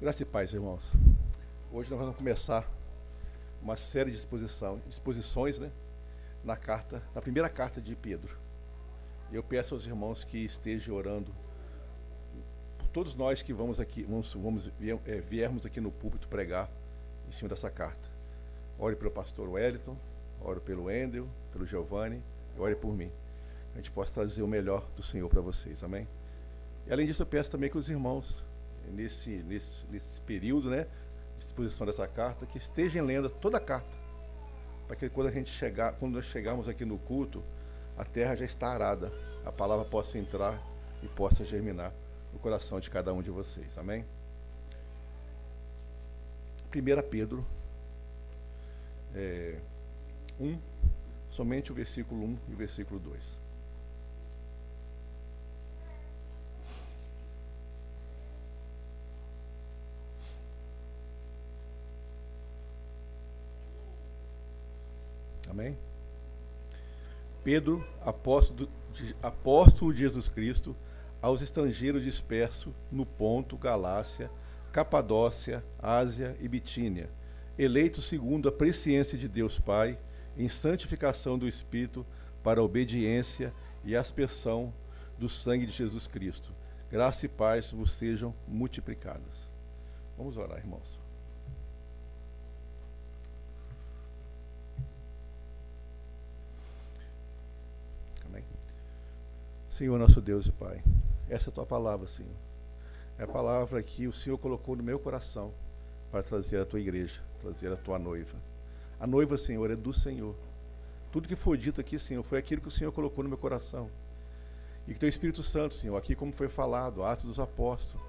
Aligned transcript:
Graças 0.00 0.22
e 0.22 0.24
paz, 0.24 0.50
irmãos. 0.54 0.82
Hoje 1.70 1.90
nós 1.90 2.00
vamos 2.00 2.16
começar 2.16 2.66
uma 3.60 3.76
série 3.76 4.10
de 4.10 4.16
exposições 4.88 5.58
né, 5.58 5.70
na 6.42 6.56
carta, 6.56 7.02
na 7.14 7.20
primeira 7.20 7.50
carta 7.50 7.82
de 7.82 7.94
Pedro. 7.94 8.34
Eu 9.30 9.42
peço 9.42 9.74
aos 9.74 9.84
irmãos 9.84 10.24
que 10.24 10.38
estejam 10.38 10.96
orando 10.96 11.34
por 12.78 12.88
todos 12.88 13.14
nós 13.14 13.42
que 13.42 13.52
vamos 13.52 13.78
aqui, 13.78 14.02
vamos, 14.04 14.32
vamos 14.32 14.70
é, 15.04 15.20
viermos 15.20 15.66
aqui 15.66 15.82
no 15.82 15.90
púlpito 15.90 16.28
pregar 16.28 16.70
em 17.28 17.32
cima 17.32 17.50
dessa 17.50 17.70
carta. 17.70 18.08
Ore 18.78 18.96
pelo 18.96 19.10
pastor 19.10 19.50
Wellington, 19.50 19.98
ore 20.40 20.60
pelo 20.60 20.90
Endel, 20.90 21.28
pelo 21.52 21.66
Giovanni, 21.66 22.22
ore 22.58 22.74
por 22.74 22.96
mim. 22.96 23.12
A 23.74 23.76
gente 23.76 23.90
possa 23.90 24.14
trazer 24.14 24.42
o 24.42 24.48
melhor 24.48 24.88
do 24.96 25.02
Senhor 25.02 25.28
para 25.28 25.42
vocês, 25.42 25.84
amém? 25.84 26.08
E 26.86 26.90
além 26.90 27.06
disso, 27.06 27.20
eu 27.20 27.26
peço 27.26 27.50
também 27.50 27.68
que 27.68 27.76
os 27.76 27.90
irmãos 27.90 28.42
nesse, 28.88 29.30
nesse, 29.42 29.84
nesse 29.90 30.20
período 30.22 30.70
né, 30.70 30.86
de 31.38 31.44
exposição 31.44 31.86
dessa 31.86 32.06
carta, 32.06 32.46
que 32.46 32.58
estejam 32.58 33.04
lendo 33.04 33.30
toda 33.30 33.58
a 33.58 33.60
carta. 33.60 33.98
Para 34.86 34.96
que 34.96 35.08
quando 35.08 35.28
a 35.28 35.30
gente 35.30 35.50
chegar, 35.50 35.92
quando 35.92 36.14
nós 36.14 36.24
chegarmos 36.24 36.68
aqui 36.68 36.84
no 36.84 36.98
culto, 36.98 37.42
a 37.96 38.04
terra 38.04 38.34
já 38.36 38.44
está 38.44 38.68
arada, 38.68 39.12
a 39.44 39.52
palavra 39.52 39.84
possa 39.84 40.18
entrar 40.18 40.60
e 41.02 41.08
possa 41.08 41.44
germinar 41.44 41.92
no 42.32 42.38
coração 42.38 42.80
de 42.80 42.90
cada 42.90 43.12
um 43.12 43.22
de 43.22 43.30
vocês. 43.30 43.76
Amém? 43.78 44.04
1 46.74 47.08
Pedro 47.08 47.44
é, 49.14 49.58
1, 50.38 50.58
somente 51.30 51.72
o 51.72 51.74
versículo 51.74 52.24
1 52.24 52.38
e 52.48 52.54
o 52.54 52.56
versículo 52.56 53.00
2. 53.00 53.39
Amém? 65.50 65.76
Pedro, 67.42 67.84
apóstolo 68.00 68.68
de, 68.92 69.16
apóstolo 69.20 69.92
de 69.92 70.00
Jesus 70.00 70.28
Cristo, 70.28 70.76
aos 71.20 71.42
estrangeiros 71.42 72.04
dispersos 72.04 72.72
no 72.90 73.04
Ponto, 73.04 73.56
Galácia, 73.56 74.30
Capadócia, 74.72 75.64
Ásia 75.80 76.36
e 76.40 76.46
Bitínia, 76.46 77.10
eleitos 77.58 78.04
segundo 78.04 78.48
a 78.48 78.52
presciência 78.52 79.18
de 79.18 79.28
Deus 79.28 79.58
Pai, 79.58 79.98
em 80.36 80.48
santificação 80.48 81.36
do 81.36 81.48
Espírito, 81.48 82.06
para 82.42 82.60
a 82.60 82.64
obediência 82.64 83.52
e 83.84 83.96
aspersão 83.96 84.72
do 85.18 85.28
sangue 85.28 85.66
de 85.66 85.72
Jesus 85.72 86.06
Cristo. 86.06 86.54
Graça 86.90 87.26
e 87.26 87.28
paz 87.28 87.72
vos 87.72 87.92
sejam 87.92 88.34
multiplicadas. 88.46 89.50
Vamos 90.16 90.36
orar, 90.36 90.58
irmãos. 90.58 90.99
Senhor 99.80 99.98
nosso 99.98 100.20
Deus 100.20 100.44
e 100.44 100.52
Pai, 100.52 100.84
essa 101.26 101.48
é 101.48 101.50
a 101.50 101.54
tua 101.54 101.64
palavra, 101.64 102.06
Senhor. 102.06 102.36
É 103.18 103.22
a 103.22 103.26
palavra 103.26 103.82
que 103.82 104.06
o 104.06 104.12
Senhor 104.12 104.36
colocou 104.36 104.76
no 104.76 104.82
meu 104.82 104.98
coração 104.98 105.54
para 106.12 106.22
trazer 106.22 106.58
a 106.58 106.66
tua 106.66 106.78
igreja, 106.78 107.22
trazer 107.40 107.72
a 107.72 107.78
tua 107.78 107.98
noiva. 107.98 108.36
A 109.00 109.06
noiva, 109.06 109.38
Senhor, 109.38 109.70
é 109.70 109.74
do 109.74 109.94
Senhor. 109.94 110.36
Tudo 111.10 111.26
que 111.26 111.34
foi 111.34 111.56
dito 111.56 111.80
aqui, 111.80 111.98
Senhor, 111.98 112.22
foi 112.22 112.38
aquilo 112.38 112.60
que 112.60 112.68
o 112.68 112.70
Senhor 112.70 112.92
colocou 112.92 113.24
no 113.24 113.30
meu 113.30 113.38
coração. 113.38 113.88
E 114.86 114.92
que 114.92 115.00
teu 115.00 115.08
Espírito 115.08 115.42
Santo, 115.42 115.74
Senhor, 115.74 115.96
aqui 115.96 116.14
como 116.14 116.30
foi 116.30 116.50
falado, 116.50 117.02
Atos 117.02 117.24
dos 117.24 117.40
Apóstolos, 117.40 118.06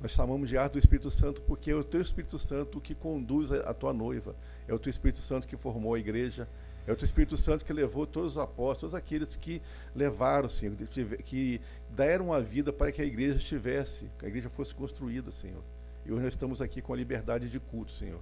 nós 0.00 0.10
chamamos 0.10 0.48
de 0.48 0.58
ato 0.58 0.72
do 0.72 0.78
Espírito 0.80 1.12
Santo 1.12 1.40
porque 1.42 1.70
é 1.70 1.76
o 1.76 1.84
teu 1.84 2.00
Espírito 2.00 2.40
Santo 2.40 2.80
que 2.80 2.92
conduz 2.92 3.52
a 3.52 3.72
tua 3.72 3.92
noiva. 3.92 4.34
É 4.66 4.74
o 4.74 4.80
teu 4.80 4.90
Espírito 4.90 5.18
Santo 5.20 5.46
que 5.46 5.56
formou 5.56 5.94
a 5.94 5.98
igreja, 6.00 6.48
é 6.86 6.92
o 6.92 7.04
Espírito 7.04 7.36
Santo 7.36 7.64
que 7.64 7.72
levou 7.72 8.06
todos 8.06 8.32
os 8.32 8.38
apóstolos, 8.38 8.80
todos 8.80 8.94
aqueles 8.94 9.36
que 9.36 9.62
levaram, 9.94 10.48
Senhor, 10.48 10.76
que 11.24 11.60
deram 11.90 12.32
a 12.32 12.40
vida 12.40 12.72
para 12.72 12.92
que 12.92 13.00
a 13.00 13.04
igreja 13.04 13.36
estivesse, 13.36 14.10
que 14.18 14.26
a 14.26 14.28
igreja 14.28 14.50
fosse 14.50 14.74
construída, 14.74 15.30
Senhor. 15.30 15.62
E 16.04 16.12
hoje 16.12 16.22
nós 16.22 16.34
estamos 16.34 16.60
aqui 16.60 16.82
com 16.82 16.92
a 16.92 16.96
liberdade 16.96 17.48
de 17.48 17.58
culto, 17.58 17.92
Senhor. 17.92 18.20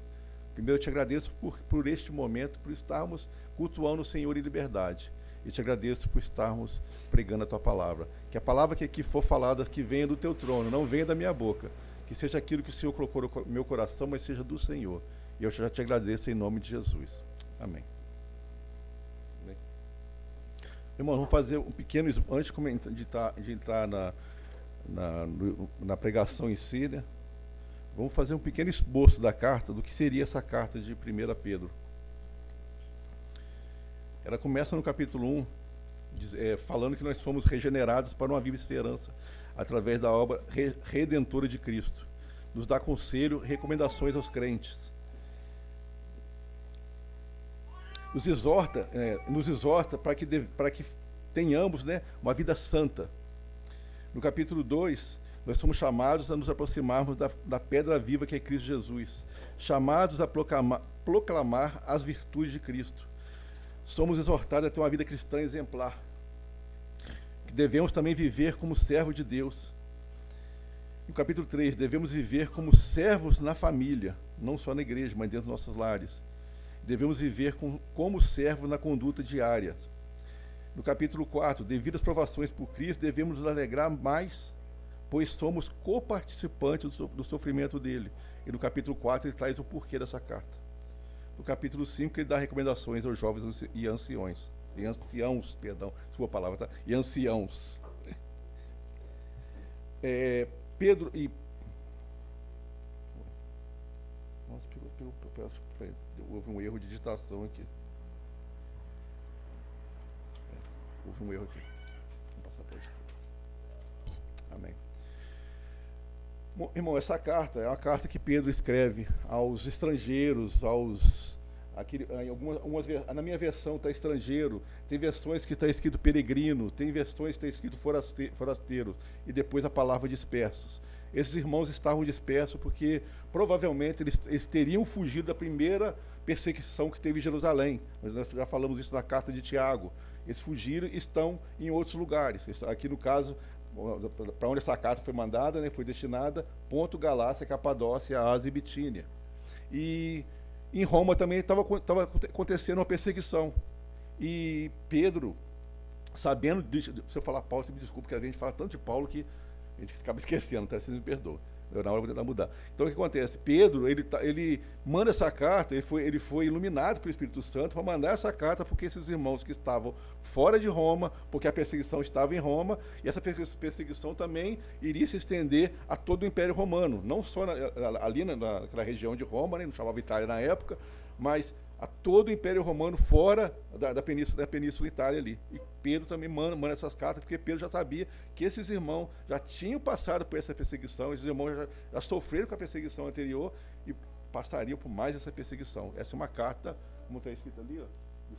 Primeiro 0.54 0.78
eu 0.78 0.82
te 0.82 0.88
agradeço 0.88 1.32
por, 1.40 1.58
por 1.68 1.86
este 1.86 2.12
momento, 2.12 2.58
por 2.60 2.72
estarmos 2.72 3.28
cultuando 3.56 4.02
o 4.02 4.04
Senhor 4.04 4.36
em 4.36 4.40
liberdade. 4.40 5.12
E 5.44 5.50
te 5.50 5.60
agradeço 5.60 6.08
por 6.08 6.20
estarmos 6.20 6.80
pregando 7.10 7.42
a 7.42 7.46
tua 7.46 7.58
palavra. 7.58 8.06
Que 8.30 8.38
a 8.38 8.40
palavra 8.40 8.76
que 8.76 8.84
aqui 8.84 9.02
for 9.02 9.22
falada, 9.22 9.64
que 9.64 9.82
venha 9.82 10.06
do 10.06 10.16
teu 10.16 10.34
trono, 10.34 10.70
não 10.70 10.86
venha 10.86 11.06
da 11.06 11.16
minha 11.16 11.32
boca. 11.32 11.68
Que 12.06 12.14
seja 12.14 12.38
aquilo 12.38 12.62
que 12.62 12.70
o 12.70 12.72
Senhor 12.72 12.92
colocou 12.92 13.44
no 13.44 13.52
meu 13.52 13.64
coração, 13.64 14.06
mas 14.06 14.22
seja 14.22 14.44
do 14.44 14.58
Senhor. 14.58 15.02
E 15.40 15.44
eu 15.44 15.50
já 15.50 15.68
te 15.68 15.80
agradeço 15.80 16.30
em 16.30 16.34
nome 16.34 16.60
de 16.60 16.70
Jesus. 16.70 17.24
Amém. 17.58 17.82
Irmãos, 21.02 21.16
vamos 21.16 21.30
fazer 21.30 21.58
um 21.58 21.72
pequeno. 21.72 22.08
Antes 22.30 22.52
de, 22.92 23.02
entrar, 23.02 23.32
de 23.32 23.52
entrar 23.52 23.88
na, 23.88 24.14
na, 24.88 25.26
na, 25.80 25.96
pregação 25.96 26.48
em 26.48 26.54
si, 26.54 26.86
né? 26.86 27.02
vamos 27.96 28.12
fazer 28.12 28.34
um 28.34 28.38
pequeno 28.38 28.70
esboço 28.70 29.20
da 29.20 29.32
carta, 29.32 29.72
do 29.72 29.82
que 29.82 29.92
seria 29.92 30.22
essa 30.22 30.41
carta 30.41 30.78
de 30.78 30.92
1 30.92 30.96
Pedro. 31.42 31.72
Ela 34.24 34.38
começa 34.38 34.76
no 34.76 34.82
capítulo 34.82 35.26
1, 35.26 35.46
diz, 36.14 36.34
é, 36.34 36.56
falando 36.56 36.96
que 36.96 37.02
nós 37.02 37.20
fomos 37.20 37.46
regenerados 37.46 38.14
para 38.14 38.30
uma 38.30 38.41
viva 38.41 38.54
esperança, 38.54 39.10
através 39.56 40.00
da 40.00 40.12
obra 40.12 40.41
redentora 40.84 41.48
de 41.48 41.58
Cristo. 41.58 42.06
Nos 42.54 42.64
dá 42.64 42.78
conselho, 42.78 43.41
recomendações 43.41 44.14
aos 44.14 44.28
crentes 44.28 44.91
nos 48.14 48.26
exorta, 48.26 48.88
é, 48.92 49.18
nos 49.28 49.48
exorta 49.48 49.96
para 49.96 50.14
que, 50.14 50.26
para 50.26 50.70
que 50.70 50.84
tenhamos 51.32 51.82
né, 51.82 52.02
uma 52.22 52.34
vida 52.34 52.54
santa. 52.54 53.10
No 54.12 54.20
capítulo 54.20 54.62
2, 54.62 55.18
nós 55.46 55.56
somos 55.58 55.76
chamados 55.76 56.30
a 56.30 56.36
nos 56.36 56.50
aproximarmos 56.50 57.16
da, 57.16 57.30
da 57.44 57.58
pedra 57.58 57.98
viva 57.98 58.26
que 58.26 58.34
é 58.34 58.40
Cristo 58.40 58.66
Jesus, 58.66 59.24
chamados 59.56 60.20
a 60.20 60.26
proclamar, 60.26 60.82
proclamar 61.04 61.82
as 61.86 62.02
virtudes 62.02 62.52
de 62.52 62.58
Cristo. 62.58 63.08
Somos 63.84 64.18
exortados 64.18 64.68
a 64.68 64.70
ter 64.70 64.80
uma 64.80 64.90
vida 64.90 65.04
cristã 65.04 65.40
exemplar. 65.40 66.00
Devemos 67.52 67.92
também 67.92 68.14
viver 68.14 68.56
como 68.56 68.76
servo 68.76 69.12
de 69.12 69.24
Deus. 69.24 69.72
No 71.08 71.14
capítulo 71.14 71.46
3, 71.46 71.74
devemos 71.74 72.12
viver 72.12 72.48
como 72.50 72.74
servos 72.76 73.40
na 73.40 73.54
família, 73.54 74.16
não 74.38 74.56
só 74.56 74.74
na 74.74 74.82
igreja, 74.82 75.14
mas 75.18 75.28
dentro 75.28 75.46
dos 75.46 75.50
nossos 75.50 75.76
lares 75.76 76.10
devemos 76.84 77.19
viver 77.19 77.54
com, 77.54 77.78
como 77.94 78.20
servo 78.20 78.66
na 78.66 78.78
conduta 78.78 79.22
diária. 79.22 79.76
No 80.75 80.82
capítulo 80.82 81.26
4, 81.26 81.65
devido 81.65 81.97
às 81.97 82.03
provações 82.03 82.50
por 82.50 82.66
Cristo, 82.69 83.00
devemos 83.00 83.38
nos 83.38 83.47
alegrar 83.47 83.91
mais, 83.91 84.54
pois 85.10 85.31
somos 85.31 85.69
coparticipantes 85.69 86.97
do, 86.97 87.09
do 87.09 87.25
sofrimento 87.25 87.78
dele. 87.78 88.10
E 88.47 88.53
no 88.53 88.59
capítulo 88.59 88.97
4 88.97 89.28
ele 89.28 89.37
traz 89.37 89.59
o 89.59 89.65
porquê 89.65 89.98
dessa 89.98 90.19
carta. 90.19 90.62
No 91.37 91.44
capítulo 91.44 91.84
5 91.84 92.19
ele 92.19 92.28
dá 92.28 92.38
recomendações 92.38 93.04
aos 93.04 93.19
jovens 93.19 93.65
e 93.75 93.87
anciões. 93.87 94.50
E 94.76 94.87
anciãos, 94.87 95.54
perdão, 95.54 95.92
sua 96.16 96.26
palavra, 96.26 96.66
tá? 96.66 96.69
E 96.87 96.94
anciãos. 96.94 97.78
É, 100.03 100.48
Pedro 100.78 101.10
e. 101.15 101.31
Nossa, 104.48 104.66
pegou, 104.69 104.91
pegou, 104.98 105.12
pegou, 105.21 105.50
pegou, 105.78 105.94
houve 106.31 106.50
um 106.50 106.60
erro 106.60 106.78
de 106.78 106.87
digitação 106.87 107.44
aqui. 107.44 107.62
É, 110.53 110.56
houve 111.06 111.25
um 111.25 111.33
erro 111.33 111.44
aqui. 111.44 111.60
Vamos 112.37 112.56
passar 112.56 112.65
para 112.65 114.57
Amém. 114.57 114.74
Irmão, 116.74 116.98
essa 116.98 117.19
carta 117.19 117.60
é 117.60 117.66
uma 117.66 117.77
carta 117.77 118.07
que 118.07 118.19
Pedro 118.19 118.51
escreve 118.51 119.09
aos 119.28 119.66
estrangeiros, 119.66 120.63
aos 120.63 121.39
Aqui, 121.74 122.07
em 122.10 122.28
algumas, 122.28 122.59
algumas, 122.59 122.86
na 123.15 123.22
minha 123.22 123.39
versão 123.39 123.77
está 123.77 123.91
estrangeiro, 123.91 124.60
tem 124.89 124.98
versões 124.98 125.47
que 125.47 125.54
está 125.54 125.66
escrito 125.66 125.98
peregrino, 125.98 126.71
tem 126.71 126.92
versões 126.92 127.39
que 127.39 127.47
está 127.47 127.48
escrito 127.48 127.78
forasteiro, 127.78 128.34
forasteiro, 128.36 128.97
e 129.27 129.33
depois 129.33 129.65
a 129.65 129.71
palavra 129.71 130.07
dispersos. 130.07 130.83
Esses 131.15 131.34
irmãos 131.34 131.71
estavam 131.71 132.04
dispersos 132.04 132.60
porque 132.60 133.03
provavelmente 133.33 134.03
eles, 134.03 134.21
eles 134.27 134.45
teriam 134.45 134.84
fugido 134.84 135.28
da 135.28 135.34
primeira 135.34 135.97
perseguição 136.24 136.91
que 136.91 137.01
teve 137.01 137.19
em 137.19 137.22
Jerusalém. 137.22 137.80
Nós 138.03 138.30
já 138.30 138.47
falamos 138.47 138.78
isso 138.78 138.95
na 138.95 139.03
carta 139.03 139.33
de 139.33 139.42
Tiago. 139.42 139.92
Eles 140.24 140.41
fugiram 140.41 140.86
e 140.86 140.97
estão 140.97 141.39
em 141.59 141.71
outros 141.71 141.95
lugares. 141.95 142.63
Aqui 142.65 142.89
no 142.89 142.97
caso, 142.97 143.36
para 144.39 144.48
onde 144.48 144.59
essa 144.59 144.77
carta 144.77 145.03
foi 145.03 145.13
mandada, 145.13 145.60
né, 145.60 145.71
foi 145.71 145.84
destinada, 145.84 146.47
Ponto, 146.69 146.97
Galácia, 146.98 147.47
Capadócia, 147.47 148.21
Ásia 148.21 148.48
e 148.48 148.51
Bitínia. 148.51 149.04
E 149.71 150.24
em 150.72 150.84
Roma 150.84 151.16
também 151.16 151.39
estava 151.39 151.60
acontecendo 151.60 152.78
uma 152.78 152.84
perseguição. 152.84 153.53
E 154.21 154.71
Pedro, 154.89 155.36
sabendo 156.15 156.63
disso, 156.63 156.95
se 157.09 157.18
eu 157.18 157.22
falar 157.22 157.42
Paulo, 157.42 157.65
você 157.65 157.72
me 157.72 157.80
desculpe, 157.80 158.03
porque 158.03 158.15
a 158.15 158.21
gente 158.21 158.39
fala 158.39 158.53
tanto 158.53 158.71
de 158.71 158.78
Paulo 158.78 159.09
que 159.09 159.27
a 159.78 159.80
gente 159.80 159.95
acaba 160.01 160.18
esquecendo, 160.18 160.66
tá? 160.66 160.78
Vocês 160.78 160.95
me 160.97 161.03
perdoam. 161.03 161.41
Na 161.83 161.91
hora 161.91 162.24
mudar. 162.24 162.51
Então 162.74 162.86
o 162.86 162.89
que 162.89 162.95
acontece? 162.95 163.39
Pedro, 163.39 163.89
ele, 163.89 164.03
tá, 164.03 164.24
ele 164.24 164.60
manda 164.84 165.10
essa 165.10 165.30
carta, 165.30 165.74
ele 165.74 165.83
foi, 165.83 166.03
ele 166.04 166.19
foi 166.19 166.47
iluminado 166.47 167.01
pelo 167.01 167.10
Espírito 167.10 167.41
Santo 167.41 167.74
para 167.74 167.83
mandar 167.83 168.13
essa 168.13 168.33
carta 168.33 168.65
porque 168.65 168.86
esses 168.86 169.09
irmãos 169.09 169.42
que 169.42 169.53
estavam 169.53 169.95
fora 170.22 170.59
de 170.59 170.66
Roma, 170.66 171.13
porque 171.30 171.48
a 171.48 171.53
perseguição 171.53 172.03
estava 172.03 172.34
em 172.34 172.39
Roma, 172.39 172.78
e 173.03 173.09
essa 173.09 173.21
perseguição 173.21 174.15
também 174.15 174.59
iria 174.80 175.07
se 175.07 175.16
estender 175.16 175.72
a 175.89 175.97
todo 175.97 176.24
o 176.24 176.27
Império 176.27 176.54
Romano, 176.54 177.01
não 177.04 177.22
só 177.22 177.47
na, 177.47 177.54
ali 178.01 178.25
na, 178.25 178.36
naquela 178.36 178.83
região 178.83 179.16
de 179.16 179.25
Roma, 179.25 179.59
né, 179.59 179.65
não 179.65 179.72
chamava 179.72 179.98
Itália 179.98 180.27
na 180.27 180.41
época, 180.41 180.78
mas 181.18 181.54
a 181.82 181.86
todo 181.88 182.28
o 182.28 182.30
Império 182.30 182.62
Romano 182.62 182.96
fora 182.96 183.52
da, 183.76 183.92
da, 183.92 184.00
península, 184.00 184.36
da 184.36 184.46
Península 184.46 184.86
Itália 184.86 185.18
ali. 185.18 185.36
E 185.50 185.60
Pedro 185.82 186.06
também 186.06 186.28
manda, 186.28 186.54
manda, 186.54 186.72
essas 186.72 186.94
cartas, 186.94 187.24
porque 187.24 187.36
Pedro 187.36 187.58
já 187.58 187.68
sabia 187.68 188.06
que 188.36 188.44
esses 188.44 188.70
irmãos 188.70 189.08
já 189.28 189.36
tinham 189.40 189.80
passado 189.80 190.24
por 190.24 190.38
essa 190.38 190.54
perseguição, 190.54 191.12
esses 191.12 191.26
irmãos 191.26 191.56
já, 191.56 191.68
já 191.94 192.00
sofreram 192.00 192.46
com 192.46 192.54
a 192.54 192.56
perseguição 192.56 193.08
anterior 193.08 193.52
e 193.84 193.92
passariam 194.30 194.78
por 194.78 194.88
mais 194.88 195.16
essa 195.16 195.32
perseguição. 195.32 195.92
Essa 195.96 196.14
é 196.14 196.16
uma 196.16 196.28
carta, 196.28 196.76
como 197.08 197.18
está 197.18 197.32
escrito 197.32 197.60
ali, 197.60 197.80
ó, 197.80 197.86
de 198.30 198.36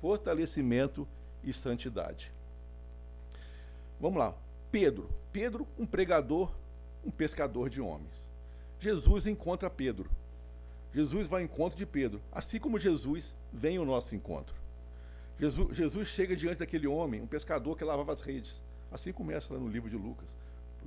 fortalecimento 0.00 1.06
e 1.44 1.52
santidade. 1.52 2.32
Vamos 4.00 4.18
lá. 4.18 4.34
Pedro. 4.72 5.08
Pedro, 5.32 5.68
um 5.78 5.86
pregador, 5.86 6.52
um 7.04 7.12
pescador 7.12 7.70
de 7.70 7.80
homens. 7.80 8.26
Jesus 8.80 9.24
encontra 9.24 9.70
Pedro. 9.70 10.10
Jesus 10.96 11.28
vai 11.28 11.42
ao 11.42 11.44
encontro 11.44 11.76
de 11.76 11.84
Pedro, 11.84 12.22
assim 12.32 12.58
como 12.58 12.78
Jesus 12.78 13.36
vem 13.52 13.76
ao 13.76 13.84
nosso 13.84 14.14
encontro. 14.14 14.54
Jesus, 15.38 15.76
Jesus 15.76 16.08
chega 16.08 16.34
diante 16.34 16.60
daquele 16.60 16.86
homem, 16.86 17.20
um 17.20 17.26
pescador 17.26 17.76
que 17.76 17.84
lavava 17.84 18.14
as 18.14 18.20
redes. 18.22 18.64
Assim 18.90 19.12
começa 19.12 19.52
lá 19.52 19.60
no 19.60 19.68
livro 19.68 19.90
de 19.90 19.96
Lucas. 19.96 20.26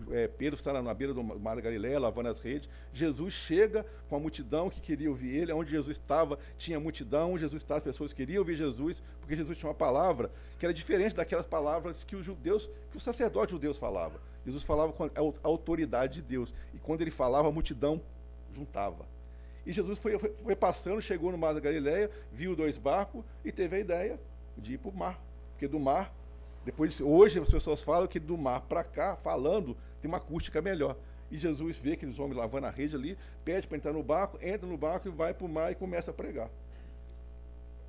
É, 0.10 0.28
Pedro 0.28 0.56
está 0.56 0.72
lá 0.72 0.82
na 0.82 0.96
beira 0.96 1.14
do 1.14 1.22
mar 1.24 1.56
da 1.56 1.62
Galileia, 1.62 2.00
lavando 2.00 2.28
as 2.28 2.40
redes. 2.40 2.68
Jesus 2.92 3.36
chega 3.36 3.86
com 4.10 4.16
a 4.16 4.20
multidão 4.20 4.68
que 4.68 4.82
queria 4.82 5.12
ouvir 5.12 5.30
ele. 5.30 5.54
Onde 5.54 5.70
Jesus 5.70 5.96
estava, 6.00 6.40
tinha 6.58 6.80
multidão. 6.80 7.38
Jesus 7.38 7.62
estava, 7.62 7.78
as 7.78 7.84
pessoas 7.84 8.12
queriam 8.12 8.40
ouvir 8.40 8.56
Jesus, 8.56 9.04
porque 9.20 9.36
Jesus 9.36 9.60
tinha 9.60 9.70
uma 9.70 9.76
palavra 9.76 10.32
que 10.58 10.66
era 10.66 10.74
diferente 10.74 11.16
daquelas 11.16 11.46
palavras 11.46 12.04
que 12.04 12.16
os 12.16 12.26
judeus, 12.26 12.68
que 12.90 12.98
o 12.98 13.00
sacerdote 13.00 13.52
judeus 13.52 13.78
falava. 13.78 14.20
Jesus 14.44 14.64
falava 14.64 14.92
com 14.92 15.04
a 15.04 15.10
autoridade 15.44 16.16
de 16.16 16.22
Deus. 16.24 16.52
E 16.74 16.80
quando 16.80 17.02
ele 17.02 17.12
falava, 17.12 17.48
a 17.48 17.52
multidão 17.52 18.02
juntava. 18.52 19.06
E 19.70 19.72
Jesus 19.72 20.00
foi, 20.00 20.18
foi, 20.18 20.32
foi 20.32 20.56
passando, 20.56 21.00
chegou 21.00 21.32
no 21.32 21.38
mar 21.38 21.54
da 21.54 21.60
Galileia, 21.60 22.10
viu 22.32 22.56
dois 22.56 22.76
barcos 22.76 23.24
e 23.46 23.52
teve 23.52 23.76
a 23.76 23.80
ideia 23.80 24.20
de 24.58 24.74
ir 24.74 24.78
para 24.80 24.90
o 24.90 24.98
mar. 24.98 25.22
Porque 25.52 25.68
do 25.68 25.80
mar, 25.80 26.12
depois 26.66 27.00
hoje 27.00 27.38
as 27.38 27.52
pessoas 27.52 27.84
falam 27.84 28.08
que 28.08 28.20
do 28.20 28.36
mar 28.36 28.62
para 28.62 28.84
cá, 28.84 29.16
falando, 29.18 29.78
tem 30.02 30.10
uma 30.10 30.18
acústica 30.18 30.60
melhor. 30.60 30.98
E 31.30 31.38
Jesus 31.38 31.78
vê 31.78 31.92
aqueles 31.92 32.18
homens 32.18 32.36
lavando 32.36 32.66
a 32.66 32.72
rede 32.72 32.96
ali, 32.96 33.16
pede 33.46 33.68
para 33.68 33.78
entrar 33.78 33.94
no 33.94 34.02
barco, 34.02 34.40
entra 34.42 34.66
no 34.66 34.76
barco 34.76 35.08
e 35.08 35.12
vai 35.12 35.36
para 35.36 35.46
o 35.46 35.50
mar 35.50 35.72
e 35.72 35.76
começa 35.76 36.10
a 36.10 36.14
pregar. 36.16 36.50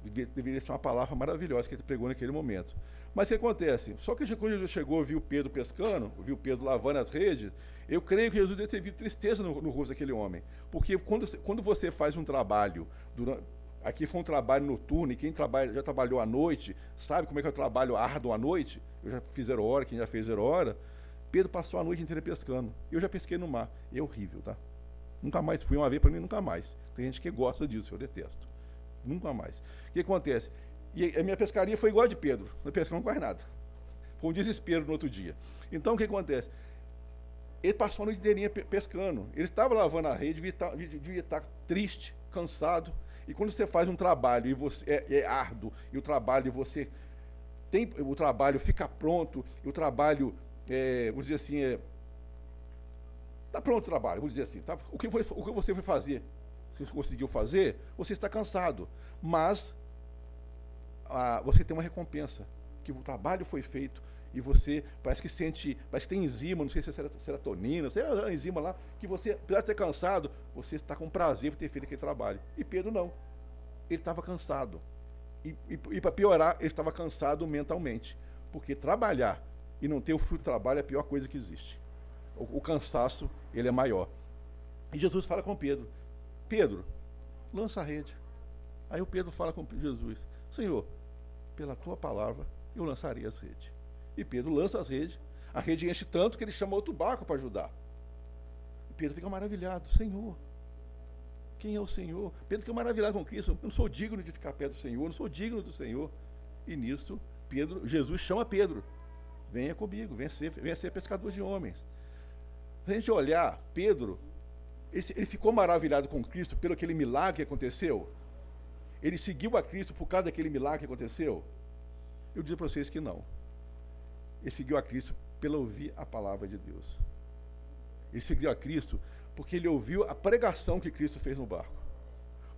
Deveria 0.05 0.61
ser 0.61 0.73
uma 0.73 0.79
palavra 0.79 1.17
maravilhosa 1.17 1.67
que 1.67 1.77
ele 1.77 1.83
pregou 1.83 2.09
naquele 2.09 2.31
momento. 2.31 2.77
Mas 3.15 3.27
o 3.27 3.29
que 3.29 3.35
acontece? 3.37 3.95
Só 3.99 4.15
que 4.15 4.27
quando 4.37 4.53
Jesus 4.53 4.71
chegou, 4.71 5.03
viu 5.03 5.19
Pedro 5.19 5.51
pescando, 5.51 6.13
viu 6.19 6.37
Pedro 6.37 6.63
lavando 6.67 6.99
as 6.99 7.09
redes, 7.09 7.51
eu 7.91 8.01
creio 8.01 8.31
que 8.31 8.37
Jesus 8.37 8.57
deve 8.57 8.69
ter 8.69 8.81
visto 8.81 8.97
tristeza 8.97 9.43
no, 9.43 9.61
no 9.61 9.69
rosto 9.71 9.89
daquele 9.89 10.13
homem. 10.13 10.43
Porque 10.71 10.97
quando, 10.97 11.27
quando 11.39 11.61
você 11.61 11.91
faz 11.91 12.17
um 12.17 12.23
trabalho, 12.23 12.87
durante, 13.17 13.43
aqui 13.83 14.07
foi 14.07 14.21
um 14.21 14.25
trabalho 14.25 14.65
noturno, 14.65 15.13
e 15.13 15.17
quem 15.17 15.33
trabalha, 15.33 15.73
já 15.73 15.83
trabalhou 15.83 16.21
à 16.21 16.25
noite, 16.25 16.77
sabe 16.97 17.27
como 17.27 17.41
é 17.41 17.43
que 17.43 17.49
é 17.49 17.51
o 17.51 17.55
trabalho 17.55 17.97
árduo 17.97 18.33
à 18.33 18.39
noite? 18.39 18.81
Eu 19.03 19.11
já 19.11 19.21
fiz 19.33 19.49
zero 19.49 19.65
hora, 19.65 19.85
quem 19.85 19.99
já 19.99 20.07
fez 20.07 20.27
zero 20.27 20.41
hora. 20.43 20.77
Pedro 21.33 21.49
passou 21.49 21.81
a 21.81 21.85
noite 21.85 22.01
inteira 22.01 22.23
pescando. 22.23 22.73
Eu 22.93 23.01
já 23.01 23.09
pesquei 23.09 23.37
no 23.37 23.49
mar. 23.49 23.69
É 23.93 24.01
horrível, 24.01 24.41
tá? 24.41 24.57
Nunca 25.21 25.43
mais 25.43 25.63
fui 25.63 25.77
uma 25.77 25.91
vez 25.91 26.01
para 26.01 26.11
mim, 26.11 26.21
nunca 26.21 26.41
mais. 26.41 26.77
Tem 26.95 27.05
gente 27.07 27.21
que 27.21 27.31
gosta 27.31 27.67
disso, 27.67 27.93
eu 27.93 27.99
detesto. 27.99 28.49
Nunca 29.05 29.33
mais. 29.33 29.59
O 29.89 29.93
que 29.93 30.01
acontece? 30.01 30.49
E 30.95 31.19
a 31.19 31.23
minha 31.23 31.37
pescaria 31.37 31.77
foi 31.77 31.91
igual 31.91 32.05
a 32.05 32.09
de 32.09 32.17
Pedro. 32.17 32.49
Não 32.65 32.71
pescamos 32.71 33.03
quase 33.03 33.19
nada. 33.19 33.41
Foi 34.19 34.31
um 34.31 34.33
desespero 34.33 34.85
no 34.85 34.93
outro 34.93 35.09
dia. 35.09 35.35
Então 35.73 35.95
o 35.95 35.97
que 35.97 36.05
acontece? 36.05 36.49
Ele 37.63 37.75
passou 37.75 38.05
a 38.05 38.07
noite 38.07 38.19
inteirinha 38.19 38.49
pescando. 38.49 39.29
Ele 39.35 39.45
estava 39.45 39.75
lavando 39.75 40.09
a 40.09 40.15
rede, 40.15 40.35
devia 40.35 40.51
estar, 40.51 40.77
devia 40.77 41.21
estar 41.21 41.45
triste, 41.67 42.15
cansado. 42.31 42.93
E 43.29 43.35
quando 43.35 43.53
você 43.53 43.67
faz 43.67 43.89
um 43.89 43.97
trabalho 43.97 44.49
e 44.49 44.55
você 44.55 44.85
é, 44.91 45.19
é 45.19 45.27
árduo, 45.27 45.73
e 45.93 45.99
o 45.99 46.03
trabalho 46.03 46.51
você 46.51 46.89
tem 47.71 47.93
o 47.99 48.15
trabalho 48.17 48.59
fica 48.59 48.89
pronto, 48.89 49.45
e 49.65 49.69
o 49.69 49.73
trabalho, 49.73 50.35
é, 50.69 51.11
vamos 51.11 51.27
dizer 51.27 51.37
assim, 51.37 51.63
é, 51.63 51.79
está 53.47 53.61
pronto 53.61 53.85
o 53.87 53.89
trabalho, 53.89 54.21
vamos 54.21 54.35
dizer 54.35 54.43
assim, 54.43 54.61
tá? 54.61 54.77
o, 54.91 54.99
que 54.99 55.09
foi, 55.09 55.25
o 55.31 55.45
que 55.45 55.53
você 55.53 55.73
foi 55.73 55.83
fazer, 55.83 56.23
se 56.77 56.85
você 56.85 56.93
conseguiu 56.93 57.29
fazer, 57.29 57.77
você 57.97 58.13
está 58.13 58.29
cansado, 58.29 58.89
mas 59.23 59.73
ah, 61.07 61.41
você 61.45 61.63
tem 61.63 61.77
uma 61.77 61.83
recompensa, 61.83 62.47
que 62.83 62.91
o 62.91 63.03
trabalho 63.03 63.45
foi 63.45 63.63
feito, 63.63 64.03
e 64.33 64.41
você 64.41 64.85
parece 65.03 65.21
que 65.21 65.29
sente, 65.29 65.77
parece 65.91 66.07
que 66.07 66.15
tem 66.15 66.25
enzima, 66.25 66.63
não 66.63 66.71
sei 66.71 66.83
se 66.83 66.91
é 66.91 66.93
serotonina, 66.93 67.91
sei 67.91 68.03
lá, 68.03 68.33
enzima 68.33 68.61
lá, 68.61 68.77
que 68.99 69.07
você, 69.07 69.33
apesar 69.33 69.61
de 69.61 69.67
ser 69.67 69.75
cansado, 69.75 70.31
você 70.55 70.77
está 70.77 70.95
com 70.95 71.09
prazer 71.09 71.51
por 71.51 71.57
ter 71.57 71.69
feito 71.69 71.85
aquele 71.85 72.01
trabalho. 72.01 72.41
E 72.57 72.63
Pedro 72.63 72.93
não. 72.93 73.13
Ele 73.89 74.01
estava 74.01 74.23
cansado. 74.23 74.81
E, 75.45 75.57
e, 75.69 75.81
e 75.91 76.01
para 76.01 76.13
piorar, 76.13 76.57
ele 76.61 76.69
estava 76.69 76.93
cansado 76.93 77.47
mentalmente. 77.47 78.17
Porque 78.53 78.75
trabalhar 78.75 79.43
e 79.83 79.89
não 79.89 80.01
ter 80.01 80.13
o 80.13 80.19
fruto 80.19 80.43
do 80.43 80.45
trabalho 80.45 80.79
é 80.79 80.81
a 80.81 80.85
pior 80.85 81.03
coisa 81.03 81.27
que 81.27 81.37
existe. 81.37 81.81
O, 82.37 82.59
o 82.59 82.61
cansaço, 82.61 83.29
ele 83.53 83.67
é 83.67 83.73
maior. 83.73 84.09
E 84.93 84.99
Jesus 84.99 85.25
fala 85.25 85.43
com 85.43 85.57
Pedro, 85.57 85.89
Pedro, 86.49 86.85
lança 87.53 87.81
a 87.81 87.85
rede. 87.85 88.17
Aí 88.89 89.01
o 89.01 89.07
Pedro 89.07 89.31
fala 89.31 89.53
com 89.53 89.67
Jesus, 89.79 90.19
Senhor, 90.51 90.85
pela 91.55 91.77
tua 91.77 91.97
palavra 91.97 92.45
eu 92.75 92.85
lançarei 92.85 93.25
as 93.25 93.39
redes. 93.39 93.73
E 94.17 94.25
Pedro 94.25 94.53
lança 94.53 94.79
as 94.79 94.89
redes. 94.89 95.19
A 95.53 95.61
rede 95.61 95.89
enche 95.89 96.05
tanto 96.05 96.39
que 96.39 96.45
ele 96.45 96.53
chama 96.53 96.77
outro 96.77 96.93
barco 96.93 97.25
para 97.25 97.37
ajudar. 97.37 97.71
E 98.91 98.95
Pedro 98.95 99.15
fica 99.15 99.29
maravilhado. 99.29 99.89
Senhor, 99.89 100.37
quem 101.59 101.75
é 101.75 101.81
o 101.81 101.87
Senhor? 101.87 102.33
Pedro 102.49 102.63
fica 102.63 102.73
maravilhado 102.73 103.19
com 103.19 103.25
Cristo. 103.25 103.53
Eu 103.53 103.59
não 103.63 103.71
sou 103.71 103.89
digno 103.89 104.23
de 104.23 104.33
ficar 104.33 104.53
perto 104.53 104.73
do 104.73 104.79
Senhor, 104.79 105.03
não 105.03 105.13
sou 105.13 105.29
digno 105.29 105.63
do 105.63 105.73
Senhor. 105.73 106.11
E 106.67 106.77
nisso, 106.77 107.21
Pedro, 107.49 107.87
Jesus 107.87 108.21
chama 108.21 108.45
Pedro. 108.45 108.83
Venha 109.53 109.75
comigo, 109.75 110.15
venha 110.15 110.31
ser, 110.31 110.51
venha 110.51 110.77
ser 110.77 110.93
pescador 110.93 111.33
de 111.33 111.43
homens. 111.43 111.85
Se 112.85 112.93
a 112.93 112.95
gente 112.95 113.11
olhar, 113.11 113.61
Pedro, 113.75 114.19
ele, 114.93 115.05
ele 115.17 115.27
ficou 115.27 115.53
maravilhado 115.53 116.09
com 116.09 116.23
Cristo 116.23 116.57
pelo 116.57 116.75
aquele 116.75 116.95
milagre 116.95 117.37
que 117.37 117.43
aconteceu. 117.43 118.09
Ele 119.03 119.19
seguiu 119.19 119.57
a 119.57 119.63
Cristo 119.63 119.93
por 119.95 120.07
causa 120.07 120.27
daquele 120.27 120.49
milagre 120.49 120.81
que 120.81 120.85
aconteceu. 120.85 121.45
Eu 122.35 122.43
digo 122.43 122.57
para 122.57 122.69
vocês 122.69 122.89
que 122.89 123.01
não. 123.01 123.25
Ele 124.43 124.51
seguiu 124.51 124.77
a 124.77 124.83
Cristo 124.83 125.15
pelo 125.41 125.59
ouvir 125.59 125.93
a 125.97 126.05
palavra 126.05 126.47
de 126.47 126.59
Deus. 126.59 126.99
Ele 128.13 128.23
seguiu 128.23 128.51
a 128.51 128.55
Cristo 128.55 129.01
porque 129.35 129.57
ele 129.57 129.69
ouviu 129.69 130.05
a 130.09 130.15
pregação 130.15 130.81
que 130.81 130.91
Cristo 130.91 131.19
fez 131.19 131.39
no 131.39 131.47
barco. 131.47 131.81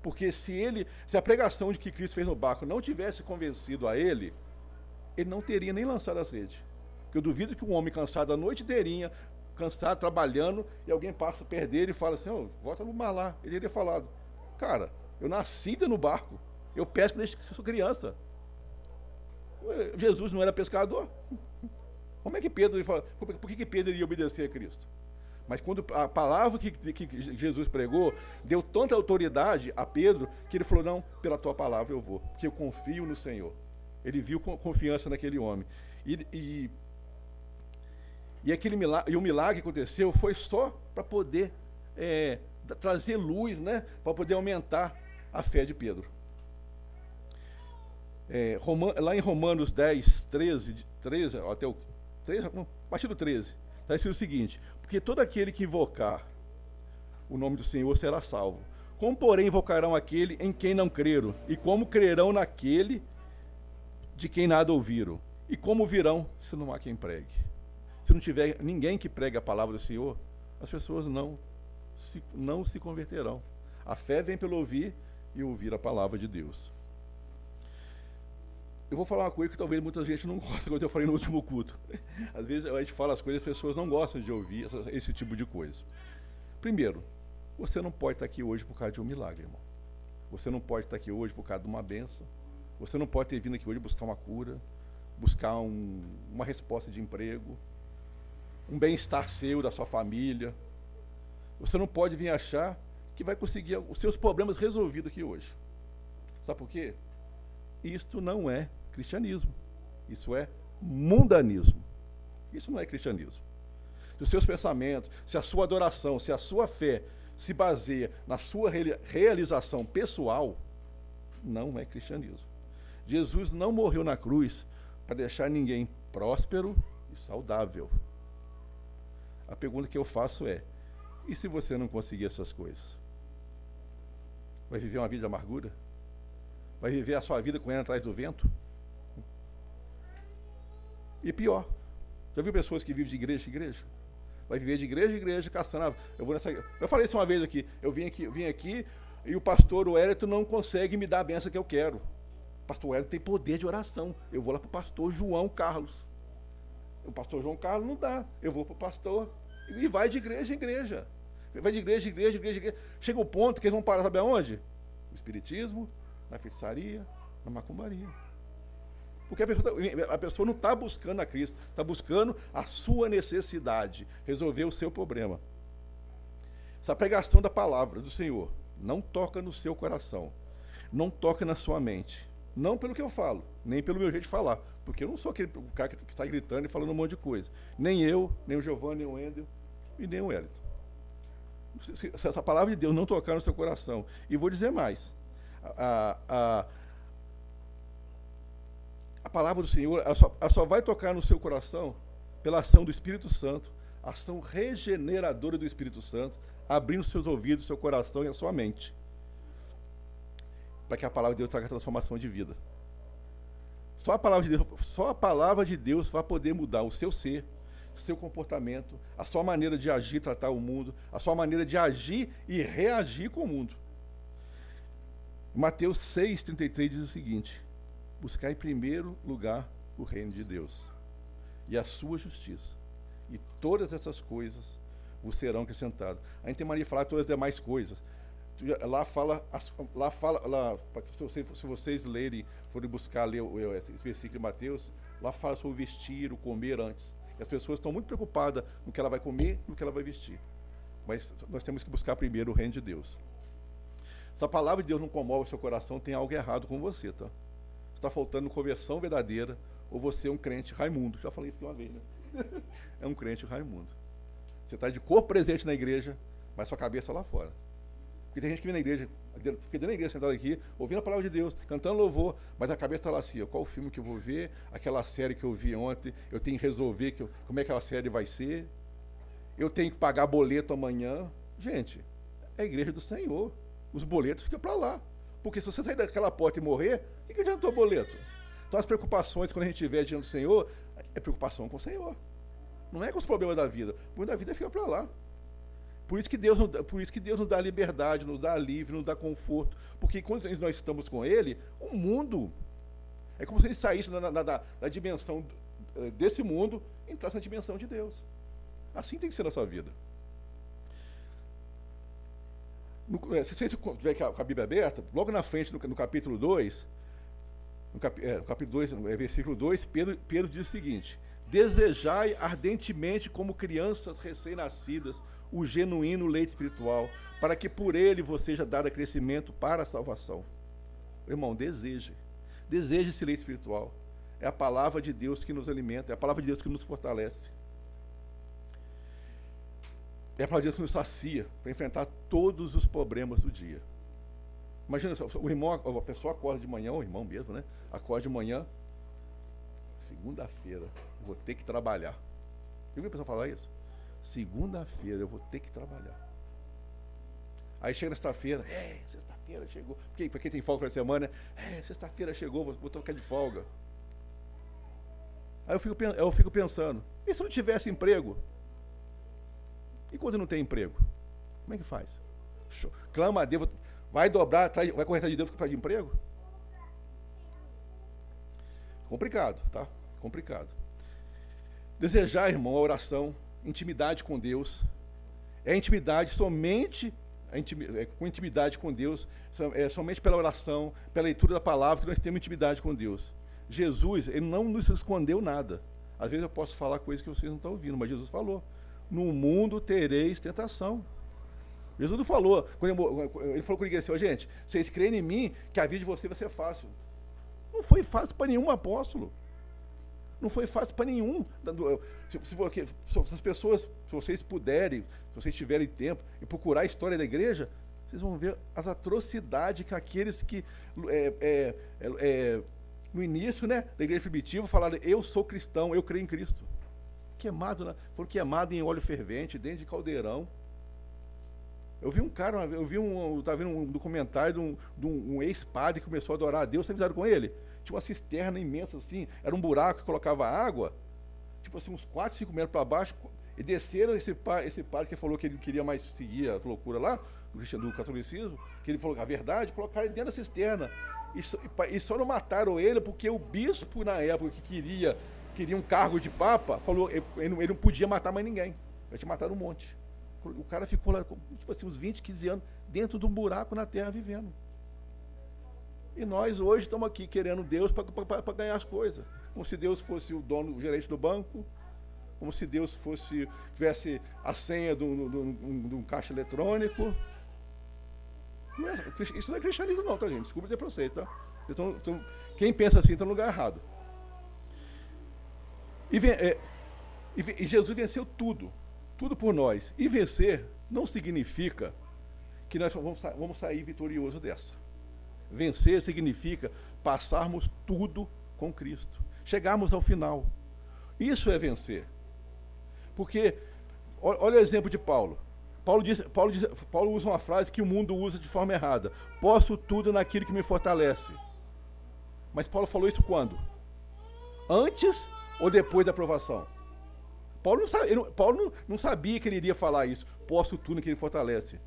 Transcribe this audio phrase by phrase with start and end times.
[0.03, 3.87] Porque se ele, se a pregação de que Cristo fez no barco não tivesse convencido
[3.87, 4.35] a ele,
[5.17, 6.63] ele não teria nem lançado as redes.
[7.05, 9.13] Porque eu duvido que um homem cansado a noite inteirinha,
[9.55, 13.37] cansado, trabalhando, e alguém passa perto dele e fala assim, oh, volta no mar lá.
[13.45, 14.09] Ele teria falado,
[14.59, 16.41] cara, eu nasci no barco,
[16.75, 18.17] eu pesco desde que sou criança.
[19.97, 21.09] Jesus não era pescador?
[22.23, 22.85] Como é que Pedro
[23.19, 24.87] por que, que Pedro iria obedecer a Cristo?
[25.49, 28.15] Mas quando a palavra que, que, Jesus pregou
[28.45, 32.47] deu tanta autoridade a Pedro que ele falou: Não, pela tua palavra eu vou, porque
[32.47, 33.53] eu confio no Senhor.
[34.05, 35.67] Ele viu confiança naquele homem.
[36.07, 36.71] E, e,
[38.45, 41.53] e aquele milagre, e o milagre que aconteceu foi só para poder
[41.97, 42.39] é,
[42.81, 43.85] trazer luz, né?
[44.03, 44.97] para poder aumentar
[45.33, 46.05] a fé de Pedro.
[48.29, 48.59] É,
[48.99, 51.77] lá em Romanos 10, 13, 13 até o
[52.25, 56.27] 13, a partir do 13, está escrito o seguinte: Porque todo aquele que invocar
[57.29, 58.61] o nome do Senhor será salvo.
[58.99, 61.35] Como, porém, invocarão aquele em quem não creram?
[61.49, 63.03] E como crerão naquele
[64.15, 65.21] de quem nada ouviram?
[65.49, 67.33] E como virão se não há quem pregue?
[68.05, 70.17] Se não tiver ninguém que pregue a palavra do Senhor,
[70.61, 71.39] as pessoas não
[71.97, 73.43] se, não se converterão.
[73.85, 74.95] A fé vem pelo ouvir
[75.35, 76.72] e ouvir a palavra de Deus.
[78.93, 81.15] Eu vou falar uma coisa que talvez muita gente não goste, como eu falei no
[81.15, 81.81] último culto.
[82.35, 84.77] Às vezes a gente fala as coisas e as pessoas não gostam de ouvir esse,
[84.91, 85.83] esse tipo de coisa.
[86.61, 87.03] Primeiro,
[87.59, 89.59] você não pode estar aqui hoje por causa de um milagre, irmão.
[90.31, 92.27] Você não pode estar aqui hoje por causa de uma benção.
[92.79, 94.61] Você não pode ter vindo aqui hoje buscar uma cura,
[95.17, 97.57] buscar um, uma resposta de emprego,
[98.69, 100.55] um bem-estar seu, da sua família.
[101.59, 102.79] Você não pode vir achar
[103.17, 105.57] que vai conseguir os seus problemas resolvidos aqui hoje.
[106.45, 106.93] Sabe por quê?
[107.83, 109.53] Isto não é cristianismo.
[110.09, 110.49] Isso é
[110.81, 111.83] mundanismo.
[112.53, 113.43] Isso não é cristianismo.
[114.17, 117.03] Se os seus pensamentos, se a sua adoração, se a sua fé
[117.37, 120.57] se baseia na sua realização pessoal,
[121.43, 122.47] não é cristianismo.
[123.07, 124.65] Jesus não morreu na cruz
[125.07, 126.77] para deixar ninguém próspero
[127.13, 127.91] e saudável.
[129.49, 130.63] A pergunta que eu faço é:
[131.27, 132.99] e se você não conseguir essas coisas?
[134.71, 135.73] Vai viver uma vida de amargura?
[136.81, 138.51] Vai viver a sua vida correndo atrás do vento?
[141.23, 141.67] E pior,
[142.37, 143.85] já viu pessoas que vivem de igreja em igreja?
[144.49, 145.97] Vai viver de igreja em igreja, caçando.
[146.19, 146.51] Eu vou nessa.
[146.51, 147.67] Eu falei isso uma vez aqui.
[147.81, 148.85] Eu vim aqui, vim aqui
[149.25, 151.97] e o pastor Wellington não consegue me dar a benção que eu quero.
[152.65, 154.15] O pastor Wellington tem poder de oração.
[154.33, 156.05] Eu vou lá para o pastor João Carlos.
[157.05, 158.25] O pastor João Carlos não dá.
[158.41, 159.33] Eu vou para o pastor
[159.69, 161.07] e vai de igreja em igreja.
[161.55, 162.77] Vai de igreja, igreja, igreja, igreja.
[163.01, 164.57] Chega o ponto que eles vão parar, sabe aonde?
[165.11, 165.89] No Espiritismo,
[166.31, 167.07] na feitiçaria,
[167.45, 168.09] na macumbaria.
[169.33, 173.09] Porque a pessoa, tá, a pessoa não está buscando a Cristo, está buscando a sua
[173.09, 175.41] necessidade, resolver o seu problema.
[176.83, 180.31] Essa pregação da palavra do Senhor não toca no seu coração,
[180.93, 182.31] não toca na sua mente.
[182.55, 184.59] Não pelo que eu falo, nem pelo meu jeito de falar.
[184.85, 187.51] Porque eu não sou aquele cara que está gritando e falando um monte de coisa.
[187.79, 189.47] Nem eu, nem o Giovanni, nem o Wendel
[189.99, 190.63] e nem o Wellington
[191.81, 194.05] se, essa palavra de Deus não tocar no seu coração.
[194.29, 195.11] E vou dizer mais.
[195.63, 196.67] A, a,
[199.25, 201.95] a palavra do Senhor ela só, ela só vai tocar no seu coração
[202.43, 203.71] pela ação do Espírito Santo,
[204.03, 206.39] ação regeneradora do Espírito Santo,
[206.69, 208.95] abrindo seus ouvidos, seu coração e a sua mente.
[210.89, 212.57] Para que a palavra de Deus traga transformação de vida.
[213.99, 217.13] Só a palavra de Deus, só a palavra de Deus vai poder mudar o seu
[217.13, 217.45] ser,
[217.95, 222.29] seu comportamento, a sua maneira de agir, tratar o mundo, a sua maneira de agir
[222.49, 223.75] e reagir com o mundo.
[225.55, 227.62] Mateus 6,33 diz o seguinte:
[228.23, 230.81] Buscai em primeiro lugar o reino de Deus
[231.69, 232.77] e a sua justiça,
[233.29, 234.79] e todas essas coisas
[235.21, 236.23] vos serão acrescentadas.
[236.45, 237.99] A gente tem Maria falar todas as demais coisas.
[238.83, 239.45] Lá fala,
[239.93, 240.79] lá fala, lá,
[241.13, 243.43] se, vocês, se vocês lerem, forem buscar ler
[243.77, 247.13] esse versículo de Mateus, lá fala sobre vestir, o comer antes.
[247.41, 250.39] As pessoas estão muito preocupadas no que ela vai comer, no que ela vai vestir.
[251.09, 253.19] Mas nós temos que buscar primeiro o reino de Deus.
[254.37, 257.11] Se a palavra de Deus não comove o seu coração, tem algo errado com você,
[257.11, 257.29] tá?
[258.03, 259.57] Está faltando conversão verdadeira,
[259.89, 261.21] ou você é um crente Raimundo.
[261.21, 262.01] Já falei isso de uma vez, né?
[263.01, 263.87] é um crente Raimundo.
[264.67, 266.19] Você está de corpo presente na igreja,
[266.57, 267.53] mas sua cabeça lá fora.
[268.27, 271.03] Porque tem gente que vem na igreja, fica dentro da igreja sentado aqui, ouvindo a
[271.03, 274.01] palavra de Deus, cantando louvor, mas a cabeça está lá assim, qual o filme que
[274.01, 277.61] eu vou ver, aquela série que eu vi ontem, eu tenho que resolver que, como
[277.61, 278.67] é que aquela série vai ser,
[279.57, 281.31] eu tenho que pagar boleto amanhã.
[281.57, 282.05] Gente,
[282.59, 283.53] é a igreja do Senhor.
[283.93, 285.01] Os boletos ficam para lá.
[285.43, 288.17] Porque se você sair daquela porta e morrer, o que, que adiantou o boleto?
[288.69, 290.71] Então as preocupações, quando a gente estiver diante do Senhor,
[291.15, 292.17] é preocupação com o Senhor.
[292.93, 293.93] Não é com os problemas da vida.
[293.93, 295.09] O problema da vida fica para lá.
[296.07, 299.05] Por isso que Deus, por isso que Deus nos dá liberdade, nos dá alívio, nos
[299.05, 299.77] dá conforto.
[299.99, 302.53] Porque quando nós estamos com Ele, o mundo
[303.39, 305.45] é como se ele saísse na dimensão
[305.97, 308.25] eh, desse mundo e entrasse na dimensão de Deus.
[308.95, 309.91] Assim tem que ser na sua vida.
[313.13, 316.39] No, eh, se você tiver com a Bíblia aberta, logo na frente, no, no capítulo
[316.39, 316.89] 2,
[317.93, 322.35] no, cap, é, no capítulo 2, é, versículo 2, Pedro, Pedro diz o seguinte: Desejai
[322.41, 328.91] ardentemente, como crianças recém-nascidas, o genuíno leite espiritual, para que por ele você seja dado
[328.91, 330.43] crescimento para a salvação.
[331.29, 332.15] Irmão, deseje.
[332.67, 333.93] Deseje esse leite espiritual.
[334.41, 336.83] É a palavra de Deus que nos alimenta, é a palavra de Deus que nos
[336.83, 337.51] fortalece.
[340.43, 343.81] É a palavra de Deus que nos sacia para enfrentar todos os problemas do dia.
[344.89, 347.63] Imagina, o irmão, a pessoa acorda de manhã, o irmão mesmo, né?
[347.93, 348.67] Acorda de manhã,
[350.01, 350.85] segunda-feira,
[351.25, 352.19] vou ter que trabalhar.
[352.97, 353.71] Eu vi a pessoa falar isso?
[354.21, 356.29] Segunda-feira eu vou ter que trabalhar.
[357.81, 359.97] Aí chega na sexta-feira, é, sexta-feira chegou.
[360.09, 363.65] Porque para quem tem folga para semana, é, sexta-feira chegou, vou, vou trocar de folga.
[365.69, 368.37] Aí eu fico, eu fico pensando, e se não tivesse emprego?
[370.13, 370.95] E quando não tem emprego?
[371.65, 372.21] Como é que faz?
[373.13, 373.69] Clama a Deus,
[374.13, 376.13] vai dobrar, vai correr de Deus para de emprego?
[379.09, 379.87] Complicado, tá?
[380.21, 380.69] Complicado.
[381.99, 384.85] Desejar, irmão, a oração, intimidade com Deus,
[385.65, 387.13] é intimidade somente
[387.53, 389.29] é, com intimidade com Deus,
[389.75, 393.33] é somente pela oração, pela leitura da palavra que nós temos intimidade com Deus.
[393.69, 395.83] Jesus, ele não nos escondeu nada.
[396.19, 398.65] Às vezes eu posso falar coisas que vocês não estão ouvindo, mas Jesus falou:
[399.13, 401.05] No mundo tereis tentação.
[401.99, 405.87] Jesus não falou, ele falou com ninguém assim, gente, vocês creem em mim que a
[405.87, 406.89] vida de vocês vai ser fácil.
[407.71, 409.31] Não foi fácil para nenhum apóstolo.
[410.41, 411.45] Não foi fácil para nenhum.
[412.31, 416.85] Se, se, se, as pessoas, se vocês puderem, se vocês tiverem tempo e procurar a
[416.87, 417.69] história da igreja,
[418.09, 420.65] vocês vão ver as atrocidades que aqueles que
[421.09, 422.63] é, é, é, é,
[423.13, 426.72] no início né, da igreja primitiva falaram, eu sou cristão, eu creio em Cristo.
[427.43, 427.97] Queimado, né?
[428.15, 430.47] foram queimados em óleo fervente, dentro de caldeirão.
[432.01, 435.37] Eu vi um cara, eu vi um, eu vendo um documentário de um, de um,
[435.37, 437.53] um ex-padre que começou a adorar a Deus, vocês fizeram com ele?
[437.83, 440.93] Tinha uma cisterna imensa assim, era um buraco que colocava água,
[441.63, 443.13] tipo assim, uns 4, 5 metros para baixo,
[443.59, 447.19] e desceram esse, esse padre que falou que ele queria mais seguir a loucura lá,
[447.53, 450.91] do, catolicismo, que ele falou a verdade, colocaram ele dentro da cisterna.
[451.35, 451.59] E só,
[451.91, 455.17] e só não mataram ele porque o bispo, na época, que queria,
[455.55, 458.75] queria um cargo de papa, falou ele, ele não podia matar mais ninguém.
[459.11, 459.97] Ele tinha matado um monte.
[460.45, 463.87] O cara ficou lá, tipo assim, uns 20, 15 anos, dentro de um buraco na
[463.87, 464.53] terra vivendo.
[466.17, 469.25] E nós hoje estamos aqui querendo Deus para ganhar as coisas.
[469.53, 471.65] Como se Deus fosse o dono, o gerente do banco,
[472.39, 477.15] como se Deus fosse tivesse a senha de um, caixa eletrônico.
[478.79, 479.05] Não é,
[479.37, 480.43] isso não é cristianismo não, tá gente?
[480.43, 481.29] Desculpa dizer para vocês, tá?
[481.69, 482.21] Estão,
[482.57, 483.81] quem pensa assim está no lugar errado.
[486.13, 486.59] E, é,
[487.37, 488.71] e, e Jesus venceu tudo
[489.23, 489.95] tudo por nós.
[489.97, 491.95] E vencer não significa
[492.69, 494.75] que nós vamos, vamos sair vitorioso dessa.
[495.49, 496.73] Vencer significa
[497.05, 500.45] passarmos tudo com Cristo, chegarmos ao final.
[501.21, 502.05] Isso é vencer.
[503.15, 503.57] Porque,
[504.21, 505.39] olha o exemplo de Paulo.
[505.85, 509.13] Paulo, diz, Paulo, diz, Paulo usa uma frase que o mundo usa de forma errada:
[509.41, 511.33] Posso tudo naquilo que me fortalece.
[512.53, 513.57] Mas Paulo falou isso quando?
[514.69, 515.29] Antes
[515.63, 516.67] ou depois da aprovação?
[517.63, 520.27] Paulo, não, sabe, ele, Paulo não, não, sabia que ele iria falar isso.
[520.49, 521.79] Posso tudo que ele fortalece.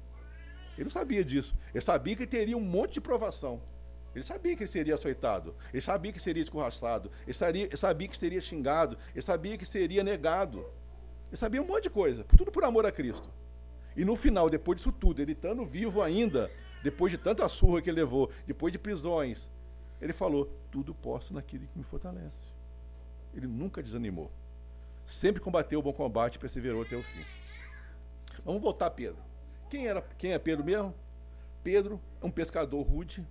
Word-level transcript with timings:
Ele 0.76 0.86
não 0.86 0.90
sabia 0.90 1.26
disso. 1.26 1.54
Ele 1.74 1.82
sabia 1.82 2.16
que 2.16 2.26
teria 2.26 2.56
um 2.56 2.62
monte 2.62 2.94
de 2.94 3.02
provação. 3.02 3.62
Ele 4.16 4.24
sabia 4.24 4.56
que 4.56 4.64
ele 4.64 4.72
seria 4.72 4.96
açoitado. 4.96 5.54
Ele 5.74 5.82
sabia 5.82 6.14
que 6.14 6.22
seria 6.22 6.42
escorraçado. 6.42 7.12
Ele 7.24 7.34
sabia, 7.34 7.66
ele 7.66 7.76
sabia 7.76 8.08
que 8.08 8.18
seria 8.18 8.42
xingado. 8.42 8.98
Ele 9.14 9.22
sabia 9.22 9.58
que 9.58 9.66
seria 9.66 10.06
negado. 10.06 10.66
Ele 11.28 11.36
sabia 11.36 11.62
um 11.62 11.68
monte 11.68 11.84
de 11.84 11.90
coisa. 11.90 12.24
Tudo 12.38 12.54
por 12.54 12.64
amor 12.64 12.86
a 12.86 12.92
Cristo. 12.94 13.30
E 13.94 14.06
no 14.06 14.16
final, 14.16 14.50
depois 14.50 14.78
disso 14.78 14.94
tudo, 14.94 15.22
ele 15.22 15.34
estando 15.34 15.66
vivo 15.66 16.02
ainda, 16.02 16.50
depois 16.82 17.12
de 17.12 17.18
tanta 17.18 17.48
surra 17.50 17.82
que 17.82 17.90
ele 17.90 18.00
levou, 18.00 18.32
depois 18.48 18.72
de 18.72 18.80
prisões, 18.80 19.50
ele 20.00 20.14
falou: 20.14 20.50
Tudo 20.72 20.96
posso 20.96 21.34
naquele 21.34 21.68
que 21.68 21.78
me 21.78 21.84
fortalece. 21.84 22.55
Ele 23.36 23.48
nunca 23.48 23.84
desanimou 23.84 24.32
sempre 25.06 25.42
combateu 25.42 25.80
o 25.80 25.84
bom 25.84 25.94
combate 25.94 26.36
e 26.36 26.40
perseverou 26.40 26.82
até 26.82 26.96
o 26.96 27.04
fim. 27.04 27.24
Vamos 28.44 28.62
voltar 28.62 28.88
a 28.88 28.92
Pedro. 28.92 29.18
Quem, 29.70 29.88
era, 29.88 30.02
quem 30.18 30.34
é 30.34 30.40
Pedro 30.40 30.64
mesmo? 30.64 30.94
Pedro 31.64 32.00
é 32.22 32.26
um 32.26 32.32
pescador 32.32 32.82
rude, 32.84 33.26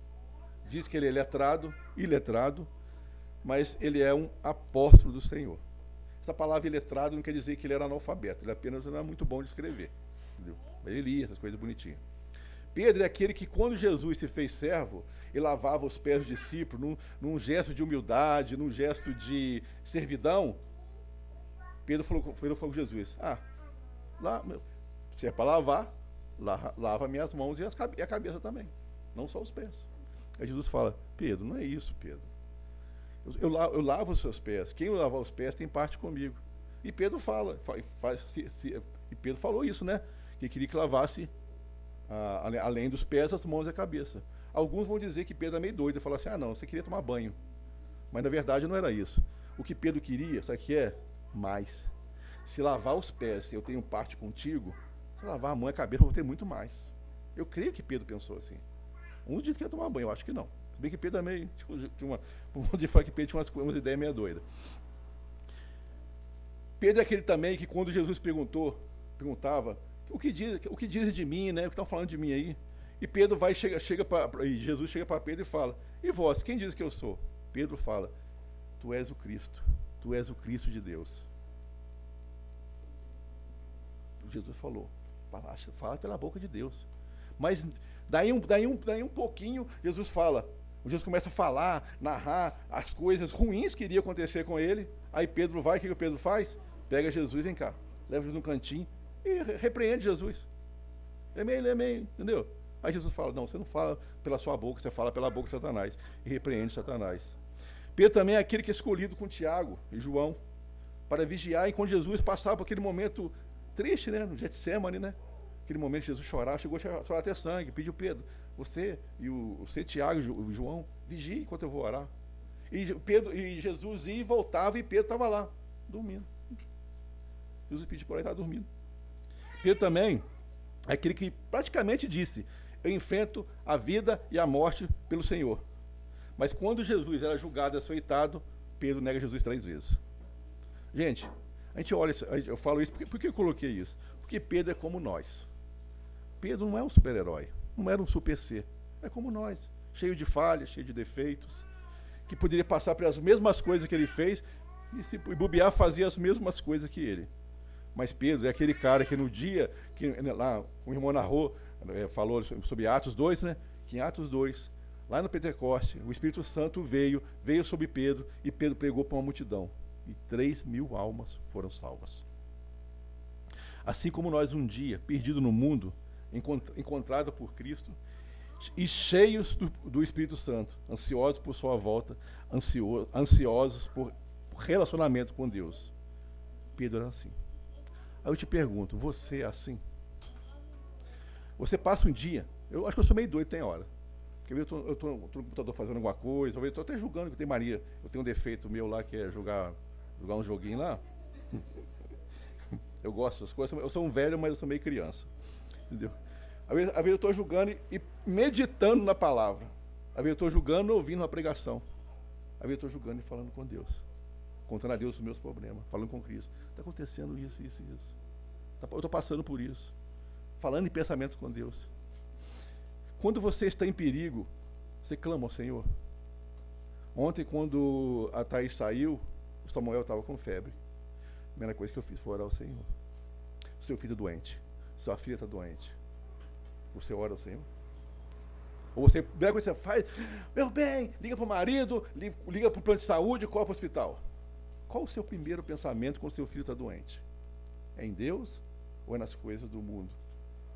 diz 0.69 0.87
que 0.87 0.97
ele 0.97 1.07
é 1.07 1.11
letrado, 1.11 1.73
iletrado, 1.95 2.67
mas 3.43 3.77
ele 3.79 4.01
é 4.01 4.13
um 4.13 4.29
apóstolo 4.43 5.13
do 5.13 5.21
Senhor. 5.21 5.57
Essa 6.21 6.33
palavra 6.33 6.67
iletrado 6.67 7.15
não 7.15 7.21
quer 7.21 7.33
dizer 7.33 7.55
que 7.55 7.67
ele 7.67 7.73
era 7.73 7.85
analfabeto, 7.85 8.43
ele 8.43 8.51
apenas 8.51 8.83
não 8.83 8.93
era 8.93 9.03
muito 9.03 9.23
bom 9.23 9.41
de 9.41 9.47
escrever. 9.47 9.91
Entendeu? 10.33 10.55
Mas 10.83 10.93
ele 10.93 11.01
lia 11.01 11.25
essas 11.25 11.37
coisas 11.37 11.59
bonitinhas. 11.59 11.99
Pedro 12.75 13.01
é 13.03 13.05
aquele 13.05 13.33
que, 13.33 13.47
quando 13.47 13.77
Jesus 13.77 14.17
se 14.17 14.27
fez 14.27 14.51
servo, 14.51 15.03
e 15.33 15.39
lavava 15.39 15.85
os 15.85 15.97
pés 15.97 16.25
do 16.25 16.27
discípulo, 16.27 16.89
num, 16.89 16.97
num 17.19 17.39
gesto 17.39 17.73
de 17.73 17.81
humildade, 17.81 18.55
num 18.55 18.69
gesto 18.69 19.13
de 19.13 19.63
servidão, 19.83 20.57
Pedro 21.85 22.03
falou, 22.03 22.23
Pedro 22.39 22.55
falou 22.55 22.73
com 22.73 22.73
Jesus: 22.73 23.17
Ah, 23.19 23.37
lá, 24.21 24.43
se 25.15 25.25
é 25.25 25.31
para 25.31 25.45
lavar, 25.45 25.93
lava, 26.37 26.73
lava 26.77 27.07
minhas 27.07 27.33
mãos 27.33 27.59
e, 27.59 27.63
as, 27.63 27.75
e 27.97 28.01
a 28.01 28.07
cabeça 28.07 28.39
também, 28.39 28.67
não 29.15 29.27
só 29.27 29.41
os 29.41 29.51
pés. 29.51 29.87
Aí 30.37 30.45
Jesus 30.45 30.67
fala: 30.67 30.97
Pedro, 31.15 31.45
não 31.45 31.57
é 31.57 31.63
isso, 31.63 31.95
Pedro. 31.99 32.21
Eu, 33.25 33.49
eu, 33.49 33.57
eu 33.73 33.81
lavo 33.81 34.11
os 34.11 34.19
seus 34.19 34.39
pés. 34.39 34.73
Quem 34.73 34.89
lavar 34.89 35.21
os 35.21 35.31
pés 35.31 35.55
tem 35.55 35.67
parte 35.67 35.97
comigo. 35.97 36.35
E 36.83 36.91
Pedro 36.91 37.19
fala, 37.19 37.57
faz, 37.97 38.21
se, 38.21 38.47
se, 38.49 38.81
e 39.09 39.15
Pedro 39.15 39.39
falou 39.39 39.65
isso, 39.65 39.83
né? 39.83 40.01
Que 40.39 40.47
queria 40.47 40.67
que 40.67 40.77
lavasse, 40.77 41.27
ah, 42.09 42.49
além 42.61 42.89
dos 42.89 43.03
pés, 43.03 43.33
as 43.33 43.45
mãos 43.45 43.67
e 43.67 43.69
a 43.69 43.73
cabeça. 43.73 44.21
Alguns 44.53 44.87
vão 44.87 44.99
dizer 44.99 45.25
que 45.25 45.33
Pedro 45.33 45.57
é 45.57 45.59
meio 45.59 45.73
doido 45.73 46.01
falar 46.01 46.17
assim: 46.17 46.29
ah, 46.29 46.37
não, 46.37 46.53
você 46.55 46.65
queria 46.65 46.83
tomar 46.83 47.01
banho. 47.01 47.33
Mas 48.11 48.23
na 48.23 48.29
verdade 48.29 48.67
não 48.67 48.75
era 48.75 48.91
isso. 48.91 49.23
O 49.57 49.63
que 49.63 49.75
Pedro 49.75 50.01
queria, 50.01 50.41
sabe 50.41 50.57
o 50.57 50.61
que 50.61 50.75
é? 50.75 50.95
mais. 51.35 51.91
Se 52.45 52.61
lavar 52.61 52.95
os 52.95 53.11
pés, 53.11 53.51
eu 53.51 53.61
tenho 53.61 53.81
parte 53.81 54.15
contigo, 54.15 54.73
se 55.19 55.25
lavar 55.25 55.51
a 55.51 55.55
mão 55.55 55.69
e 55.69 55.71
a 55.71 55.73
cabeça, 55.73 56.01
eu 56.01 56.05
vou 56.05 56.13
ter 56.13 56.23
muito 56.23 56.45
mais. 56.45 56.91
Eu 57.35 57.45
creio 57.45 57.73
que 57.73 57.83
Pedro 57.83 58.07
pensou 58.07 58.37
assim. 58.37 58.57
Dizem 59.27 59.55
que 59.55 59.63
ia 59.63 59.69
tomar 59.69 59.89
banho, 59.89 60.05
eu 60.05 60.11
acho 60.11 60.23
que 60.23 60.31
não. 60.31 60.47
Se 60.71 60.79
bem 60.79 60.91
que 60.91 60.97
Pedro 60.97 61.19
também 61.19 61.49
tipo, 61.57 61.77
tinha 61.77 62.09
uma. 62.09 62.19
Um 62.55 62.61
monte 62.61 62.87
que 62.87 63.11
Pedro 63.11 63.27
tinha 63.27 63.39
umas, 63.39 63.49
umas 63.49 63.75
ideias 63.75 63.99
meio 63.99 64.13
doidas. 64.13 64.41
Pedro 66.79 67.01
é 67.01 67.03
aquele 67.03 67.21
também 67.21 67.57
que 67.57 67.67
quando 67.67 67.91
Jesus 67.91 68.17
perguntou, 68.17 68.79
perguntava, 69.17 69.77
o 70.09 70.19
que 70.19 70.31
diz, 70.31 70.61
o 70.69 70.75
que 70.75 70.87
diz 70.87 71.13
de 71.13 71.25
mim, 71.25 71.51
né? 71.51 71.61
O 71.61 71.69
que 71.69 71.73
estão 71.73 71.85
falando 71.85 72.09
de 72.09 72.17
mim 72.17 72.31
aí? 72.31 72.57
E 73.01 73.07
Pedro 73.07 73.37
vai 73.37 73.53
chega, 73.53 73.79
chega 73.79 74.05
e 74.43 74.59
Jesus 74.59 74.89
chega 74.89 75.05
para 75.05 75.19
Pedro 75.19 75.43
e 75.43 75.45
fala: 75.45 75.77
"E 76.01 76.11
vós, 76.11 76.41
quem 76.41 76.57
diz 76.57 76.73
que 76.73 76.83
eu 76.83 76.89
sou?" 76.89 77.19
Pedro 77.51 77.75
fala: 77.75 78.11
"Tu 78.79 78.93
és 78.93 79.11
o 79.11 79.15
Cristo." 79.15 79.63
Tu 80.05 80.13
és 80.13 80.29
o 80.29 80.35
Cristo 80.35 80.69
de 80.69 80.79
Deus. 80.79 81.25
Jesus 84.29 84.55
falou. 84.57 84.87
Fala 85.79 85.97
pela 85.97 86.15
boca 86.15 86.39
de 86.39 86.47
Deus. 86.47 86.85
Mas 87.39 87.65
daí 88.07 88.31
um, 88.31 88.39
daí 88.39 88.67
um, 88.67 88.75
daí 88.75 89.01
um 89.01 89.07
pouquinho, 89.07 89.67
Jesus 89.83 90.07
fala. 90.07 90.47
Jesus 90.83 91.01
começa 91.01 91.29
a 91.29 91.31
falar, 91.31 91.97
narrar 91.99 92.63
as 92.69 92.93
coisas 92.93 93.31
ruins 93.31 93.73
que 93.73 93.83
iriam 93.83 94.01
acontecer 94.01 94.45
com 94.45 94.59
ele. 94.59 94.87
Aí 95.11 95.25
Pedro 95.25 95.59
vai, 95.59 95.79
o 95.79 95.81
que, 95.81 95.87
que 95.87 95.93
o 95.93 95.95
Pedro 95.95 96.19
faz? 96.19 96.55
Pega 96.87 97.09
Jesus, 97.09 97.43
vem 97.43 97.55
cá, 97.55 97.73
leva 98.07 98.25
Jesus 98.25 98.35
no 98.35 98.43
cantinho 98.43 98.87
e 99.25 99.41
repreende 99.57 100.03
Jesus. 100.03 100.47
Meio, 101.35 101.67
é 101.67 101.75
meio, 101.75 102.01
entendeu? 102.03 102.47
Aí 102.81 102.93
Jesus 102.93 103.11
fala: 103.11 103.33
Não, 103.33 103.47
você 103.47 103.57
não 103.57 103.65
fala 103.65 103.99
pela 104.23 104.37
sua 104.37 104.55
boca, 104.55 104.79
você 104.79 104.91
fala 104.91 105.11
pela 105.11 105.29
boca 105.29 105.45
de 105.45 105.51
Satanás. 105.51 105.97
E 106.25 106.29
repreende 106.29 106.71
Satanás. 106.71 107.35
Pedro 107.95 108.13
também 108.13 108.35
é 108.35 108.37
aquele 108.37 108.61
que 108.61 108.69
é 108.69 108.73
escolhido 108.73 109.15
com 109.15 109.27
Tiago 109.27 109.79
e 109.91 109.99
João 109.99 110.35
para 111.09 111.25
vigiar 111.25 111.67
enquanto 111.67 111.89
Jesus 111.89 112.21
passava 112.21 112.57
por 112.57 112.63
aquele 112.63 112.81
momento 112.81 113.31
triste, 113.75 114.11
né? 114.11 114.25
No 114.25 114.37
Getsemane, 114.37 114.99
né? 114.99 115.15
Aquele 115.63 115.79
momento 115.79 116.01
de 116.01 116.07
Jesus 116.07 116.27
chorar, 116.27 116.59
chegou 116.59 116.77
a 116.77 116.79
chorar 116.79 117.19
até 117.19 117.33
sangue, 117.33 117.71
pediu 117.71 117.93
Pedro, 117.93 118.23
você 118.55 118.99
e 119.19 119.29
o, 119.29 119.57
você, 119.59 119.83
Tiago 119.83 120.19
e 120.19 120.53
João, 120.53 120.85
vigie 121.07 121.39
enquanto 121.39 121.63
eu 121.63 121.69
vou 121.69 121.83
orar. 121.83 122.07
E, 122.71 122.93
Pedro, 122.93 123.35
e 123.35 123.59
Jesus 123.59 124.07
ia 124.07 124.15
e 124.15 124.23
voltava 124.23 124.77
e 124.77 124.83
Pedro 124.83 125.05
estava 125.05 125.27
lá, 125.27 125.49
dormindo. 125.87 126.25
Jesus 127.69 127.87
pediu 127.87 128.05
para 128.05 128.17
ele, 128.17 128.21
estava 128.21 128.35
dormindo. 128.35 128.65
Pedro 129.65 129.79
também 129.79 130.21
é 130.87 130.93
aquele 130.93 131.15
que 131.15 131.31
praticamente 131.49 132.07
disse: 132.07 132.45
Eu 132.83 132.91
enfrento 132.91 133.43
a 133.65 133.75
vida 133.75 134.21
e 134.29 134.37
a 134.37 134.45
morte 134.45 134.87
pelo 135.09 135.23
Senhor. 135.23 135.59
Mas 136.37 136.53
quando 136.53 136.83
Jesus 136.83 137.23
era 137.23 137.35
julgado 137.35 137.75
e 137.75 137.79
açoitado, 137.79 138.43
Pedro 138.79 139.01
nega 139.01 139.19
Jesus 139.19 139.41
três 139.41 139.65
vezes. 139.65 139.97
Gente, 140.93 141.27
a 141.73 141.79
gente 141.79 141.95
olha, 141.95 142.13
eu 142.45 142.55
falo 142.55 142.79
isso, 142.79 142.91
por 142.91 143.19
que 143.19 143.25
eu 143.25 143.33
coloquei 143.33 143.71
isso? 143.71 143.97
Porque 144.21 144.39
Pedro 144.39 144.71
é 144.71 144.75
como 144.75 144.99
nós. 144.99 145.47
Pedro 146.39 146.69
não 146.69 146.77
é 146.77 146.83
um 146.83 146.89
super-herói, 146.89 147.49
não 147.75 147.89
era 147.89 147.99
um 147.99 148.05
super 148.05 148.37
ser. 148.37 148.63
É 149.01 149.09
como 149.09 149.31
nós, 149.31 149.67
cheio 149.93 150.15
de 150.15 150.25
falhas, 150.25 150.69
cheio 150.69 150.85
de 150.85 150.93
defeitos, 150.93 151.65
que 152.27 152.35
poderia 152.35 152.63
passar 152.63 152.93
pelas 152.93 153.17
mesmas 153.17 153.61
coisas 153.61 153.87
que 153.87 153.95
ele 153.95 154.05
fez 154.05 154.43
e 154.95 155.03
se 155.03 155.17
bobear 155.17 155.71
fazia 155.71 156.05
as 156.05 156.17
mesmas 156.17 156.61
coisas 156.61 156.87
que 156.87 157.01
ele. 157.01 157.27
Mas 157.95 158.11
Pedro 158.11 158.45
é 158.45 158.49
aquele 158.49 158.73
cara 158.73 159.05
que 159.05 159.15
no 159.15 159.29
dia 159.29 159.71
que 159.95 160.09
né, 160.21 160.33
lá 160.33 160.63
o 160.85 160.91
irmão 160.91 161.13
narrou, 161.13 161.55
eh, 161.87 162.07
falou 162.09 162.43
sobre 162.43 162.85
Atos 162.85 163.15
2, 163.15 163.43
né? 163.43 163.57
Que 163.87 163.97
em 163.97 164.01
Atos 164.01 164.29
2, 164.29 164.69
lá 165.09 165.21
no 165.21 165.29
Pentecoste, 165.29 166.01
o 166.05 166.11
Espírito 166.11 166.43
Santo 166.43 166.83
veio, 166.83 167.23
veio 167.43 167.63
sobre 167.63 167.87
Pedro 167.87 168.27
e 168.43 168.51
Pedro 168.51 168.75
pregou 168.75 169.05
para 169.05 169.15
uma 169.15 169.23
multidão. 169.23 169.69
E 170.05 170.13
3 170.27 170.63
mil 170.63 170.95
almas 170.95 171.39
foram 171.53 171.69
salvas. 171.69 172.23
Assim 173.85 174.11
como 174.11 174.29
nós 174.29 174.51
um 174.51 174.65
dia, 174.65 174.99
perdido 175.07 175.39
no 175.39 175.51
mundo, 175.51 175.93
encontrado 176.75 177.31
por 177.31 177.53
Cristo, 177.53 177.91
e 178.75 178.87
cheios 178.87 179.55
do, 179.55 179.69
do, 179.83 180.03
Espírito 180.03 180.35
Santo, 180.35 180.77
ansiosos 180.89 181.39
por 181.39 181.53
sua 181.53 181.75
volta, 181.75 182.17
ansio, 182.51 183.07
ansiosos 183.13 183.87
por 183.87 184.11
relacionamento 184.57 185.33
com 185.33 185.47
Deus. 185.47 185.93
Pedro 186.75 186.99
era 186.99 187.07
assim. 187.09 187.29
Aí 188.25 188.31
eu 188.31 188.35
te 188.35 188.45
pergunto, 188.45 188.97
você 188.97 189.43
é 189.43 189.45
assim? 189.45 189.79
Você 191.59 191.77
passa 191.77 192.07
um 192.07 192.11
dia, 192.11 192.43
eu 192.71 192.87
acho 192.87 192.95
que 192.95 192.99
eu 192.99 193.03
sou 193.03 193.15
meio 193.15 193.29
doido, 193.29 193.47
tem 193.47 193.61
hora. 193.61 193.85
Porque 194.41 194.53
eu 194.53 194.63
estou 194.93 195.17
no 195.17 195.27
computador 195.29 195.73
fazendo 195.75 195.97
alguma 195.97 196.13
coisa, 196.13 196.57
eu 196.57 196.65
estou 196.65 196.81
até 196.81 196.97
julgando 196.97 197.29
que 197.29 197.37
tem 197.37 197.45
Maria. 197.45 197.81
Eu 198.03 198.09
tenho 198.09 198.23
um 198.23 198.25
defeito 198.25 198.67
meu 198.67 198.87
lá 198.87 199.03
que 199.03 199.15
é 199.15 199.29
jogar, 199.29 199.71
jogar 200.19 200.35
um 200.35 200.43
joguinho 200.43 200.79
lá. 200.79 200.99
eu 203.03 203.13
gosto 203.13 203.41
dessas 203.41 203.53
coisas. 203.53 203.77
Eu 203.77 203.89
sou 203.89 204.03
um 204.03 204.09
velho, 204.09 204.37
mas 204.37 204.49
eu 204.49 204.55
sou 204.55 204.67
meio 204.67 204.81
criança. 204.81 205.25
Entendeu? 205.85 206.11
Às 206.67 206.75
vezes, 206.75 206.89
às 206.89 206.95
vezes 206.97 207.09
eu 207.09 207.15
estou 207.15 207.33
julgando 207.33 207.75
e 207.91 208.01
meditando 208.25 209.03
na 209.03 209.13
palavra. 209.15 209.65
Às 210.15 210.23
vezes 210.23 210.29
eu 210.29 210.33
estou 210.33 210.49
julgando 210.49 210.93
ouvindo 210.93 211.21
uma 211.21 211.27
pregação. 211.27 211.81
Às 212.59 212.67
vezes 212.67 212.83
eu 212.83 212.87
estou 212.87 212.89
julgando 212.89 213.21
e 213.21 213.23
falando 213.23 213.51
com 213.51 213.65
Deus. 213.65 214.01
Contando 214.67 214.91
a 214.91 214.95
Deus 214.95 215.15
os 215.15 215.21
meus 215.21 215.37
problemas. 215.37 215.83
Falando 215.89 216.09
com 216.09 216.21
Cristo. 216.21 216.51
Está 216.75 216.81
acontecendo 216.81 217.39
isso, 217.39 217.63
isso 217.63 217.81
e 217.81 217.95
isso. 217.95 218.13
Tá, 218.81 218.87
eu 218.91 218.97
estou 218.97 219.09
passando 219.09 219.41
por 219.41 219.61
isso. 219.61 219.93
Falando 220.59 220.85
em 220.85 220.89
pensamentos 220.89 221.37
com 221.37 221.49
Deus. 221.49 221.87
Quando 223.21 223.39
você 223.39 223.65
está 223.65 223.87
em 223.87 223.93
perigo, 223.93 224.45
você 225.01 225.15
clama 225.15 225.45
ao 225.45 225.49
Senhor. 225.49 225.85
Ontem, 227.15 227.45
quando 227.45 228.29
a 228.33 228.43
Thaís 228.43 228.75
saiu, 228.75 229.21
o 229.65 229.69
Samuel 229.69 230.01
estava 230.01 230.21
com 230.21 230.37
febre. 230.37 230.73
A 231.47 231.51
primeira 231.51 231.73
coisa 231.73 231.93
que 231.93 231.99
eu 231.99 232.03
fiz 232.03 232.19
foi 232.19 232.33
orar 232.33 232.43
ao 232.43 232.51
Senhor. 232.51 232.83
Seu 233.79 233.95
filho 233.95 234.13
doente. 234.13 234.61
Sua 234.97 235.15
filha 235.15 235.35
está 235.35 235.45
doente. 235.45 235.95
Você 236.93 237.13
ora 237.13 237.31
ao 237.31 237.37
Senhor? 237.37 237.61
Ou 238.93 239.07
você, 239.07 239.21
primeira 239.21 239.53
coisa 239.53 239.73
que 239.73 239.79
você 239.79 239.81
faz, 239.81 240.05
meu 240.53 240.69
bem, 240.69 241.13
liga 241.21 241.37
para 241.37 241.45
o 241.45 241.47
marido, 241.47 242.05
liga 242.15 242.69
para 242.69 242.79
o 242.79 242.81
plano 242.81 242.99
de 242.99 243.05
saúde, 243.05 243.47
corre 243.47 243.65
para 243.65 243.71
o 243.71 243.75
hospital. 243.75 244.19
Qual 244.87 245.03
o 245.03 245.07
seu 245.07 245.23
primeiro 245.23 245.63
pensamento 245.63 246.19
quando 246.19 246.31
seu 246.31 246.45
filho 246.45 246.61
está 246.61 246.73
doente? 246.73 247.21
É 247.97 248.05
em 248.05 248.11
Deus 248.11 248.61
ou 249.07 249.15
é 249.15 249.19
nas 249.19 249.35
coisas 249.35 249.69
do 249.69 249.81
mundo? 249.81 250.09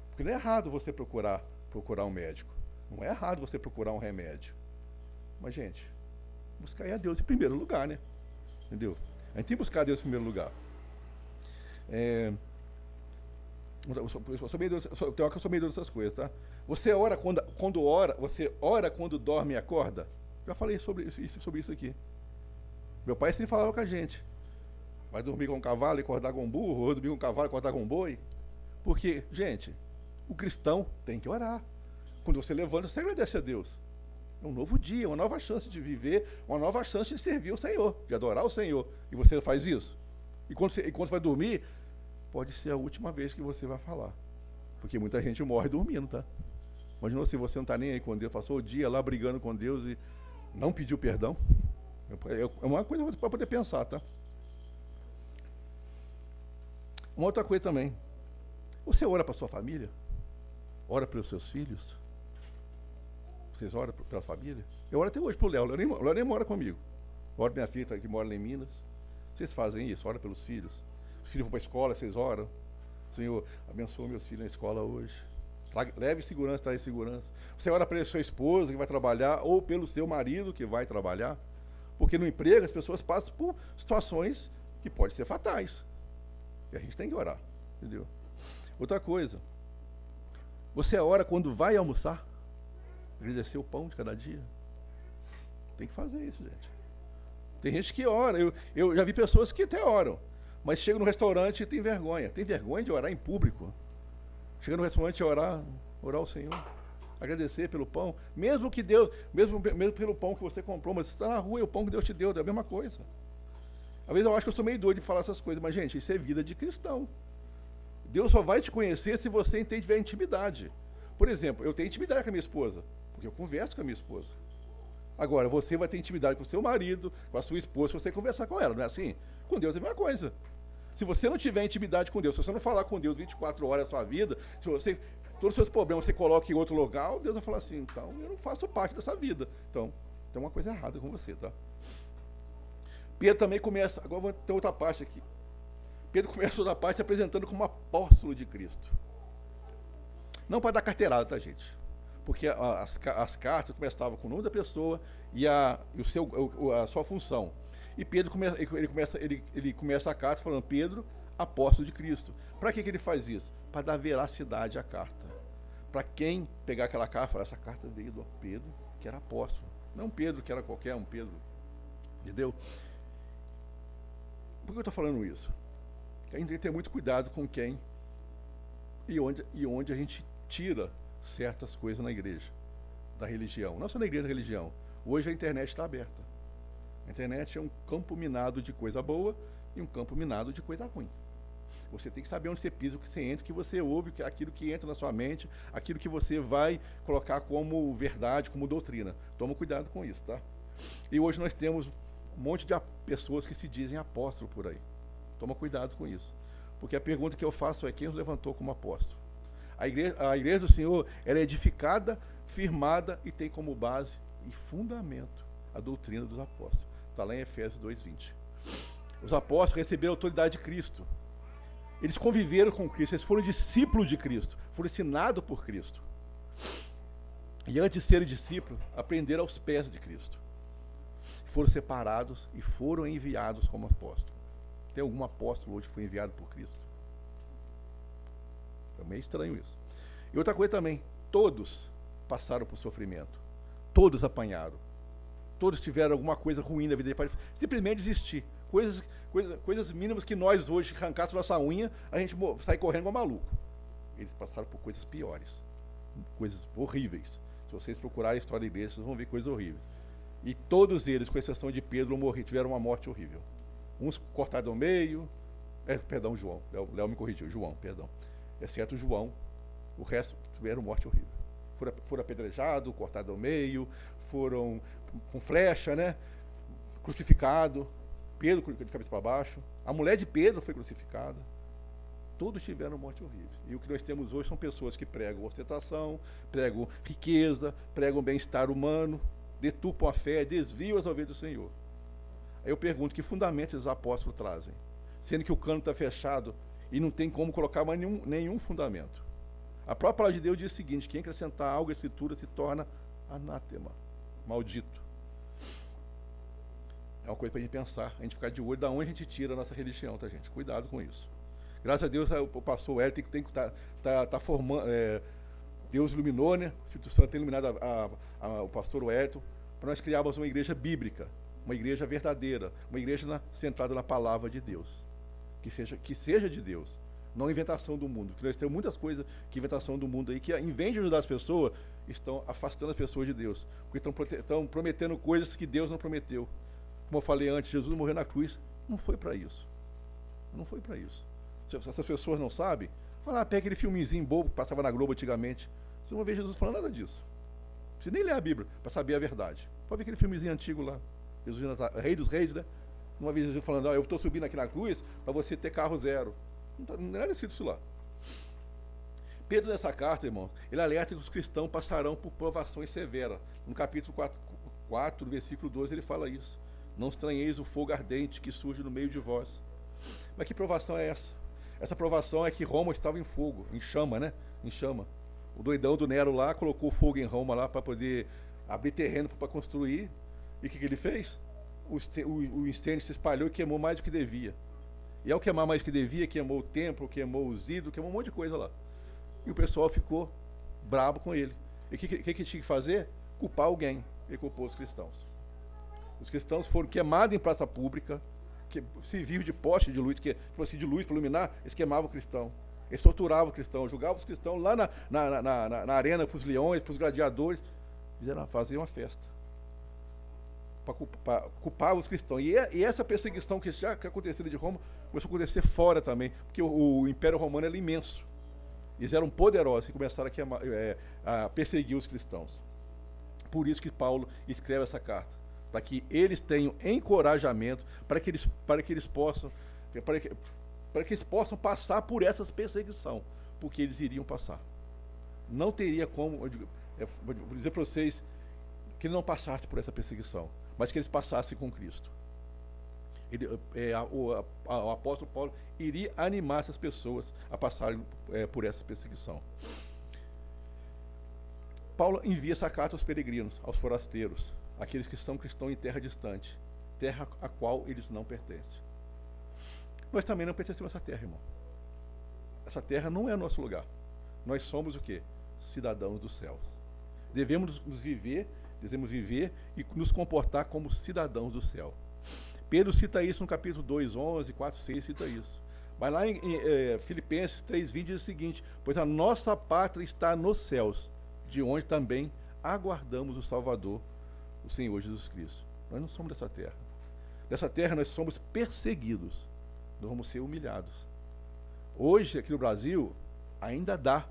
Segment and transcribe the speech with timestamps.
[0.10, 2.54] Porque não é errado você procurar, procurar um médico.
[2.90, 4.54] Não é errado você procurar um remédio.
[5.40, 5.90] Mas, gente,
[6.60, 7.98] buscar a Deus em primeiro lugar, né?
[8.66, 8.98] Entendeu?
[9.34, 10.52] A gente tem que buscar a Deus em primeiro lugar.
[11.90, 12.34] É,
[13.88, 16.30] eu sou, eu sou meio eu sou, eu sou meio dessas coisas, tá?
[16.68, 20.08] Você ora quando, quando ora, você ora quando dorme e acorda?
[20.46, 21.96] Já falei sobre isso, sobre isso aqui.
[23.10, 24.24] Meu pai sempre falava com a gente.
[25.12, 27.46] Vai dormir com um cavalo e acordar com um burro, ou dormir com um cavalo
[27.46, 28.20] e acordar com um boi.
[28.84, 29.76] Porque, gente,
[30.28, 31.60] o cristão tem que orar.
[32.24, 33.80] Quando você levanta, você agradece a Deus.
[34.44, 37.58] É um novo dia, uma nova chance de viver, uma nova chance de servir o
[37.58, 38.88] Senhor, de adorar o Senhor.
[39.12, 39.98] E você faz isso.
[40.48, 41.64] E quando você, e quando você vai dormir,
[42.32, 44.14] pode ser a última vez que você vai falar.
[44.82, 46.24] Porque muita gente morre dormindo, tá?
[47.02, 49.56] Imagina se você não está nem aí com Deus, passou o dia lá brigando com
[49.56, 49.98] Deus e
[50.54, 51.36] não pediu perdão.
[52.12, 54.02] É, uma coisa para poder pensar, tá?
[57.16, 57.96] Uma outra coisa também.
[58.86, 59.90] Você ora para sua família?
[60.88, 61.96] Ora pelos seus filhos?
[63.54, 64.64] Vocês oram pela família?
[64.92, 65.64] Eu oro até hoje para o Léo.
[65.66, 66.78] O Léo nem mora comigo.
[67.38, 68.70] Oro minha filha que mora em Minas.
[69.36, 70.08] Vocês fazem isso?
[70.08, 70.72] Ora pelos filhos?
[71.24, 72.48] Os filhos vão para a escola, vocês oram.
[73.14, 75.22] Senhor, abençoa meus filhos na escola hoje.
[75.98, 77.30] Leve segurança, traz segurança.
[77.58, 81.38] Você ora pela sua esposa que vai trabalhar ou pelo seu marido que vai trabalhar.
[82.00, 84.50] Porque no emprego as pessoas passam por situações
[84.82, 85.86] que podem ser fatais.
[86.72, 87.38] E a gente tem que orar.
[87.78, 88.08] Entendeu?
[88.80, 89.40] Outra coisa.
[90.74, 92.26] Você ora quando vai almoçar?
[93.20, 94.40] Agradecer o pão de cada dia?
[95.78, 96.72] Tem que fazer isso, gente.
[97.62, 98.40] Tem gente que ora.
[98.40, 100.18] Eu, eu já vi pessoas que até oram.
[100.64, 102.30] Mas chega no restaurante e tem vergonha.
[102.30, 103.74] Tem vergonha de orar em público.
[104.62, 105.62] Chega no restaurante e orar,
[106.02, 106.79] orar ao Senhor.
[107.20, 108.16] Agradecer pelo pão.
[108.36, 111.64] Mesmo que Deus, mesmo, mesmo pelo pão que você comprou, mas está na rua e
[111.64, 113.00] o pão que Deus te deu, é a mesma coisa.
[114.08, 115.98] Às vezes eu acho que eu sou meio doido de falar essas coisas, mas, gente,
[115.98, 117.08] isso é vida de cristão.
[118.06, 120.72] Deus só vai te conhecer se você tiver intimidade.
[121.18, 123.94] Por exemplo, eu tenho intimidade com a minha esposa, porque eu converso com a minha
[123.94, 124.30] esposa.
[125.18, 128.12] Agora, você vai ter intimidade com o seu marido, com a sua esposa, se você
[128.12, 129.16] conversar com ela, não é assim?
[129.50, 130.34] Com Deus é a mesma coisa.
[130.96, 133.86] Se você não tiver intimidade com Deus, se você não falar com Deus 24 horas
[133.86, 134.98] da sua vida, se você
[135.40, 138.30] todos os seus problemas você coloca em outro lugar, Deus vai falar assim, então eu
[138.30, 139.48] não faço parte dessa vida.
[139.70, 139.92] Então,
[140.32, 141.52] tem uma coisa errada com você, tá?
[143.18, 145.22] Pedro também começa, agora vou ter outra parte aqui.
[146.12, 148.92] Pedro começa outra parte apresentando como apóstolo de Cristo.
[150.48, 151.78] Não para dar carteirada, tá, gente?
[152.26, 155.00] Porque as, as cartas começavam com o nome da pessoa
[155.34, 156.30] e a, e o seu,
[156.82, 157.52] a sua função.
[157.98, 161.06] E Pedro começa, ele, começa, ele, ele começa a carta falando, Pedro,
[161.38, 162.34] apóstolo de Cristo.
[162.60, 163.52] Para que, que ele faz isso?
[163.72, 165.29] Para dar veracidade à carta.
[165.92, 168.68] Para quem pegar aquela carta, falar, essa carta veio do Pedro,
[169.00, 169.68] que era apóstolo.
[169.96, 171.34] Não Pedro que era qualquer, um Pedro.
[172.22, 172.54] Entendeu?
[174.66, 175.52] Por que eu estou falando isso?
[176.22, 177.80] Porque a gente tem que ter muito cuidado com quem
[179.08, 180.92] e onde, e onde a gente tira
[181.24, 182.52] certas coisas na igreja,
[183.18, 183.80] da religião.
[183.80, 184.72] Não só na igreja da religião.
[185.06, 186.22] Hoje a internet está aberta.
[187.08, 189.36] A internet é um campo minado de coisa boa
[189.76, 191.10] e um campo minado de coisa ruim.
[191.92, 194.12] Você tem que saber onde você pisa, o que você entra, o que você ouve,
[194.24, 199.16] aquilo que entra na sua mente, aquilo que você vai colocar como verdade, como doutrina.
[199.38, 200.40] Toma cuidado com isso, tá?
[201.12, 201.88] E hoje nós temos
[202.38, 202.74] um monte de
[203.06, 204.78] pessoas que se dizem apóstolo por aí.
[205.40, 206.36] Toma cuidado com isso.
[206.80, 209.20] Porque a pergunta que eu faço é quem os levantou como apóstolo?
[209.78, 214.52] A igreja, a igreja do Senhor ela é edificada, firmada e tem como base e
[214.52, 216.88] fundamento a doutrina dos apóstolos.
[217.12, 218.34] Está lá em Efésios 2,20.
[219.22, 221.06] Os apóstolos receberam a autoridade de Cristo.
[222.02, 226.02] Eles conviveram com Cristo, eles foram discípulos de Cristo, foram ensinados por Cristo.
[227.68, 230.40] E antes de serem discípulos, aprenderam aos pés de Cristo.
[231.46, 234.40] Foram separados e foram enviados como apóstolos.
[234.94, 236.74] Tem algum apóstolo hoje que foi enviado por Cristo?
[239.00, 239.78] É meio estranho isso.
[240.34, 241.90] E outra coisa também, todos
[242.28, 243.40] passaram por sofrimento.
[243.94, 244.78] Todos apanharam.
[245.58, 248.44] Todos tiveram alguma coisa ruim na vida para simplesmente desistir.
[248.72, 253.18] Coisas, coisas, coisas mínimas que nós hoje arrancasse nossa unha, a gente sai correndo como
[253.18, 253.46] maluco.
[254.18, 255.64] Eles passaram por coisas piores.
[256.38, 257.40] Coisas horríveis.
[257.68, 259.82] Se vocês procurarem a história igreja, vocês vão ver coisas horríveis.
[260.44, 263.42] E todos eles, com exceção de Pedro, morreram, tiveram uma morte horrível.
[264.00, 265.28] Uns cortados ao meio.
[265.86, 266.62] É, perdão, João.
[266.72, 267.50] Léo me corrigiu.
[267.50, 268.10] João, perdão.
[268.62, 269.32] Exceto João.
[269.98, 271.28] O resto tiveram morte horrível.
[271.78, 273.88] Foram, foram apedrejados, cortados ao meio,
[274.28, 274.82] foram
[275.32, 276.16] com flecha, né?
[277.04, 277.88] Crucificado.
[278.40, 279.60] Pedro de cabeça para baixo.
[279.86, 281.38] A mulher de Pedro foi crucificada.
[282.38, 283.60] Todos tiveram morte horrível.
[283.68, 286.18] E o que nós temos hoje são pessoas que pregam ostentação,
[286.50, 289.20] pregam riqueza, pregam bem-estar humano,
[289.60, 291.70] detupam a fé, desviam as ovelhas do Senhor.
[292.64, 294.74] Aí eu pergunto que fundamentos os apóstolos trazem?
[295.20, 296.56] Sendo que o cano está fechado
[296.90, 299.22] e não tem como colocar mais nenhum, nenhum fundamento.
[299.86, 302.88] A própria palavra de Deus diz o seguinte: quem acrescentar algo à escritura se torna
[303.30, 303.92] anátema,
[304.48, 304.99] maldito.
[307.30, 309.06] É uma coisa para a gente pensar, a gente ficar de olho da onde a
[309.06, 310.50] gente tira a nossa religião, tá, gente?
[310.50, 311.30] Cuidado com isso.
[311.84, 314.86] Graças a Deus o pastor Hélio tem que estar tá, tá, tá formando.
[314.88, 315.22] É,
[315.92, 316.74] Deus iluminou, né?
[316.86, 318.10] O Espírito Santo tem iluminado a,
[318.42, 319.44] a, a, o pastor Hélio
[319.80, 321.28] para nós criarmos uma igreja bíblica,
[321.68, 324.88] uma igreja verdadeira, uma igreja na, centrada na palavra de Deus.
[325.62, 326.98] Que seja, que seja de Deus,
[327.36, 328.30] não inventação do mundo.
[328.30, 331.20] Porque nós temos muitas coisas que inventação do mundo aí, que em vez de ajudar
[331.20, 331.74] as pessoas,
[332.08, 333.68] estão afastando as pessoas de Deus.
[333.88, 336.50] Porque estão, estão prometendo coisas que Deus não prometeu.
[337.10, 338.60] Como eu falei antes, Jesus morreu na cruz.
[338.88, 339.68] Não foi para isso.
[340.54, 341.26] Não foi para isso.
[341.68, 342.88] Se essas pessoas não sabem,
[343.26, 345.70] fala, ah, pega aquele filmezinho bobo que passava na Globo antigamente.
[346.06, 347.24] Você não vê Jesus falando nada disso.
[348.00, 349.68] Você nem lê a Bíblia para saber a verdade.
[349.88, 351.00] Pode ver aquele filmezinho antigo lá.
[351.46, 352.64] Jesus, Rei dos Reis, né?
[353.20, 355.98] Uma vez Jesus falando, ah, eu estou subindo aqui na cruz para você ter carro
[355.98, 356.36] zero.
[356.78, 357.80] Não, tá, não era escrito isso lá.
[359.48, 363.40] Pedro, nessa carta, irmão, ele alerta que os cristãos passarão por provações severas.
[363.66, 364.38] No capítulo 4,
[364.88, 366.59] 4 versículo 12, ele fala isso.
[367.00, 369.64] Não estranheis o fogo ardente que surge no meio de vós.
[370.36, 371.32] Mas que provação é essa?
[371.80, 374.34] Essa provação é que Roma estava em fogo, em chama, né?
[374.66, 375.08] Em chama.
[375.56, 378.28] O doidão do Nero lá colocou fogo em Roma lá para poder
[378.68, 380.12] abrir terreno para construir.
[380.62, 381.40] E o que, que, ele fez?
[381.90, 384.54] O, o, o incêndio se espalhou e queimou mais do que devia.
[385.24, 388.14] E ao queimar mais do que devia, queimou o templo, queimou os ídolos, queimou um
[388.14, 388.70] monte de coisa lá.
[389.46, 390.30] E o pessoal ficou
[390.84, 391.56] brabo com ele.
[391.90, 393.08] E o que, que, que tinha que fazer?
[393.40, 394.04] Culpar alguém.
[394.28, 395.29] Ele culpou os cristãos.
[396.22, 398.22] Os cristãos foram queimados em praça pública,
[398.70, 402.06] que, civil de poste de luz, que, tipo assim, de luz para iluminar, eles queimavam
[402.06, 402.52] o cristão.
[402.90, 406.38] Eles torturavam o cristão, julgavam os cristãos lá na, na, na, na, na arena para
[406.38, 407.60] os leões, para os gladiadores.
[408.20, 409.22] Fizeram, faziam uma festa.
[411.24, 412.42] Para culpar, os cristãos.
[412.42, 414.80] E, e, essa perseguição que já que aconteceu de Roma
[415.12, 418.26] começou a acontecer fora também, porque o, o Império Romano era imenso.
[419.00, 422.60] Eles eram poderosos e começaram a, queimar, é, a perseguir os cristãos.
[423.52, 425.30] Por isso que Paulo escreve essa carta,
[425.72, 429.52] para que eles tenham encorajamento, para que eles, para que eles possam,
[430.04, 430.32] para que,
[430.92, 433.22] para que eles possam passar por essas perseguição,
[433.60, 434.60] porque eles iriam passar.
[435.50, 436.68] Não teria como, eu digo,
[437.00, 438.24] é, vou dizer para vocês,
[439.00, 442.10] que ele não passasse por essa perseguição, mas que eles passassem com Cristo.
[443.32, 444.34] Ele, é, o,
[444.68, 448.04] a, o, apóstolo Paulo iria animar essas pessoas a passarem
[448.34, 449.42] é, por essa perseguição.
[451.96, 456.58] Paulo envia essa carta aos peregrinos, aos forasteiros, aqueles que são cristãos em terra distante,
[456.98, 458.82] terra a qual eles não pertencem.
[460.12, 461.40] nós também não pertencemos a essa terra, irmão.
[462.66, 463.86] Essa terra não é nosso lugar.
[464.46, 465.22] Nós somos o quê?
[465.60, 466.60] Cidadãos dos céus.
[467.34, 468.48] Devemos nos viver,
[468.82, 471.94] devemos viver e nos comportar como cidadãos do céu.
[472.70, 475.62] Pedro cita isso no capítulo 2, 11, 4, 6, cita isso.
[476.00, 480.04] Vai lá em, em é, Filipenses 3, 20 diz o seguinte: Pois a nossa pátria
[480.04, 481.10] está nos céus,
[481.48, 482.32] de onde também
[482.64, 484.00] aguardamos o Salvador,
[484.70, 485.66] o Senhor Jesus Cristo.
[485.90, 486.76] Nós não somos dessa terra.
[487.50, 489.48] Dessa terra nós somos perseguidos,
[490.00, 490.94] nós vamos ser humilhados.
[491.98, 493.12] Hoje, aqui no Brasil,
[493.60, 494.26] ainda dá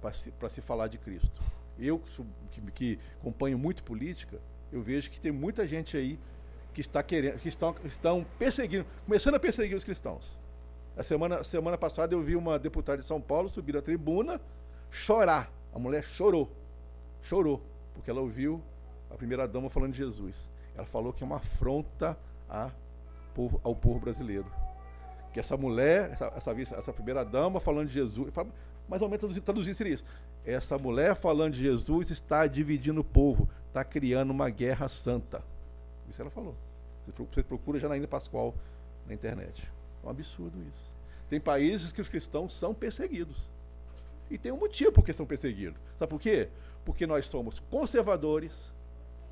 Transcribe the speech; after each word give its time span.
para 0.00 0.12
se, 0.12 0.32
se 0.50 0.60
falar 0.60 0.88
de 0.88 0.98
Cristo. 0.98 1.42
Eu, 1.78 2.00
que, 2.52 2.60
que 2.72 2.98
acompanho 3.20 3.58
muito 3.58 3.82
política, 3.82 4.38
eu 4.70 4.82
vejo 4.82 5.10
que 5.10 5.18
tem 5.18 5.32
muita 5.32 5.66
gente 5.66 5.96
aí 5.96 6.18
que 6.74 6.82
está 6.82 7.02
querendo, 7.02 7.38
que 7.38 7.48
estão, 7.48 7.74
estão 7.84 8.26
perseguindo, 8.38 8.84
começando 9.06 9.34
a 9.34 9.40
perseguir 9.40 9.76
os 9.76 9.84
cristãos. 9.84 10.38
A 10.96 11.02
semana, 11.02 11.42
semana 11.42 11.78
passada 11.78 12.14
eu 12.14 12.22
vi 12.22 12.36
uma 12.36 12.58
deputada 12.58 13.00
de 13.00 13.08
São 13.08 13.20
Paulo 13.20 13.48
subir 13.48 13.76
à 13.76 13.82
tribuna 13.82 14.40
chorar. 14.90 15.50
A 15.72 15.78
mulher 15.78 16.04
chorou. 16.04 16.50
Chorou, 17.22 17.62
porque 17.94 18.10
ela 18.10 18.20
ouviu 18.20 18.62
a 19.10 19.14
primeira 19.14 19.46
dama 19.46 19.68
falando 19.68 19.92
de 19.92 19.98
Jesus. 19.98 20.34
Ela 20.74 20.86
falou 20.86 21.12
que 21.12 21.22
é 21.22 21.26
uma 21.26 21.36
afronta 21.36 22.16
povo, 23.34 23.60
ao 23.62 23.74
povo 23.74 23.98
brasileiro. 24.00 24.46
Que 25.32 25.40
essa 25.40 25.56
mulher, 25.56 26.10
essa, 26.12 26.32
essa, 26.36 26.76
essa 26.76 26.92
primeira 26.92 27.24
dama 27.24 27.60
falando 27.60 27.88
de 27.88 27.94
Jesus, 27.94 28.32
mais 28.88 29.02
ou 29.02 29.08
menos 29.08 29.20
traduzir, 29.20 29.40
traduzir 29.40 29.74
seria 29.74 29.94
isso. 29.94 30.04
Essa 30.44 30.78
mulher 30.78 31.14
falando 31.14 31.54
de 31.54 31.60
Jesus 31.60 32.10
está 32.10 32.46
dividindo 32.46 33.00
o 33.00 33.04
povo, 33.04 33.48
está 33.68 33.84
criando 33.84 34.30
uma 34.30 34.48
guerra 34.48 34.88
santa. 34.88 35.42
Isso 36.08 36.22
ela 36.22 36.30
falou. 36.30 36.54
Você 37.32 37.42
procura 37.42 37.78
Janaína 37.78 38.06
Pascoal 38.06 38.54
na 39.06 39.14
internet. 39.14 39.70
É 40.02 40.06
um 40.06 40.10
absurdo 40.10 40.56
isso. 40.62 40.94
Tem 41.28 41.40
países 41.40 41.92
que 41.92 42.00
os 42.00 42.08
cristãos 42.08 42.54
são 42.54 42.72
perseguidos. 42.72 43.48
E 44.30 44.38
tem 44.38 44.52
um 44.52 44.58
motivo 44.58 44.92
por 44.92 45.04
que 45.04 45.12
são 45.12 45.26
perseguidos. 45.26 45.80
Sabe 45.96 46.10
por 46.10 46.20
quê? 46.20 46.48
Porque 46.84 47.06
nós 47.06 47.26
somos 47.26 47.60
conservadores, 47.60 48.52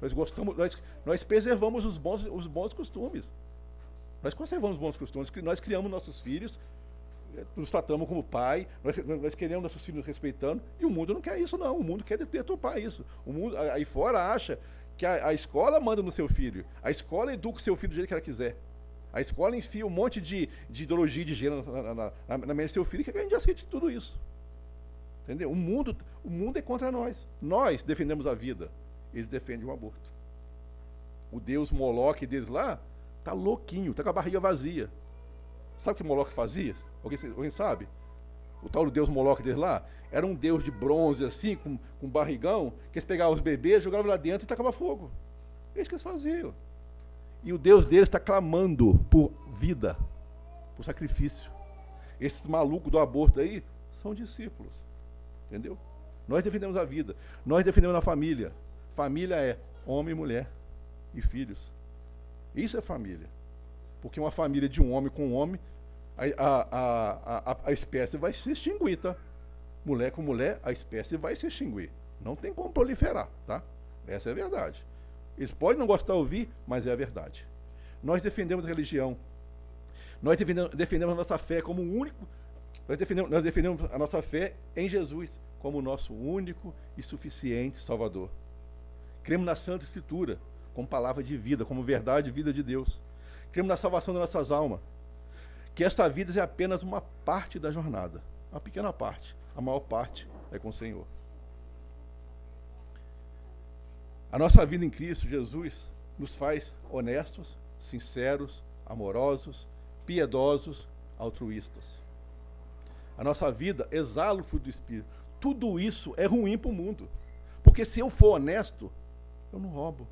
nós 0.04 0.12
gostamos, 0.12 0.54
nós, 0.54 0.76
nós 1.06 1.24
preservamos 1.24 1.86
os 1.86 1.96
bons, 1.96 2.26
os 2.30 2.46
bons 2.46 2.74
costumes. 2.74 3.32
Nós 4.22 4.34
conservamos 4.34 4.76
os 4.76 4.80
bons 4.80 4.98
costumes, 4.98 5.32
nós 5.42 5.60
criamos 5.60 5.90
nossos 5.90 6.20
filhos, 6.20 6.60
eh, 7.34 7.42
nos 7.56 7.70
tratamos 7.70 8.06
como 8.06 8.22
pai, 8.22 8.68
nós, 8.82 8.98
nós 8.98 9.34
queremos 9.34 9.62
nossos 9.62 9.82
filhos 9.82 10.04
respeitando, 10.04 10.60
e 10.78 10.84
o 10.84 10.90
mundo 10.90 11.14
não 11.14 11.22
quer 11.22 11.40
isso, 11.40 11.56
não. 11.56 11.78
O 11.78 11.82
mundo 11.82 12.04
quer 12.04 12.18
deturpar 12.18 12.78
isso. 12.78 13.02
O 13.24 13.32
mundo 13.32 13.56
aí 13.56 13.86
fora 13.86 14.30
acha 14.30 14.58
que 14.94 15.06
a, 15.06 15.28
a, 15.28 15.32
escola 15.32 15.80
manda 15.80 16.02
no 16.02 16.12
seu 16.12 16.28
filho. 16.28 16.66
A 16.82 16.90
escola 16.90 17.32
educa 17.32 17.56
o 17.56 17.62
seu 17.62 17.74
filho 17.74 17.92
do 17.92 17.94
jeito 17.94 18.08
que 18.08 18.12
ela 18.12 18.20
quiser. 18.20 18.58
A 19.10 19.22
escola 19.22 19.56
enfia 19.56 19.86
um 19.86 19.90
monte 19.90 20.20
de, 20.20 20.50
de 20.68 20.82
ideologia 20.82 21.24
de 21.24 21.34
gênero 21.34 21.64
na, 21.72 21.94
na, 21.94 22.12
na, 22.28 22.38
na 22.46 22.52
mente 22.52 22.68
do 22.68 22.74
seu 22.74 22.84
filho 22.84 23.02
que 23.02 23.10
a 23.10 23.22
gente 23.22 23.34
aceite 23.34 23.66
tudo 23.66 23.90
isso. 23.90 24.20
Entendeu? 25.22 25.50
O 25.50 25.56
mundo, 25.56 25.96
o 26.22 26.28
mundo 26.28 26.58
é 26.58 26.62
contra 26.62 26.92
nós. 26.92 27.26
Nós 27.40 27.82
defendemos 27.82 28.26
a 28.26 28.34
vida. 28.34 28.70
Eles 29.14 29.28
defendem 29.28 29.66
o 29.66 29.72
aborto. 29.72 30.10
O 31.32 31.40
Deus 31.40 31.70
Moloque 31.70 32.26
deles 32.26 32.48
lá 32.48 32.78
tá 33.22 33.32
louquinho, 33.32 33.94
tá 33.94 34.02
com 34.02 34.10
a 34.10 34.12
barriga 34.12 34.38
vazia. 34.40 34.90
Sabe 35.78 35.94
o 35.94 35.96
que 35.96 36.04
Moloque 36.04 36.32
fazia? 36.32 36.74
Alguém, 37.02 37.18
alguém 37.30 37.50
sabe? 37.50 37.88
O 38.62 38.68
tal 38.68 38.84
do 38.84 38.90
Deus 38.90 39.08
Moloque 39.08 39.42
deles 39.42 39.58
lá 39.58 39.84
era 40.10 40.26
um 40.26 40.34
Deus 40.34 40.62
de 40.62 40.70
bronze 40.70 41.24
assim, 41.24 41.56
com, 41.56 41.78
com 42.00 42.08
barrigão, 42.08 42.72
que 42.92 42.98
eles 42.98 43.04
pegavam 43.04 43.34
os 43.34 43.40
bebês, 43.40 43.82
jogavam 43.82 44.06
lá 44.06 44.16
dentro 44.16 44.44
e 44.44 44.48
tacavam 44.48 44.72
fogo. 44.72 45.10
É 45.74 45.80
isso 45.80 45.90
que 45.90 45.94
eles 45.94 46.02
faziam. 46.02 46.54
E 47.42 47.52
o 47.52 47.58
Deus 47.58 47.84
deles 47.84 48.04
está 48.08 48.20
clamando 48.20 48.98
por 49.10 49.32
vida, 49.54 49.96
por 50.76 50.84
sacrifício. 50.84 51.50
Esses 52.20 52.46
malucos 52.46 52.90
do 52.90 52.98
aborto 52.98 53.40
aí 53.40 53.62
são 54.00 54.14
discípulos. 54.14 54.72
Entendeu? 55.48 55.76
Nós 56.26 56.42
defendemos 56.44 56.76
a 56.76 56.84
vida. 56.84 57.14
Nós 57.44 57.64
defendemos 57.64 57.96
a 57.96 58.00
família. 58.00 58.52
Família 58.94 59.36
é 59.36 59.58
homem, 59.86 60.12
e 60.12 60.14
mulher 60.14 60.48
e 61.14 61.20
filhos. 61.20 61.72
Isso 62.54 62.76
é 62.76 62.80
família. 62.80 63.28
Porque 64.00 64.20
uma 64.20 64.30
família 64.30 64.68
de 64.68 64.80
um 64.82 64.92
homem 64.92 65.10
com 65.10 65.26
um 65.28 65.34
homem, 65.34 65.60
a, 66.16 66.24
a, 66.38 67.52
a, 67.52 67.56
a, 67.64 67.72
espécie 67.72 68.16
vai 68.16 68.32
se 68.32 68.52
extinguir, 68.52 68.98
tá? 68.98 69.16
Mulher 69.84 70.12
com 70.12 70.22
mulher, 70.22 70.60
a 70.62 70.70
espécie 70.70 71.16
vai 71.16 71.34
se 71.34 71.46
extinguir. 71.46 71.90
Não 72.20 72.36
tem 72.36 72.54
como 72.54 72.70
proliferar, 72.70 73.28
tá? 73.46 73.62
Essa 74.06 74.28
é 74.28 74.32
a 74.32 74.34
verdade. 74.34 74.84
Eles 75.36 75.52
podem 75.52 75.78
não 75.78 75.86
gostar 75.86 76.12
de 76.12 76.18
ouvir, 76.18 76.48
mas 76.66 76.86
é 76.86 76.92
a 76.92 76.96
verdade. 76.96 77.46
Nós 78.02 78.22
defendemos 78.22 78.64
a 78.64 78.68
religião. 78.68 79.16
Nós 80.22 80.36
defendemos, 80.36 80.70
defendemos 80.70 81.14
a 81.14 81.16
nossa 81.16 81.38
fé 81.38 81.60
como 81.60 81.82
o 81.82 81.98
único. 81.98 82.26
Nós 82.88 82.96
defendemos, 82.96 83.30
nós 83.30 83.42
defendemos 83.42 83.92
a 83.92 83.98
nossa 83.98 84.22
fé 84.22 84.54
em 84.76 84.88
Jesus 84.88 85.30
como 85.58 85.78
o 85.78 85.82
nosso 85.82 86.12
único 86.12 86.72
e 86.96 87.02
suficiente 87.02 87.82
Salvador. 87.82 88.30
Cremos 89.24 89.46
na 89.46 89.56
Santa 89.56 89.84
Escritura 89.84 90.38
como 90.74 90.86
palavra 90.86 91.22
de 91.22 91.36
vida, 91.36 91.64
como 91.64 91.82
verdade 91.82 92.28
e 92.28 92.32
vida 92.32 92.52
de 92.52 92.62
Deus. 92.62 93.00
Cremos 93.50 93.68
na 93.68 93.76
salvação 93.76 94.12
das 94.12 94.20
nossas 94.20 94.50
almas. 94.50 94.80
Que 95.74 95.82
esta 95.82 96.08
vida 96.08 96.38
é 96.38 96.42
apenas 96.42 96.82
uma 96.82 97.00
parte 97.00 97.58
da 97.58 97.70
jornada, 97.70 98.22
uma 98.52 98.60
pequena 98.60 98.92
parte. 98.92 99.34
A 99.56 99.60
maior 99.60 99.80
parte 99.80 100.28
é 100.52 100.58
com 100.58 100.68
o 100.68 100.72
Senhor. 100.72 101.06
A 104.30 104.38
nossa 104.38 104.64
vida 104.66 104.84
em 104.84 104.90
Cristo 104.90 105.26
Jesus 105.26 105.88
nos 106.18 106.34
faz 106.34 106.72
honestos, 106.90 107.56
sinceros, 107.80 108.62
amorosos, 108.84 109.66
piedosos, 110.04 110.86
altruístas. 111.18 111.98
A 113.16 113.24
nossa 113.24 113.50
vida 113.50 113.88
exala 113.90 114.40
o 114.40 114.44
fruto 114.44 114.64
do 114.64 114.70
Espírito. 114.70 115.08
Tudo 115.40 115.80
isso 115.80 116.12
é 116.16 116.26
ruim 116.26 116.58
para 116.58 116.70
o 116.70 116.74
mundo. 116.74 117.08
Porque 117.62 117.84
se 117.84 118.00
eu 118.00 118.10
for 118.10 118.36
honesto, 118.36 118.92
eu 119.54 119.60
não 119.60 119.68
roubo. 119.68 120.06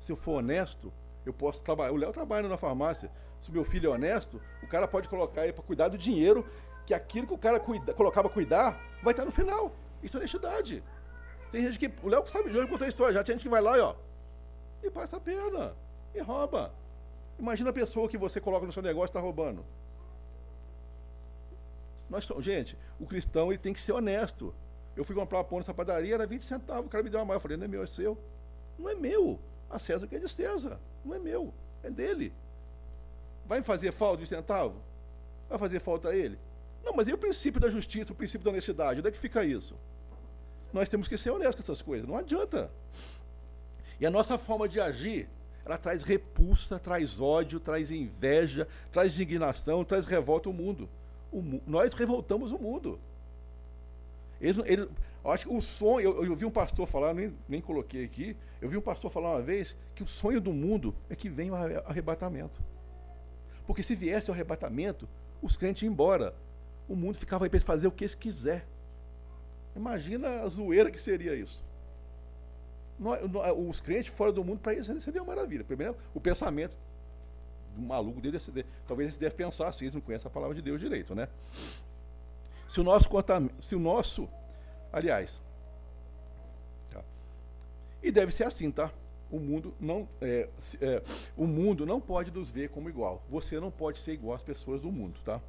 Se 0.00 0.10
eu 0.12 0.16
for 0.16 0.38
honesto, 0.38 0.92
eu 1.24 1.32
posso 1.32 1.62
trabalhar. 1.62 1.92
O 1.92 1.96
Léo 1.96 2.12
trabalha 2.12 2.48
na 2.48 2.56
farmácia. 2.56 3.10
Se 3.40 3.50
o 3.50 3.52
meu 3.52 3.64
filho 3.64 3.90
é 3.90 3.94
honesto, 3.94 4.40
o 4.62 4.66
cara 4.66 4.88
pode 4.88 5.08
colocar 5.08 5.44
ele 5.44 5.52
para 5.52 5.62
cuidar 5.62 5.88
do 5.88 5.98
dinheiro, 5.98 6.46
que 6.86 6.94
aquilo 6.94 7.26
que 7.26 7.34
o 7.34 7.38
cara 7.38 7.60
cuida, 7.60 7.92
colocava 7.94 8.28
cuidar 8.28 8.80
vai 9.02 9.12
estar 9.12 9.24
no 9.24 9.30
final. 9.30 9.72
Isso 10.02 10.16
é 10.16 10.20
honestidade. 10.20 10.82
Tem 11.52 11.62
gente 11.62 11.78
que. 11.78 12.04
O 12.04 12.08
Léo 12.08 12.26
sabe, 12.26 12.50
já 12.50 12.66
contou 12.66 12.84
a 12.84 12.88
história, 12.88 13.14
já 13.14 13.22
tem 13.22 13.34
gente 13.34 13.42
que 13.42 13.48
vai 13.48 13.60
lá 13.60 13.76
e 13.76 13.80
ó. 13.80 13.94
E 14.82 14.90
passa 14.90 15.16
a 15.16 15.20
pena. 15.20 15.74
E 16.14 16.20
rouba. 16.20 16.72
Imagina 17.38 17.70
a 17.70 17.72
pessoa 17.72 18.08
que 18.08 18.18
você 18.18 18.40
coloca 18.40 18.66
no 18.66 18.72
seu 18.72 18.82
negócio 18.82 19.06
está 19.06 19.20
roubando. 19.20 19.64
Nós 22.08 22.24
somos, 22.24 22.44
gente, 22.44 22.76
o 22.98 23.06
cristão 23.06 23.52
ele 23.52 23.58
tem 23.58 23.72
que 23.72 23.80
ser 23.80 23.92
honesto. 23.92 24.54
Eu 24.96 25.04
fui 25.04 25.14
comprar 25.14 25.44
pão 25.44 25.58
nessa 25.58 25.74
padaria, 25.74 26.14
era 26.14 26.26
20 26.26 26.42
centavos. 26.44 26.86
O 26.86 26.88
cara 26.88 27.04
me 27.04 27.10
deu 27.10 27.20
uma 27.20 27.26
maior. 27.26 27.36
Eu 27.36 27.40
falei, 27.40 27.56
não 27.56 27.66
é 27.66 27.68
meu, 27.68 27.82
é 27.82 27.86
seu. 27.86 28.18
Não 28.78 28.88
é 28.88 28.94
meu. 28.94 29.38
A 29.70 29.78
César 29.78 30.06
que 30.06 30.16
é 30.16 30.18
de 30.18 30.28
César. 30.28 30.78
Não 31.04 31.14
é 31.14 31.18
meu. 31.18 31.52
É 31.82 31.90
dele. 31.90 32.32
Vai 33.46 33.62
fazer 33.62 33.92
falta 33.92 34.22
de 34.22 34.28
centavo? 34.28 34.76
Vai 35.48 35.58
fazer 35.58 35.80
falta 35.80 36.10
a 36.10 36.16
ele? 36.16 36.38
Não, 36.84 36.92
mas 36.94 37.08
e 37.08 37.12
o 37.12 37.18
princípio 37.18 37.60
da 37.60 37.68
justiça, 37.68 38.12
o 38.12 38.16
princípio 38.16 38.44
da 38.44 38.50
honestidade? 38.50 39.00
Onde 39.00 39.08
é 39.08 39.12
que 39.12 39.18
fica 39.18 39.44
isso? 39.44 39.74
Nós 40.72 40.88
temos 40.88 41.08
que 41.08 41.16
ser 41.16 41.30
honestos 41.30 41.56
com 41.56 41.72
essas 41.72 41.82
coisas. 41.82 42.06
Não 42.06 42.16
adianta. 42.16 42.70
E 43.98 44.06
a 44.06 44.10
nossa 44.10 44.38
forma 44.38 44.68
de 44.68 44.80
agir, 44.80 45.28
ela 45.64 45.76
traz 45.76 46.02
repulsa, 46.02 46.78
traz 46.78 47.20
ódio, 47.20 47.58
traz 47.58 47.90
inveja, 47.90 48.68
traz 48.92 49.14
indignação, 49.14 49.84
traz 49.84 50.04
revolta 50.04 50.48
ao 50.48 50.52
mundo. 50.52 50.88
O, 51.32 51.42
nós 51.66 51.94
revoltamos 51.94 52.52
o 52.52 52.58
mundo. 52.58 52.98
Eles, 54.40 54.58
eles, 54.64 54.88
acho 55.30 55.46
que 55.46 55.54
o 55.54 55.60
sonho, 55.60 56.00
eu, 56.00 56.24
eu 56.24 56.36
vi 56.36 56.44
um 56.44 56.50
pastor 56.50 56.86
falar, 56.86 57.12
nem, 57.14 57.32
nem 57.48 57.60
coloquei 57.60 58.04
aqui, 58.04 58.36
eu 58.60 58.68
vi 58.68 58.76
um 58.76 58.80
pastor 58.80 59.10
falar 59.10 59.30
uma 59.30 59.42
vez 59.42 59.76
que 59.94 60.02
o 60.02 60.06
sonho 60.06 60.40
do 60.40 60.52
mundo 60.52 60.94
é 61.08 61.16
que 61.16 61.28
venha 61.28 61.52
o 61.52 61.56
arrebatamento. 61.56 62.62
Porque 63.66 63.82
se 63.82 63.94
viesse 63.94 64.30
o 64.30 64.34
arrebatamento, 64.34 65.08
os 65.42 65.56
crentes 65.56 65.82
iam 65.82 65.92
embora. 65.92 66.34
O 66.88 66.96
mundo 66.96 67.16
ficava 67.16 67.44
aí 67.44 67.50
para 67.50 67.60
fazer 67.60 67.86
o 67.86 67.92
que 67.92 68.04
eles 68.04 68.14
quiser. 68.14 68.66
Imagina 69.76 70.40
a 70.40 70.48
zoeira 70.48 70.90
que 70.90 71.00
seria 71.00 71.34
isso. 71.34 71.62
Os 73.68 73.78
crentes 73.78 74.12
fora 74.12 74.32
do 74.32 74.42
mundo, 74.42 74.60
para 74.60 74.72
eles 74.72 74.86
seria 75.04 75.22
uma 75.22 75.34
maravilha. 75.34 75.62
Primeiro, 75.62 75.96
o 76.14 76.20
pensamento 76.20 76.76
do 77.76 77.82
maluco 77.82 78.20
dele, 78.20 78.38
talvez 78.86 79.10
eles 79.10 79.18
deve 79.18 79.34
pensar 79.34 79.68
assim, 79.68 79.84
eles 79.84 79.94
não 79.94 80.00
conhecem 80.00 80.26
a 80.26 80.30
palavra 80.30 80.54
de 80.54 80.62
Deus 80.62 80.80
direito, 80.80 81.14
né? 81.14 81.28
Se 82.66 82.80
o 82.80 82.82
nosso, 82.84 83.08
se 83.60 83.76
o 83.76 83.78
nosso 83.78 84.28
aliás, 84.92 85.40
tá? 86.90 87.02
e 88.02 88.10
deve 88.10 88.32
ser 88.32 88.44
assim, 88.44 88.70
tá? 88.70 88.92
o 89.30 89.38
mundo 89.38 89.74
não 89.78 90.08
é, 90.20 90.48
é, 90.80 91.02
o 91.36 91.46
mundo 91.46 91.84
não 91.84 92.00
pode 92.00 92.30
nos 92.30 92.50
ver 92.50 92.70
como 92.70 92.88
igual. 92.88 93.22
Você 93.28 93.60
não 93.60 93.70
pode 93.70 93.98
ser 93.98 94.12
igual 94.12 94.34
às 94.34 94.42
pessoas 94.42 94.80
do 94.80 94.90
mundo, 94.90 95.20
tá? 95.24 95.40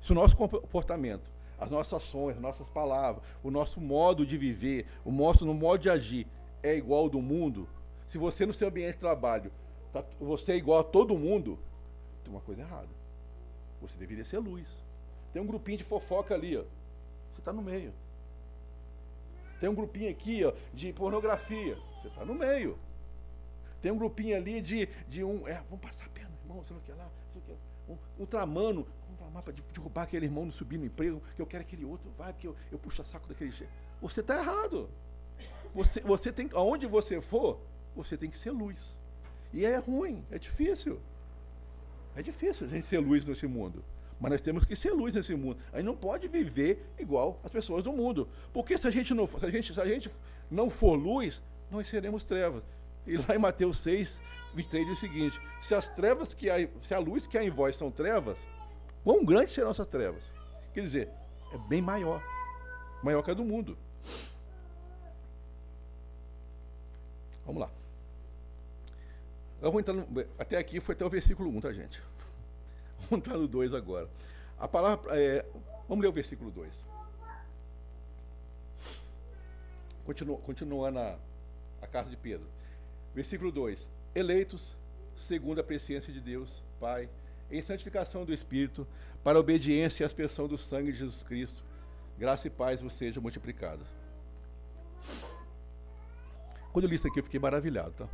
Se 0.00 0.12
o 0.12 0.14
nosso 0.14 0.36
comportamento, 0.36 1.30
as 1.58 1.70
nossas 1.70 2.02
ações, 2.02 2.36
as 2.36 2.42
nossas 2.42 2.68
palavras, 2.68 3.22
o 3.42 3.50
nosso 3.50 3.80
modo 3.80 4.24
de 4.26 4.36
viver, 4.36 4.86
o 5.04 5.12
nosso 5.12 5.44
no 5.44 5.54
modo 5.54 5.80
de 5.80 5.90
agir 5.90 6.26
é 6.62 6.74
igual 6.74 7.04
ao 7.04 7.08
do 7.08 7.20
mundo, 7.20 7.68
se 8.06 8.18
você 8.18 8.46
no 8.46 8.52
seu 8.52 8.68
ambiente 8.68 8.94
de 8.94 8.98
trabalho, 8.98 9.52
tá, 9.92 10.04
você 10.18 10.52
é 10.52 10.56
igual 10.56 10.80
a 10.80 10.84
todo 10.84 11.16
mundo, 11.18 11.58
tem 12.24 12.32
uma 12.32 12.40
coisa 12.40 12.62
errada. 12.62 12.88
Você 13.80 13.98
deveria 13.98 14.24
ser 14.24 14.38
luz. 14.38 14.66
Tem 15.32 15.42
um 15.42 15.46
grupinho 15.46 15.78
de 15.78 15.84
fofoca 15.84 16.34
ali, 16.34 16.56
ó. 16.56 16.62
Você 17.32 17.40
está 17.40 17.52
no 17.52 17.62
meio. 17.62 17.92
Tem 19.60 19.68
um 19.68 19.74
grupinho 19.74 20.10
aqui, 20.10 20.44
ó, 20.44 20.52
de 20.72 20.92
pornografia. 20.92 21.76
Você 22.00 22.08
está 22.08 22.24
no 22.24 22.34
meio. 22.34 22.78
Tem 23.80 23.90
um 23.90 23.98
grupinho 23.98 24.36
ali 24.36 24.60
de, 24.60 24.88
de 25.08 25.22
um. 25.24 25.46
É, 25.46 25.62
vamos 25.70 25.80
passar 25.80 26.06
a 26.06 26.08
perna, 26.08 26.32
irmão, 26.42 26.62
sei 26.64 26.74
lá 26.74 26.82
o 26.82 26.84
que 26.84 26.92
lá, 26.92 27.10
o 27.34 27.40
que. 27.40 27.52
Um, 27.88 28.22
um 28.22 28.26
tramando, 28.26 28.86
vamos 29.04 29.18
tramar 29.18 29.42
para 29.42 29.54
derrubar 29.72 30.02
aquele 30.02 30.26
irmão, 30.26 30.44
não 30.44 30.52
subir 30.52 30.76
no 30.76 30.84
emprego, 30.84 31.22
que 31.36 31.40
eu 31.40 31.46
quero 31.46 31.62
aquele 31.62 31.84
outro, 31.84 32.10
vai, 32.18 32.32
porque 32.32 32.48
eu, 32.48 32.56
eu 32.72 32.78
puxo 32.78 33.02
a 33.02 33.04
saco 33.04 33.28
daquele. 33.28 33.52
Você 34.00 34.20
está 34.20 34.36
errado. 34.36 34.90
Você, 35.74 36.00
você 36.00 36.32
tem, 36.32 36.50
aonde 36.54 36.86
você 36.86 37.20
for, 37.20 37.60
você 37.94 38.16
tem 38.16 38.28
que 38.28 38.38
ser 38.38 38.50
luz. 38.50 38.96
E 39.52 39.64
é 39.64 39.76
ruim, 39.76 40.24
é 40.30 40.38
difícil. 40.38 41.00
É 42.16 42.22
difícil 42.22 42.66
a 42.66 42.70
gente 42.70 42.86
ser 42.86 42.98
luz 42.98 43.24
nesse 43.24 43.46
mundo. 43.46 43.84
Mas 44.18 44.32
nós 44.32 44.40
temos 44.40 44.64
que 44.64 44.74
ser 44.74 44.92
luz 44.92 45.14
nesse 45.14 45.34
mundo. 45.34 45.58
A 45.72 45.76
gente 45.76 45.86
não 45.86 45.96
pode 45.96 46.26
viver 46.26 46.86
igual 46.98 47.38
as 47.44 47.52
pessoas 47.52 47.82
do 47.82 47.92
mundo. 47.92 48.28
Porque 48.52 48.78
se 48.78 48.86
a 48.86 48.90
gente 48.90 49.12
não, 49.12 49.26
se 49.26 49.44
a 49.44 49.50
gente, 49.50 49.74
se 49.74 49.80
a 49.80 49.86
gente 49.86 50.10
não 50.50 50.70
for 50.70 50.94
luz, 50.94 51.42
nós 51.70 51.86
seremos 51.86 52.24
trevas. 52.24 52.62
E 53.06 53.16
lá 53.16 53.34
em 53.34 53.38
Mateus 53.38 53.78
6, 53.80 54.20
23 54.54 54.86
diz 54.86 54.98
o 54.98 55.00
seguinte: 55.00 55.40
se 55.60 55.74
as 55.74 55.88
trevas 55.88 56.32
que 56.32 56.48
há, 56.48 56.56
se 56.80 56.94
a 56.94 56.98
luz 56.98 57.26
que 57.26 57.36
há 57.36 57.44
em 57.44 57.50
vós 57.50 57.76
são 57.76 57.90
trevas, 57.90 58.38
quão 59.04 59.24
grandes 59.24 59.54
serão 59.54 59.70
essas 59.70 59.86
trevas? 59.86 60.32
Quer 60.72 60.80
dizer, 60.80 61.10
é 61.52 61.58
bem 61.58 61.82
maior. 61.82 62.22
Maior 63.02 63.22
que 63.22 63.30
a 63.30 63.34
do 63.34 63.44
mundo. 63.44 63.76
Vamos 67.44 67.60
lá. 67.60 67.70
Eu 69.62 69.70
vou 69.70 69.80
entrar 69.80 69.94
no, 69.94 70.06
até 70.38 70.58
aqui 70.58 70.80
foi 70.80 70.94
até 70.94 71.04
o 71.04 71.08
versículo 71.08 71.48
1, 71.50 71.60
tá, 71.60 71.72
gente? 71.72 72.02
Vamos 73.08 73.24
entrar 73.24 73.38
no 73.38 73.46
2 73.46 73.74
agora. 73.74 74.08
A 74.58 74.66
palavra. 74.66 75.18
É, 75.18 75.44
vamos 75.88 76.02
ler 76.02 76.08
o 76.08 76.12
versículo 76.12 76.50
2. 76.50 76.84
Continua, 80.04 80.38
continuando 80.38 80.98
a, 80.98 81.18
a 81.82 81.86
carta 81.86 82.10
de 82.10 82.16
Pedro. 82.16 82.46
Versículo 83.14 83.50
2: 83.52 83.90
Eleitos, 84.14 84.76
segundo 85.16 85.60
a 85.60 85.64
presciência 85.64 86.12
de 86.12 86.20
Deus, 86.20 86.62
Pai, 86.80 87.08
em 87.50 87.60
santificação 87.60 88.24
do 88.24 88.32
Espírito, 88.32 88.86
para 89.22 89.38
a 89.38 89.40
obediência 89.40 90.04
e 90.04 90.06
aspersão 90.06 90.46
do 90.46 90.58
sangue 90.58 90.92
de 90.92 90.98
Jesus 90.98 91.22
Cristo, 91.22 91.64
graça 92.18 92.46
e 92.46 92.50
paz 92.50 92.80
vos 92.80 92.94
sejam 92.94 93.22
multiplicadas. 93.22 93.86
Quando 96.72 96.84
eu 96.84 96.90
li 96.90 96.96
isso 96.96 97.08
aqui, 97.08 97.20
eu 97.20 97.24
fiquei 97.24 97.40
maravilhado, 97.40 97.92
tá? 97.92 98.08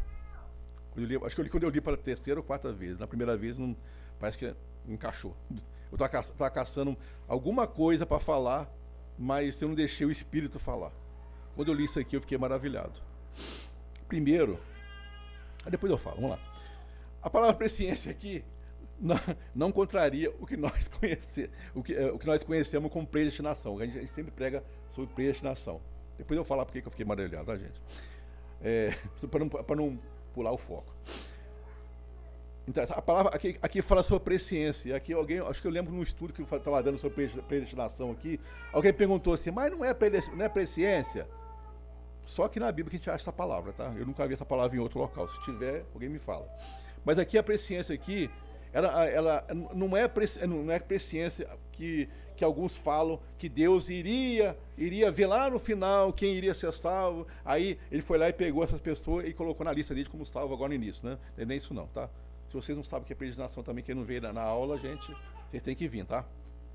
Li, 0.96 1.16
acho 1.16 1.34
que 1.34 1.40
eu 1.40 1.44
li, 1.44 1.50
quando 1.50 1.64
eu 1.64 1.70
li 1.70 1.80
para 1.80 1.94
a 1.94 1.96
terceira 1.96 2.38
ou 2.38 2.44
quarta 2.44 2.72
vez. 2.72 2.98
Na 2.98 3.06
primeira 3.06 3.36
vez, 3.36 3.58
não, 3.58 3.76
parece 4.20 4.38
que 4.38 4.54
encaixou. 4.86 5.36
Eu 5.90 5.96
estava 5.96 6.50
caçando 6.50 6.96
alguma 7.28 7.66
coisa 7.66 8.06
para 8.06 8.18
falar, 8.18 8.70
mas 9.18 9.60
eu 9.60 9.68
não 9.68 9.74
deixei 9.74 10.06
o 10.06 10.10
Espírito 10.10 10.58
falar. 10.58 10.92
Quando 11.54 11.68
eu 11.68 11.74
li 11.74 11.84
isso 11.84 12.00
aqui, 12.00 12.16
eu 12.16 12.20
fiquei 12.20 12.38
maravilhado. 12.38 13.00
Primeiro, 14.08 14.58
depois 15.70 15.90
eu 15.90 15.98
falo, 15.98 16.16
vamos 16.16 16.30
lá. 16.32 16.38
A 17.22 17.30
palavra 17.30 17.54
presciência 17.54 18.10
aqui 18.10 18.42
não, 18.98 19.16
não 19.54 19.72
contraria 19.72 20.30
o 20.40 20.46
que 20.46 20.56
nós 20.56 20.88
conhecemos, 20.88 21.50
o 21.74 21.82
que, 21.82 21.96
o 21.98 22.18
que 22.18 22.26
nós 22.26 22.42
conhecemos 22.42 22.90
como 22.90 23.06
predestinação. 23.06 23.78
A 23.78 23.84
gente, 23.84 23.98
a 23.98 24.00
gente 24.00 24.14
sempre 24.14 24.30
prega 24.30 24.64
sobre 24.90 25.12
predestinação. 25.14 25.80
Depois 26.16 26.36
eu 26.36 26.44
vou 26.44 26.48
falar 26.48 26.64
porque 26.64 26.78
eu 26.78 26.90
fiquei 26.90 27.04
maravilhado, 27.04 27.46
tá, 27.46 27.56
gente? 27.56 27.80
É, 28.60 28.94
para 29.30 29.76
não, 29.76 29.90
não 29.90 29.98
pular 30.32 30.52
o 30.52 30.58
foco. 30.58 30.94
Então, 32.66 32.84
a 32.88 33.02
palavra 33.02 33.34
aqui, 33.34 33.58
aqui 33.60 33.82
fala 33.82 34.02
sobre 34.02 34.24
presciência. 34.24 34.94
Aqui 34.94 35.12
alguém, 35.12 35.40
acho 35.40 35.60
que 35.60 35.66
eu 35.66 35.72
lembro 35.72 35.92
num 35.92 36.02
estudo 36.02 36.32
que 36.32 36.40
eu 36.40 36.46
estava 36.56 36.82
dando 36.82 36.98
sobre 36.98 37.28
predestinação 37.48 38.10
aqui, 38.12 38.38
alguém 38.72 38.92
perguntou 38.92 39.34
assim, 39.34 39.50
mas 39.50 39.70
não 39.70 39.84
é, 39.84 39.94
não 40.34 40.44
é 40.44 40.48
presciência? 40.48 41.26
Só 42.24 42.48
que 42.48 42.60
na 42.60 42.70
Bíblia 42.70 42.90
que 42.90 42.96
a 42.96 42.98
gente 42.98 43.10
acha 43.10 43.24
essa 43.24 43.32
palavra, 43.32 43.72
tá? 43.72 43.92
Eu 43.96 44.06
nunca 44.06 44.26
vi 44.26 44.34
essa 44.34 44.44
palavra 44.44 44.76
em 44.76 44.80
outro 44.80 45.00
local. 45.00 45.26
Se 45.26 45.40
tiver, 45.42 45.84
alguém 45.92 46.08
me 46.08 46.20
fala. 46.20 46.48
Mas 47.04 47.18
aqui 47.18 47.36
a 47.36 47.42
presciência 47.42 47.94
aqui, 47.94 48.30
ela, 48.72 49.06
ela 49.06 49.44
não, 49.74 49.96
é, 49.96 50.08
não 50.46 50.70
é 50.70 50.78
presciência 50.78 51.48
que, 51.72 52.08
que 52.36 52.44
alguns 52.44 52.76
falam 52.76 53.20
que 53.36 53.48
Deus 53.48 53.90
iria 53.90 54.56
iria 54.78 55.10
ver 55.10 55.26
lá 55.26 55.50
no 55.50 55.58
final 55.58 56.12
quem 56.12 56.34
iria 56.34 56.54
ser 56.54 56.72
salvo. 56.72 57.26
Aí 57.44 57.76
ele 57.90 58.02
foi 58.02 58.18
lá 58.18 58.28
e 58.28 58.32
pegou 58.32 58.62
essas 58.62 58.80
pessoas 58.80 59.26
e 59.26 59.32
colocou 59.32 59.64
na 59.64 59.72
lista 59.72 59.94
dele 59.94 60.08
como 60.08 60.24
salvo 60.24 60.54
agora 60.54 60.68
no 60.68 60.74
início, 60.76 61.04
né? 61.04 61.18
Não 61.36 61.42
é 61.42 61.46
nem 61.46 61.58
isso 61.58 61.74
não, 61.74 61.88
tá? 61.88 62.08
Se 62.52 62.56
vocês 62.56 62.76
não 62.76 62.84
sabem 62.84 63.04
o 63.04 63.06
que 63.06 63.14
é 63.14 63.16
predestinação 63.16 63.62
também, 63.62 63.82
quem 63.82 63.94
não 63.94 64.04
veio 64.04 64.20
na, 64.20 64.30
na 64.30 64.42
aula, 64.42 64.76
gente, 64.76 65.16
vocês 65.48 65.62
têm 65.62 65.74
que 65.74 65.88
vir, 65.88 66.04
tá? 66.04 66.22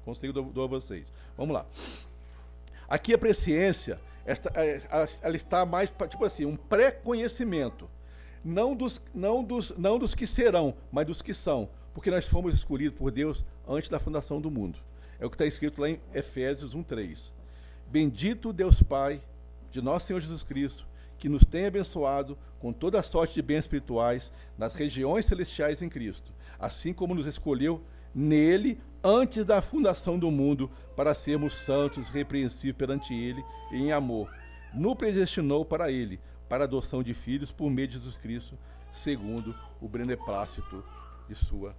Conselho 0.04 0.34
dou, 0.34 0.46
dou 0.46 0.64
a 0.64 0.68
vocês. 0.68 1.14
Vamos 1.38 1.54
lá. 1.54 1.68
Aqui 2.90 3.14
a 3.14 3.18
presciência, 3.18 4.00
esta, 4.26 4.52
é, 4.56 4.82
ela 5.22 5.36
está 5.36 5.68
mais, 5.68 5.94
tipo 6.10 6.26
assim, 6.26 6.46
um 6.46 6.56
pré-conhecimento. 6.56 7.88
Não 8.44 8.76
dos, 8.76 9.00
não, 9.14 9.44
dos, 9.44 9.70
não 9.78 10.00
dos 10.00 10.16
que 10.16 10.26
serão, 10.26 10.74
mas 10.92 11.06
dos 11.06 11.22
que 11.22 11.32
são. 11.32 11.70
Porque 11.94 12.10
nós 12.10 12.28
fomos 12.28 12.56
escolhidos 12.56 12.98
por 12.98 13.12
Deus 13.12 13.46
antes 13.68 13.88
da 13.88 14.00
fundação 14.00 14.42
do 14.42 14.50
mundo. 14.50 14.80
É 15.20 15.28
o 15.28 15.30
que 15.30 15.36
está 15.36 15.46
escrito 15.46 15.80
lá 15.80 15.92
em 15.92 16.02
Efésios 16.12 16.76
1,3. 16.76 17.32
Bendito 17.86 18.52
Deus 18.52 18.82
Pai 18.82 19.22
de 19.70 19.80
nosso 19.80 20.08
Senhor 20.08 20.22
Jesus 20.22 20.42
Cristo, 20.42 20.88
que 21.18 21.30
nos 21.30 21.44
tem 21.44 21.66
abençoado 21.66 22.38
com 22.60 22.72
toda 22.72 23.00
a 23.00 23.04
sorte 23.04 23.36
de 23.36 23.42
bens 23.42 23.60
espirituais 23.60 24.32
nas 24.58 24.74
regiões 24.74 25.26
celestiais 25.26 25.82
em 25.82 25.90
Cristo, 25.90 26.32
assim 26.60 26.94
como 26.94 27.16
nos 27.16 27.26
escolheu 27.26 27.82
nele 28.14 28.80
antes 29.04 29.46
da 29.46 29.62
fundação 29.62 30.18
do 30.18 30.32
mundo 30.32 30.70
para 30.96 31.14
sermos 31.14 31.54
santos, 31.54 32.10
repreensíveis 32.10 32.76
perante 32.76 33.14
ele 33.14 33.44
em 33.72 33.92
amor. 33.92 34.34
No 34.74 34.96
predestinou 34.96 35.64
para 35.64 35.92
ele, 35.92 36.20
para 36.50 36.64
adoção 36.64 37.04
de 37.04 37.14
filhos 37.14 37.52
por 37.52 37.70
meio 37.70 37.88
de 37.88 37.94
Jesus 37.96 38.18
Cristo, 38.18 38.58
segundo 38.94 39.56
o 39.82 39.88
beneplácito 39.88 40.84
de 41.28 41.36
sua, 41.36 41.76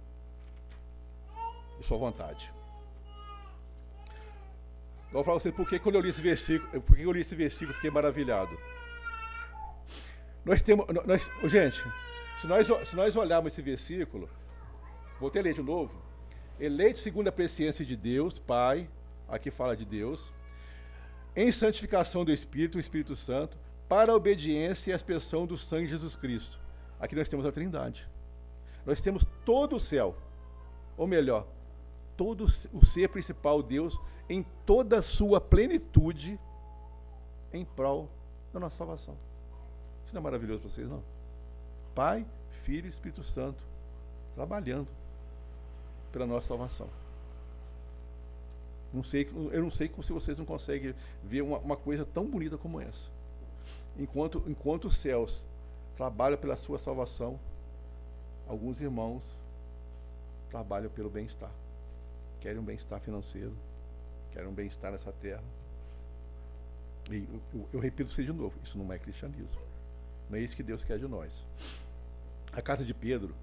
de 1.77 1.85
sua 1.85 1.97
vontade. 1.97 2.51
Eu 5.07 5.13
vou 5.13 5.23
falar 5.23 5.39
para 5.39 5.49
você 5.49 5.51
por 5.51 5.67
que 5.67 5.79
quando 5.79 5.95
eu 5.95 6.01
li 6.01 6.09
esse 6.09 6.21
versículo, 6.21 6.81
por 6.81 6.95
que 6.95 7.03
eu 7.03 7.11
li 7.11 7.21
esse 7.21 7.35
versículo 7.35 7.73
fiquei 7.73 7.89
maravilhado. 7.89 8.55
Nós 10.49 10.63
temos. 10.63 10.87
Nós, 11.05 11.29
gente, 11.43 11.79
se 12.41 12.47
nós, 12.47 12.65
se 12.65 12.95
nós 12.95 13.15
olharmos 13.15 13.53
esse 13.53 13.61
versículo, 13.61 14.27
vou 15.19 15.29
ter 15.29 15.43
ler 15.43 15.53
de 15.53 15.61
novo. 15.61 15.93
Eleito 16.59 16.97
segundo 16.97 17.27
a 17.27 17.31
presciência 17.31 17.85
de 17.85 17.95
Deus, 17.95 18.39
Pai, 18.39 18.89
aqui 19.27 19.51
fala 19.51 19.77
de 19.77 19.85
Deus, 19.85 20.33
em 21.35 21.51
santificação 21.51 22.25
do 22.25 22.31
Espírito, 22.31 22.79
o 22.79 22.81
Espírito 22.81 23.15
Santo, 23.15 23.59
para 23.87 24.11
a 24.11 24.15
obediência 24.15 24.89
e 24.89 24.93
a 24.93 24.95
expressão 24.95 25.45
do 25.45 25.55
sangue 25.55 25.85
de 25.85 25.91
Jesus 25.91 26.15
Cristo. 26.15 26.59
Aqui 26.99 27.15
nós 27.15 27.29
temos 27.29 27.45
a 27.45 27.51
Trindade. 27.51 28.09
Nós 28.87 29.01
temos 29.03 29.23
todo 29.45 29.75
o 29.75 29.79
céu, 29.79 30.17
ou 30.97 31.05
melhor, 31.05 31.45
todo 32.17 32.45
o 32.73 32.85
ser 32.87 33.07
principal, 33.09 33.61
Deus, 33.61 34.01
em 34.27 34.43
toda 34.65 34.97
a 34.97 35.03
sua 35.03 35.39
plenitude, 35.39 36.39
em 37.53 37.63
prol 37.63 38.09
da 38.51 38.59
nossa 38.59 38.77
salvação. 38.77 39.28
Isso 40.09 40.15
não 40.15 40.21
é 40.21 40.23
maravilhoso 40.23 40.61
para 40.61 40.71
vocês, 40.71 40.89
não? 40.89 41.03
Pai, 41.93 42.25
Filho 42.63 42.87
e 42.87 42.89
Espírito 42.89 43.23
Santo 43.23 43.63
trabalhando 44.33 44.87
pela 46.11 46.25
nossa 46.25 46.47
salvação. 46.47 46.89
Não 48.91 49.03
sei, 49.03 49.29
eu 49.51 49.61
não 49.61 49.69
sei 49.69 49.87
se 50.01 50.11
vocês 50.11 50.35
não 50.35 50.45
conseguem 50.45 50.95
ver 51.23 51.43
uma, 51.43 51.59
uma 51.59 51.77
coisa 51.77 52.07
tão 52.11 52.25
bonita 52.25 52.57
como 52.57 52.81
essa. 52.81 53.07
Enquanto, 53.99 54.43
enquanto 54.47 54.85
os 54.85 54.97
céus 54.97 55.45
trabalham 55.95 56.39
pela 56.39 56.57
sua 56.57 56.79
salvação, 56.79 57.39
alguns 58.47 58.81
irmãos 58.81 59.21
trabalham 60.49 60.89
pelo 60.89 61.11
bem-estar. 61.11 61.51
Querem 62.41 62.57
um 62.57 62.65
bem-estar 62.65 62.99
financeiro, 62.99 63.53
querem 64.31 64.49
um 64.49 64.53
bem-estar 64.53 64.91
nessa 64.91 65.11
terra. 65.11 65.43
E 67.11 67.17
eu, 67.17 67.41
eu, 67.53 67.69
eu 67.73 67.79
repito 67.79 68.09
isso 68.09 68.23
de 68.23 68.33
novo: 68.33 68.55
isso 68.63 68.75
não 68.75 68.91
é 68.91 68.97
cristianismo. 68.97 69.68
Não 70.29 70.37
é 70.37 70.41
isso 70.41 70.55
que 70.55 70.63
Deus 70.63 70.83
quer 70.83 70.99
de 70.99 71.07
nós. 71.07 71.43
A 72.53 72.61
carta 72.61 72.83
de 72.83 72.93
Pedro, 72.93 73.33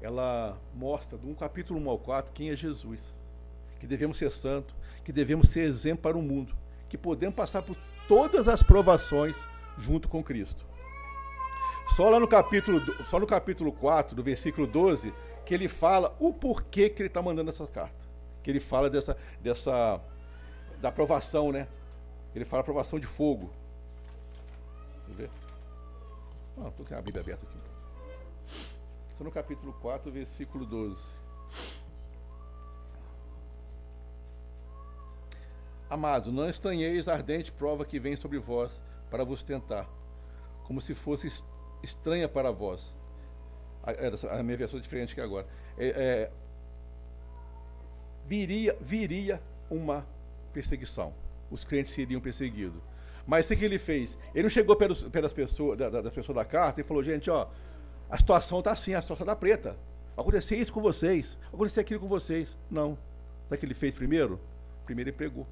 ela 0.00 0.58
mostra, 0.74 1.18
do 1.18 1.34
capítulo 1.34 1.80
1 1.80 1.90
ao 1.90 1.98
4, 1.98 2.32
quem 2.32 2.50
é 2.50 2.56
Jesus. 2.56 3.12
Que 3.80 3.86
devemos 3.86 4.16
ser 4.16 4.30
santos, 4.30 4.74
que 5.04 5.12
devemos 5.12 5.48
ser 5.48 5.62
exemplo 5.62 6.02
para 6.02 6.16
o 6.16 6.22
mundo, 6.22 6.54
que 6.88 6.96
podemos 6.96 7.34
passar 7.34 7.62
por 7.62 7.76
todas 8.06 8.46
as 8.46 8.62
provações 8.62 9.36
junto 9.76 10.08
com 10.08 10.22
Cristo. 10.22 10.64
Só 11.96 12.08
lá 12.08 12.20
no 12.20 12.28
capítulo, 12.28 12.80
só 13.04 13.18
no 13.18 13.26
capítulo 13.26 13.72
4, 13.72 14.14
do 14.14 14.22
versículo 14.22 14.66
12, 14.66 15.12
que 15.44 15.52
ele 15.52 15.68
fala 15.68 16.16
o 16.20 16.32
porquê 16.32 16.88
que 16.88 17.02
ele 17.02 17.08
está 17.08 17.20
mandando 17.20 17.50
essa 17.50 17.66
carta. 17.66 18.06
Que 18.42 18.50
ele 18.50 18.60
fala 18.60 18.88
dessa, 18.88 19.16
dessa 19.40 20.00
da 20.80 20.88
aprovação, 20.88 21.52
né? 21.52 21.68
Ele 22.34 22.44
fala 22.44 22.60
aprovação 22.60 22.98
de 22.98 23.06
fogo. 23.06 23.50
Eu 25.08 25.14
ver. 25.14 25.41
Ah, 26.64 26.68
estou 26.68 26.86
com 26.86 26.94
a 26.94 27.02
Bíblia 27.02 27.22
aberta 27.22 27.44
aqui. 27.44 27.58
Estou 29.10 29.24
no 29.24 29.32
capítulo 29.32 29.72
4, 29.80 30.12
versículo 30.12 30.64
12. 30.64 31.16
Amados, 35.90 36.32
não 36.32 36.48
estranheis 36.48 37.08
a 37.08 37.14
ardente 37.14 37.50
prova 37.50 37.84
que 37.84 37.98
vem 37.98 38.14
sobre 38.14 38.38
vós 38.38 38.80
para 39.10 39.24
vos 39.24 39.42
tentar, 39.42 39.88
como 40.64 40.80
se 40.80 40.94
fosse 40.94 41.26
estranha 41.82 42.28
para 42.28 42.52
vós. 42.52 42.94
A, 43.82 44.38
a 44.38 44.42
minha 44.44 44.56
versão 44.56 44.78
é 44.78 44.82
diferente 44.82 45.16
que 45.16 45.20
agora. 45.20 45.48
É, 45.76 45.88
é, 45.88 46.32
viria, 48.24 48.76
viria 48.80 49.42
uma 49.68 50.06
perseguição. 50.52 51.12
Os 51.50 51.64
crentes 51.64 51.92
seriam 51.92 52.20
perseguidos. 52.20 52.80
Mas 53.26 53.48
o 53.48 53.56
que 53.56 53.64
ele 53.64 53.78
fez? 53.78 54.16
Ele 54.34 54.44
não 54.44 54.50
chegou 54.50 54.76
pelas, 54.76 55.04
pelas 55.04 55.32
pessoas, 55.32 55.78
da, 55.78 55.88
da, 55.88 56.10
pessoa 56.10 56.34
da 56.34 56.44
carta 56.44 56.80
e 56.80 56.84
falou, 56.84 57.02
gente, 57.02 57.30
ó, 57.30 57.48
a 58.10 58.18
situação 58.18 58.58
está 58.58 58.72
assim, 58.72 58.94
a 58.94 59.02
situação 59.02 59.24
está 59.24 59.36
preta. 59.36 59.76
Vai 60.14 60.22
acontecer 60.24 60.56
isso 60.56 60.72
com 60.72 60.80
vocês, 60.80 61.38
vai 61.44 61.54
acontecer 61.54 61.80
aquilo 61.80 62.00
com 62.00 62.08
vocês. 62.08 62.56
Não. 62.70 62.98
Sabe 63.44 63.56
o 63.56 63.58
que 63.58 63.66
ele 63.66 63.74
fez 63.74 63.94
primeiro? 63.94 64.40
Primeiro 64.84 65.10
ele 65.10 65.16
pregou. 65.16 65.46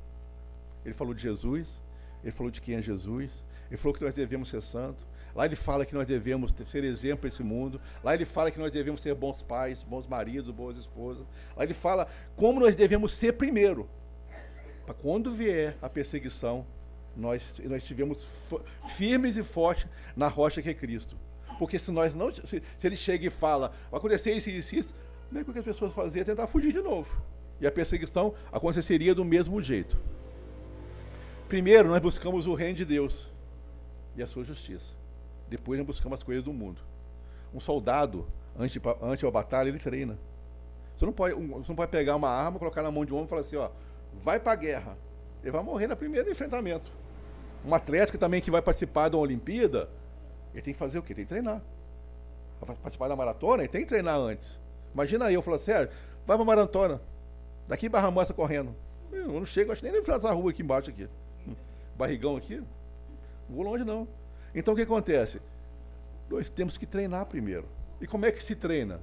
Ele 0.84 0.94
falou 0.94 1.14
de 1.14 1.22
Jesus, 1.22 1.80
ele 2.22 2.32
falou 2.32 2.50
de 2.50 2.60
quem 2.60 2.74
é 2.74 2.82
Jesus, 2.82 3.44
ele 3.70 3.76
falou 3.76 3.94
que 3.94 4.04
nós 4.04 4.14
devemos 4.14 4.48
ser 4.48 4.62
santos. 4.62 5.06
Lá 5.34 5.46
ele 5.46 5.54
fala 5.54 5.86
que 5.86 5.94
nós 5.94 6.06
devemos 6.06 6.52
ser 6.66 6.82
exemplo 6.82 7.18
para 7.18 7.28
esse 7.28 7.42
mundo. 7.42 7.80
Lá 8.02 8.14
ele 8.14 8.24
fala 8.24 8.50
que 8.50 8.58
nós 8.58 8.72
devemos 8.72 9.00
ser 9.00 9.14
bons 9.14 9.42
pais, 9.42 9.82
bons 9.82 10.06
maridos, 10.06 10.50
boas 10.50 10.76
esposas. 10.76 11.24
Lá 11.56 11.62
ele 11.62 11.74
fala 11.74 12.08
como 12.34 12.58
nós 12.58 12.74
devemos 12.74 13.12
ser 13.12 13.34
primeiro. 13.34 13.88
Para 14.84 14.94
quando 14.94 15.32
vier 15.32 15.76
a 15.80 15.88
perseguição, 15.88 16.66
nós, 17.20 17.60
nós 17.64 17.82
estivemos 17.82 18.26
firmes 18.96 19.36
e 19.36 19.42
fortes 19.42 19.86
na 20.16 20.28
rocha 20.28 20.62
que 20.62 20.70
é 20.70 20.74
Cristo. 20.74 21.16
Porque 21.58 21.78
se 21.78 21.90
nós 21.90 22.14
não. 22.14 22.32
Se, 22.32 22.62
se 22.78 22.86
ele 22.86 22.96
chega 22.96 23.26
e 23.26 23.30
fala, 23.30 23.72
vai 23.90 23.98
acontecer 23.98 24.32
isso 24.32 24.48
e 24.48 24.58
isso, 24.58 24.74
isso, 24.74 24.94
é 25.34 25.44
que 25.44 25.58
as 25.58 25.64
pessoas 25.64 25.92
faziam? 25.92 26.24
Tentar 26.24 26.46
fugir 26.46 26.72
de 26.72 26.80
novo. 26.80 27.22
E 27.60 27.66
a 27.66 27.70
perseguição 27.70 28.34
aconteceria 28.50 29.14
do 29.14 29.24
mesmo 29.24 29.62
jeito. 29.62 29.98
Primeiro, 31.48 31.88
nós 31.88 32.00
buscamos 32.00 32.46
o 32.46 32.54
reino 32.54 32.76
de 32.76 32.84
Deus 32.84 33.28
e 34.16 34.22
a 34.22 34.26
sua 34.26 34.42
justiça. 34.42 34.94
Depois, 35.48 35.78
nós 35.78 35.86
buscamos 35.86 36.20
as 36.20 36.22
coisas 36.22 36.42
do 36.42 36.52
mundo. 36.52 36.80
Um 37.52 37.60
soldado, 37.60 38.26
antes 38.58 38.80
antes 39.02 39.22
uma 39.22 39.30
batalha, 39.30 39.68
ele 39.68 39.78
treina. 39.78 40.18
Você 40.96 41.04
não, 41.04 41.12
pode, 41.12 41.34
você 41.34 41.68
não 41.68 41.76
pode 41.76 41.90
pegar 41.90 42.16
uma 42.16 42.30
arma, 42.30 42.58
colocar 42.58 42.82
na 42.82 42.90
mão 42.90 43.04
de 43.04 43.12
um 43.12 43.16
homem 43.16 43.26
e 43.26 43.28
falar 43.28 43.42
assim: 43.42 43.56
ó, 43.56 43.70
vai 44.14 44.40
para 44.40 44.52
a 44.52 44.56
guerra. 44.56 44.96
Ele 45.42 45.50
vai 45.50 45.62
morrer 45.62 45.86
no 45.86 45.96
primeiro 45.96 46.30
enfrentamento. 46.30 46.90
Um 47.64 47.74
atleta 47.74 48.16
também 48.16 48.40
que 48.40 48.50
vai 48.50 48.62
participar 48.62 49.08
de 49.08 49.16
uma 49.16 49.22
Olimpíada, 49.22 49.88
ele 50.52 50.62
tem 50.62 50.72
que 50.72 50.78
fazer 50.78 50.98
o 50.98 51.02
quê? 51.02 51.14
Tem 51.14 51.24
que 51.24 51.28
treinar. 51.28 51.62
Vai 52.60 52.76
participar 52.76 53.08
da 53.08 53.16
maratona, 53.16 53.62
ele 53.62 53.68
tem 53.68 53.82
que 53.82 53.88
treinar 53.88 54.18
antes. 54.18 54.58
Imagina 54.92 55.26
aí, 55.26 55.34
eu 55.34 55.42
falo 55.42 55.56
assim, 55.56 55.72
vai 56.26 56.36
para 56.36 56.44
maratona. 56.44 57.00
Daqui 57.68 57.88
Barra 57.88 58.10
Mansa 58.10 58.34
correndo. 58.34 58.74
Eu 59.12 59.28
não 59.28 59.46
chego, 59.46 59.72
acho 59.72 59.82
nem 59.84 59.92
no 59.92 60.02
final 60.02 60.18
dessa 60.18 60.32
rua 60.32 60.50
aqui 60.50 60.62
embaixo 60.62 60.90
aqui 60.90 61.08
barrigão 61.96 62.36
aqui, 62.36 62.56
não 62.56 62.66
vou 63.48 63.64
longe 63.64 63.84
não. 63.84 64.06
Então 64.54 64.74
o 64.74 64.76
que 64.76 64.82
acontece? 64.82 65.40
Nós 66.28 66.48
temos 66.48 66.78
que 66.78 66.86
treinar 66.86 67.26
primeiro. 67.26 67.66
E 68.00 68.06
como 68.06 68.24
é 68.24 68.32
que 68.32 68.42
se 68.42 68.54
treina? 68.54 69.00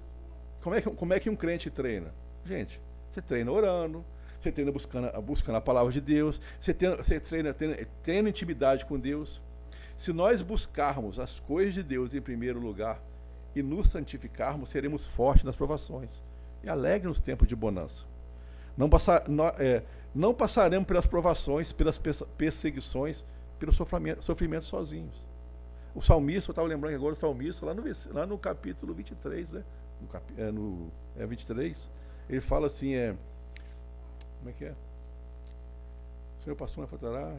Como 0.62 0.76
é 0.76 0.82
que, 0.82 0.90
como 0.90 1.14
é 1.14 1.20
que 1.20 1.30
um 1.30 1.36
crente 1.36 1.70
treina? 1.70 2.14
Gente, 2.46 2.82
você 3.12 3.22
treina 3.22 3.52
orando, 3.52 4.04
você 4.40 4.52
treina 4.52 4.72
buscando, 4.72 5.22
buscando 5.22 5.56
a 5.56 5.62
palavra 5.62 5.92
de 5.92 6.02
Deus, 6.02 6.40
você, 6.60 6.74
treina, 6.74 6.98
você 6.98 7.20
treina 7.20 7.54
tendo, 7.54 7.76
tendo 8.04 8.30
intimidade 8.30 8.86
com 8.86 9.00
Deus. 9.00 9.42
Se 9.98 10.14
nós 10.14 10.42
buscarmos 10.42 11.20
as 11.20 11.40
coisas 11.40 11.74
de 11.74 11.84
Deus 11.84 12.14
em 12.14 12.22
primeiro 12.22 12.60
lugar 12.60 13.02
e 13.56 13.64
nos 13.64 13.90
santificarmos, 13.90 14.70
seremos 14.70 15.08
fortes 15.08 15.44
nas 15.44 15.56
provações 15.56 16.22
e 16.64 16.70
alegres 16.70 17.08
nos 17.08 17.20
tempos 17.20 17.48
de 17.48 17.56
bonança. 17.56 18.04
Não, 18.78 18.88
passar, 18.88 19.28
não, 19.28 19.48
é, 19.58 19.84
não 20.14 20.34
passaremos 20.34 20.88
pelas 20.88 21.08
provações, 21.08 21.74
pelas 21.74 22.00
perseguições, 22.38 23.26
pelo 23.58 23.74
sofrimento, 23.74 24.24
sofrimento 24.24 24.66
sozinhos. 24.66 25.26
O 25.96 26.02
salmista, 26.02 26.52
eu 26.52 26.54
estava 26.54 26.68
lembrando 26.68 26.94
agora, 26.94 27.14
o 27.14 27.16
salmista, 27.16 27.66
lá 27.66 27.74
no, 27.74 27.84
lá 28.12 28.26
no 28.28 28.38
capítulo 28.38 28.94
23, 28.94 29.50
né? 29.50 29.64
No, 30.00 30.08
cap, 30.08 30.24
é, 30.38 30.52
no 30.52 30.92
é 31.18 31.26
23, 31.26 31.90
ele 32.30 32.40
fala 32.40 32.68
assim, 32.68 32.94
é, 32.94 33.16
como 34.48 34.50
é 34.50 34.54
que 34.54 34.66
é? 34.66 34.76
O 36.40 36.44
Senhor 36.44 36.56
passou 36.56 36.82
na 36.82 36.88
faltará. 36.88 37.36